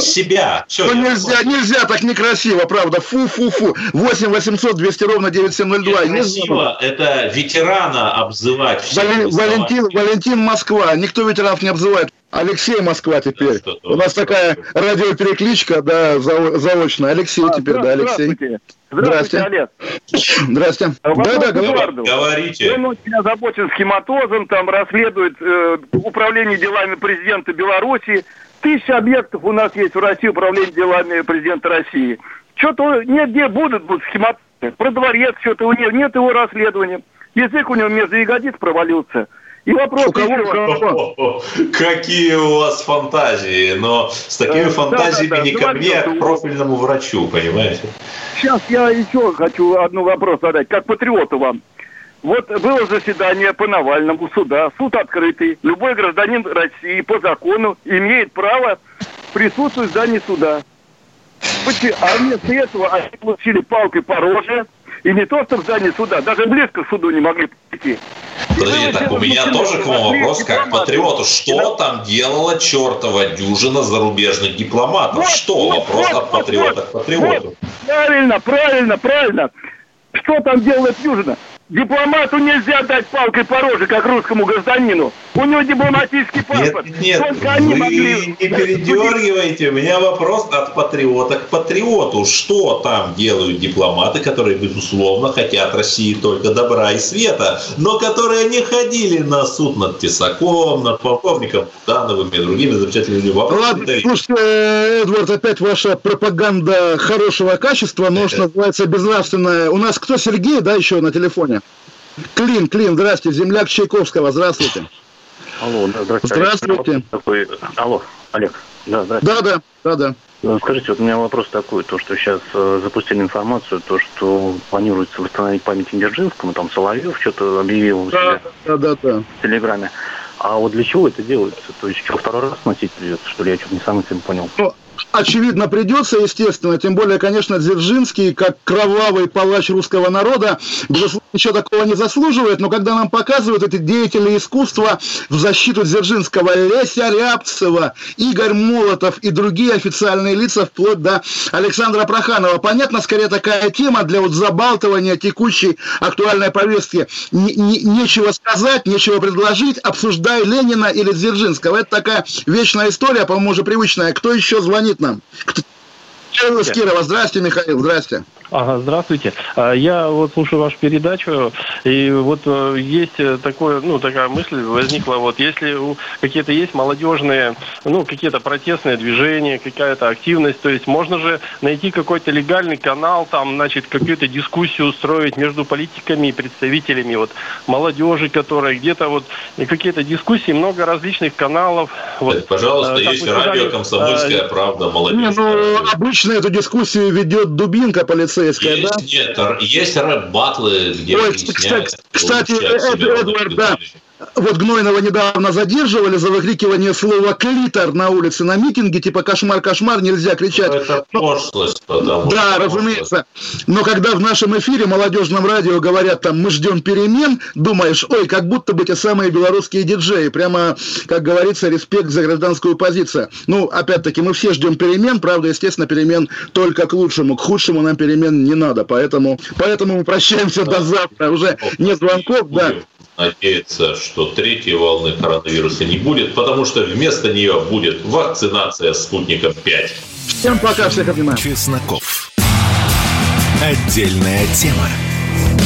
С 0.00 0.12
себя. 0.12 0.64
Все, 0.66 0.84
ну, 0.84 0.94
нельзя, 0.94 1.42
нельзя 1.44 1.84
так 1.84 2.02
некрасиво, 2.02 2.64
правда. 2.64 3.00
Фу-фу-фу. 3.00 3.76
8 3.92 4.28
800 4.28 4.76
200 4.76 5.04
ровно 5.04 5.30
9702. 5.30 6.04
Некрасиво. 6.06 6.76
Это 6.80 7.30
ветерана 7.32 8.14
обзывать. 8.14 8.82
Валентин, 8.94 9.88
Валентин 9.92 10.38
Москва. 10.38 10.96
Никто 10.96 11.22
ветеранов 11.28 11.62
не 11.62 11.67
обзывает. 11.68 12.12
Алексей 12.30 12.80
Москва 12.82 13.20
теперь. 13.20 13.60
Да, 13.64 13.72
У 13.84 13.96
нас 13.96 14.12
такая 14.12 14.56
радиоперекличка, 14.74 15.80
да, 15.80 16.18
заочная. 16.18 17.12
Алексей 17.12 17.44
а, 17.44 17.50
теперь, 17.50 17.76
да, 17.76 17.92
Алексей. 17.92 18.26
Здравствуйте. 18.26 18.60
Здравствуйте, 18.90 19.46
Олег. 19.46 19.70
Здравствуйте. 20.06 20.94
Да, 21.02 21.38
да, 21.38 21.52
говорите. 21.52 21.92
говорите. 21.92 22.74
Он 22.74 22.86
очень 22.86 23.14
озабочен 23.14 23.70
схематозом, 23.70 24.46
там 24.46 24.68
расследует 24.68 25.36
э, 25.40 25.78
управление 25.92 26.58
делами 26.58 26.94
президента 26.96 27.52
Беларуси. 27.52 28.24
Тысяча 28.60 28.98
объектов 28.98 29.44
у 29.44 29.52
нас 29.52 29.74
есть 29.74 29.94
в 29.94 29.98
России 29.98 30.28
управление 30.28 30.72
делами 30.72 31.20
президента 31.22 31.68
России. 31.68 32.18
Что-то 32.56 33.02
нет, 33.04 33.30
где 33.30 33.48
будут, 33.48 33.84
будут 33.84 34.02
схематозы. 34.04 34.42
Про 34.76 34.90
дворец 34.90 35.34
что-то 35.40 35.66
у 35.66 35.72
него 35.72 35.90
нет 35.92 36.14
его 36.14 36.32
расследования. 36.32 37.00
Язык 37.34 37.70
у 37.70 37.74
него 37.74 37.88
между 37.88 38.16
ягодиц 38.16 38.54
провалился. 38.58 39.28
И 39.68 39.72
вопрос 39.74 40.06
у 40.06 40.12
кого, 40.12 40.32
еще... 40.32 41.72
Какие 41.72 42.36
у 42.36 42.60
вас 42.60 42.80
фантазии, 42.80 43.74
но 43.74 44.08
с 44.08 44.38
такими 44.38 44.62
э, 44.62 44.70
фантазиями 44.70 45.28
да, 45.28 45.36
да, 45.36 45.42
да. 45.42 45.44
не 45.44 45.52
ко 45.52 45.72
мне, 45.74 46.00
а 46.00 46.10
к 46.10 46.18
профильному 46.18 46.76
врачу, 46.76 47.28
понимаете? 47.28 47.82
Сейчас 48.40 48.62
я 48.70 48.88
еще 48.88 49.34
хочу 49.34 49.76
одну 49.76 50.04
вопрос 50.04 50.40
задать, 50.40 50.68
как 50.68 50.86
патриоту 50.86 51.38
вам. 51.38 51.60
Вот 52.22 52.48
было 52.48 52.86
заседание 52.86 53.52
по 53.52 53.66
Навальному 53.66 54.30
суда, 54.34 54.70
суд 54.78 54.96
открытый. 54.96 55.58
Любой 55.62 55.94
гражданин 55.94 56.46
России 56.46 57.02
по 57.02 57.20
закону 57.20 57.76
имеет 57.84 58.32
право 58.32 58.78
присутствовать 59.34 59.90
в 59.90 59.92
здании 59.92 60.22
суда. 60.26 60.62
А 62.00 62.16
вместо 62.16 62.54
этого 62.54 62.88
они 62.88 63.10
получили 63.20 63.60
палкой 63.60 64.00
по 64.00 64.16
роже, 64.16 64.64
и 65.04 65.12
не 65.12 65.26
то, 65.26 65.44
что 65.44 65.56
в 65.56 65.62
здании 65.62 65.92
суда, 65.96 66.20
даже 66.20 66.46
близко 66.46 66.84
к 66.84 66.88
суду 66.88 67.10
не 67.10 67.20
могли 67.20 67.48
прийти. 67.70 67.98
Подожди, 68.48 68.92
так 68.92 69.12
у 69.12 69.18
меня 69.18 69.46
тоже 69.52 69.82
к 69.82 69.86
вам 69.86 70.14
вопрос, 70.14 70.44
как 70.44 70.70
патриоту. 70.70 71.24
Что 71.24 71.76
там 71.76 72.02
делала 72.04 72.58
чертова 72.58 73.26
дюжина 73.26 73.82
зарубежных 73.82 74.56
дипломатов? 74.56 75.16
Вот, 75.16 75.28
что? 75.28 75.54
Вот, 75.54 75.78
вопрос 75.78 76.12
вот, 76.12 76.22
от 76.22 76.30
патриота 76.30 76.80
вот, 76.80 76.88
к 76.88 76.92
патриоту. 76.92 77.54
правильно, 77.86 78.40
правильно, 78.40 78.98
правильно. 78.98 79.50
Что 80.12 80.40
там 80.40 80.60
делает 80.60 80.96
дюжина? 81.02 81.36
Дипломату 81.70 82.38
нельзя 82.38 82.82
дать 82.82 83.06
палкой 83.08 83.44
по 83.44 83.60
роже, 83.60 83.86
как 83.86 84.06
русскому 84.06 84.46
гражданину. 84.46 85.12
У 85.34 85.44
него 85.44 85.60
дипломатический 85.60 86.42
паспорт. 86.42 86.86
Нет, 86.86 87.00
нет, 87.00 87.22
Только 87.22 87.52
они 87.52 87.74
вы 87.74 87.78
могли... 87.78 88.26
не 88.26 88.48
передергивайте. 88.48 89.68
У 89.68 89.72
меня 89.72 90.00
вопрос 90.00 90.48
от 90.50 90.74
патриота 90.74 91.36
к 91.36 91.48
патриоту. 91.48 92.24
Что 92.24 92.80
там 92.80 93.14
делают 93.14 93.60
дипломаты, 93.60 94.20
которые, 94.20 94.56
безусловно, 94.56 95.30
хотят 95.30 95.74
России 95.74 96.14
только 96.14 96.54
добра 96.54 96.92
и 96.92 96.98
света, 96.98 97.60
но 97.76 97.98
которые 97.98 98.48
не 98.48 98.62
ходили 98.62 99.18
на 99.18 99.44
суд 99.44 99.76
над 99.76 99.98
Тесаком, 99.98 100.82
над 100.84 101.00
полковником 101.02 101.66
Дановым 101.86 102.30
и 102.30 102.38
другими 102.38 102.72
замечательными 102.72 103.20
людьми. 103.20 103.40
Ладно, 103.40 103.86
слушайте, 104.00 105.02
Эдвард, 105.02 105.30
опять 105.30 105.60
ваша 105.60 105.96
пропаганда 105.96 106.96
хорошего 106.96 107.56
качества, 107.56 108.08
но, 108.08 108.26
что 108.26 108.38
называется, 108.44 108.86
безнравственная. 108.86 109.70
У 109.70 109.76
нас 109.76 109.98
кто, 109.98 110.16
Сергей, 110.16 110.62
да, 110.62 110.74
еще 110.74 111.02
на 111.02 111.12
телефоне? 111.12 111.57
Клин, 112.34 112.68
Клин, 112.68 112.94
здравствуйте, 112.94 113.38
земляк 113.38 113.68
Чайковского, 113.68 114.32
здравствуйте. 114.32 114.88
Алло, 115.60 115.88
да, 115.88 116.04
здравствуйте. 116.04 116.34
Здравствуйте. 116.34 117.02
Такой... 117.10 117.48
Алло, 117.76 118.02
Олег. 118.32 118.52
Да, 118.86 119.04
здравствуйте. 119.04 119.42
Да, 119.42 119.42
да, 119.42 119.96
да, 119.96 120.14
да. 120.42 120.58
Скажите, 120.58 120.92
вот 120.92 121.00
у 121.00 121.02
меня 121.02 121.18
вопрос 121.18 121.48
такой, 121.50 121.82
то, 121.82 121.98
что 121.98 122.16
сейчас 122.16 122.40
э, 122.54 122.80
запустили 122.82 123.20
информацию, 123.20 123.80
то, 123.80 123.98
что 123.98 124.54
планируется 124.70 125.20
восстановить 125.20 125.62
память 125.62 125.88
Дзержинскому, 125.90 126.52
там 126.52 126.70
Соловьев 126.70 127.18
что-то 127.20 127.58
объявил 127.58 128.06
да, 128.06 128.40
да, 128.64 128.76
да, 128.76 128.96
да. 129.02 129.18
в 129.18 129.42
Телеграме. 129.42 129.90
А 130.38 130.56
вот 130.56 130.70
для 130.72 130.84
чего 130.84 131.08
это 131.08 131.22
делается? 131.22 131.72
То 131.80 131.88
есть, 131.88 132.04
что, 132.04 132.16
второй 132.16 132.42
раз 132.42 132.58
носить 132.64 132.92
придется, 132.92 133.28
что 133.28 133.42
ли? 133.42 133.50
Я 133.50 133.58
что-то 133.58 133.74
не 133.74 133.80
сам 133.80 133.98
этим 133.98 134.20
понял. 134.20 134.48
Ну, 134.56 134.72
очевидно, 135.12 135.68
придется, 135.68 136.18
естественно. 136.18 136.78
Тем 136.78 136.94
более, 136.94 137.18
конечно, 137.18 137.58
Дзержинский, 137.58 138.34
как 138.34 138.56
кровавый 138.64 139.28
палач 139.28 139.70
русского 139.70 140.08
народа, 140.10 140.58
безусловно, 140.88 141.26
ничего 141.32 141.52
такого 141.54 141.84
не 141.84 141.94
заслуживает. 141.94 142.60
Но 142.60 142.70
когда 142.70 142.94
нам 142.94 143.10
показывают 143.10 143.62
эти 143.62 143.76
деятели 143.76 144.36
искусства 144.36 144.98
в 145.28 145.38
защиту 145.38 145.84
Дзержинского, 145.84 146.54
Леся 146.56 147.10
Рябцева, 147.10 147.94
Игорь 148.16 148.54
Молотов 148.54 149.18
и 149.18 149.30
другие 149.30 149.74
официальные 149.74 150.34
лица, 150.34 150.66
вплоть 150.66 151.02
до 151.02 151.22
Александра 151.52 152.04
Проханова, 152.04 152.58
понятно, 152.58 153.00
скорее 153.00 153.28
такая 153.28 153.70
тема 153.70 154.02
для 154.04 154.20
вот 154.20 154.32
забалтывания 154.32 155.16
текущей 155.16 155.78
актуальной 156.00 156.50
повестки. 156.50 157.06
Н- 157.32 157.46
нечего 157.46 158.32
сказать, 158.32 158.86
нечего 158.86 159.20
предложить, 159.20 159.78
обсуждай 159.78 160.44
Ленина 160.44 160.86
или 160.86 161.12
Дзержинского. 161.12 161.78
Это 161.78 161.90
такая 161.90 162.24
вечная 162.46 162.88
история, 162.88 163.26
по-моему, 163.26 163.50
уже 163.50 163.62
привычная. 163.62 164.12
Кто 164.12 164.32
еще 164.32 164.60
звонит 164.60 164.87
звонит 164.88 165.00
нам. 165.00 165.22
Михаил 166.32 166.58
из 166.60 166.70
Кирова. 166.70 167.02
Здрасте, 167.02 167.40
Михаил, 167.40 167.80
здрасте. 167.80 168.24
Ага, 168.50 168.78
здравствуйте. 168.78 169.34
А, 169.56 169.72
я 169.72 170.08
вот 170.08 170.32
слушаю 170.32 170.62
вашу 170.62 170.76
передачу, 170.78 171.52
и 171.84 172.10
вот 172.10 172.40
э, 172.46 172.76
есть 172.78 173.42
такое, 173.42 173.82
ну, 173.82 173.98
такая 173.98 174.28
мысль 174.28 174.62
возникла, 174.62 175.16
вот 175.16 175.38
если 175.38 175.76
какие-то 176.22 176.52
есть 176.52 176.72
молодежные, 176.72 177.56
ну, 177.84 178.06
какие-то 178.06 178.40
протестные 178.40 178.96
движения, 178.96 179.58
какая-то 179.58 180.08
активность, 180.08 180.62
то 180.62 180.70
есть 180.70 180.86
можно 180.86 181.18
же 181.18 181.40
найти 181.60 181.90
какой-то 181.90 182.30
легальный 182.30 182.78
канал, 182.78 183.28
там, 183.30 183.56
значит, 183.56 183.86
какую-то 183.86 184.26
дискуссию 184.26 184.88
устроить 184.88 185.36
между 185.36 185.66
политиками 185.66 186.28
и 186.28 186.32
представителями 186.32 187.16
вот 187.16 187.30
молодежи, 187.66 188.30
которая 188.30 188.74
где-то 188.76 189.08
вот 189.08 189.24
какие-то 189.66 190.02
дискуссии, 190.02 190.52
много 190.52 190.86
различных 190.86 191.36
каналов. 191.36 191.90
Вот, 192.20 192.46
Пожалуйста, 192.46 192.96
э, 192.96 193.12
есть 193.12 193.28
радио 193.28 193.70
«Комсомольская 193.70 194.46
а, 194.46 194.48
правда», 194.48 194.88
молодежь. 194.88 195.20
Не, 195.20 195.30
ну, 195.30 195.76
обычно 195.92 196.32
эту 196.32 196.48
дискуссию 196.48 197.12
ведет 197.12 197.54
Дубинка, 197.54 198.06
полицейский 198.06 198.37
полицейская, 198.38 198.76
есть, 198.76 199.34
да? 199.36 199.52
Нет, 199.52 199.62
есть 199.62 199.96
рэп-батлы, 199.96 200.92
где 200.92 201.16
Ой, 201.16 201.32
кстати, 201.34 201.96
кстати 202.12 202.52
Эд, 202.52 203.00
Эдвард, 203.00 203.54
да. 203.54 203.78
Вот 204.34 204.56
Гнойного 204.56 204.98
недавно 204.98 205.52
задерживали 205.52 206.16
за 206.16 206.30
выкрикивание 206.30 206.94
слова 206.94 207.34
«клитор» 207.34 207.92
на 207.92 208.10
улице 208.10 208.44
на 208.44 208.56
митинге, 208.56 209.00
типа 209.00 209.22
«кошмар, 209.22 209.60
кошмар», 209.60 210.02
нельзя 210.02 210.34
кричать. 210.34 210.74
Это 210.74 211.04
пошлость, 211.12 211.82
потому 211.86 212.30
Да, 212.30 212.54
что 212.54 212.64
разумеется. 212.64 213.26
Но 213.66 213.82
когда 213.82 214.12
в 214.12 214.20
нашем 214.20 214.56
эфире 214.58 214.86
молодежном 214.86 215.46
радио 215.46 215.80
говорят 215.80 216.22
там 216.22 216.40
«мы 216.40 216.50
ждем 216.50 216.80
перемен», 216.80 217.40
думаешь, 217.54 218.04
ой, 218.08 218.26
как 218.26 218.48
будто 218.48 218.72
бы 218.72 218.84
те 218.84 218.96
самые 218.96 219.30
белорусские 219.30 219.84
диджеи. 219.84 220.28
Прямо, 220.28 220.76
как 221.06 221.22
говорится, 221.22 221.68
респект 221.68 222.10
за 222.10 222.22
гражданскую 222.22 222.76
позицию. 222.76 223.28
Ну, 223.46 223.66
опять-таки, 223.66 224.20
мы 224.20 224.32
все 224.32 224.52
ждем 224.52 224.76
перемен, 224.76 225.20
правда, 225.20 225.48
естественно, 225.48 225.86
перемен 225.86 226.28
только 226.52 226.86
к 226.86 226.92
лучшему. 226.92 227.36
К 227.36 227.40
худшему 227.40 227.82
нам 227.82 227.96
перемен 227.96 228.44
не 228.44 228.54
надо, 228.54 228.84
поэтому, 228.84 229.38
поэтому 229.56 229.96
мы 229.98 230.04
прощаемся 230.04 230.64
до 230.64 230.82
завтра. 230.82 231.30
Уже 231.30 231.56
нет 231.78 231.98
звонков, 231.98 232.50
да. 232.50 232.72
Надеяться, 233.18 233.96
что 233.96 234.26
третьей 234.26 234.74
волны 234.74 235.12
коронавируса 235.12 235.84
не 235.84 235.98
будет, 235.98 236.34
потому 236.34 236.64
что 236.64 236.84
вместо 236.84 237.32
нее 237.32 237.60
будет 237.68 238.04
вакцинация 238.04 238.92
спутником 238.94 239.52
5. 239.52 239.92
Всем 240.28 240.58
пока, 240.58 240.88
всех 240.88 241.08
обнимаю. 241.08 241.36
Чесноков. 241.36 242.30
Отдельная 243.60 244.46
тема. 244.54 244.88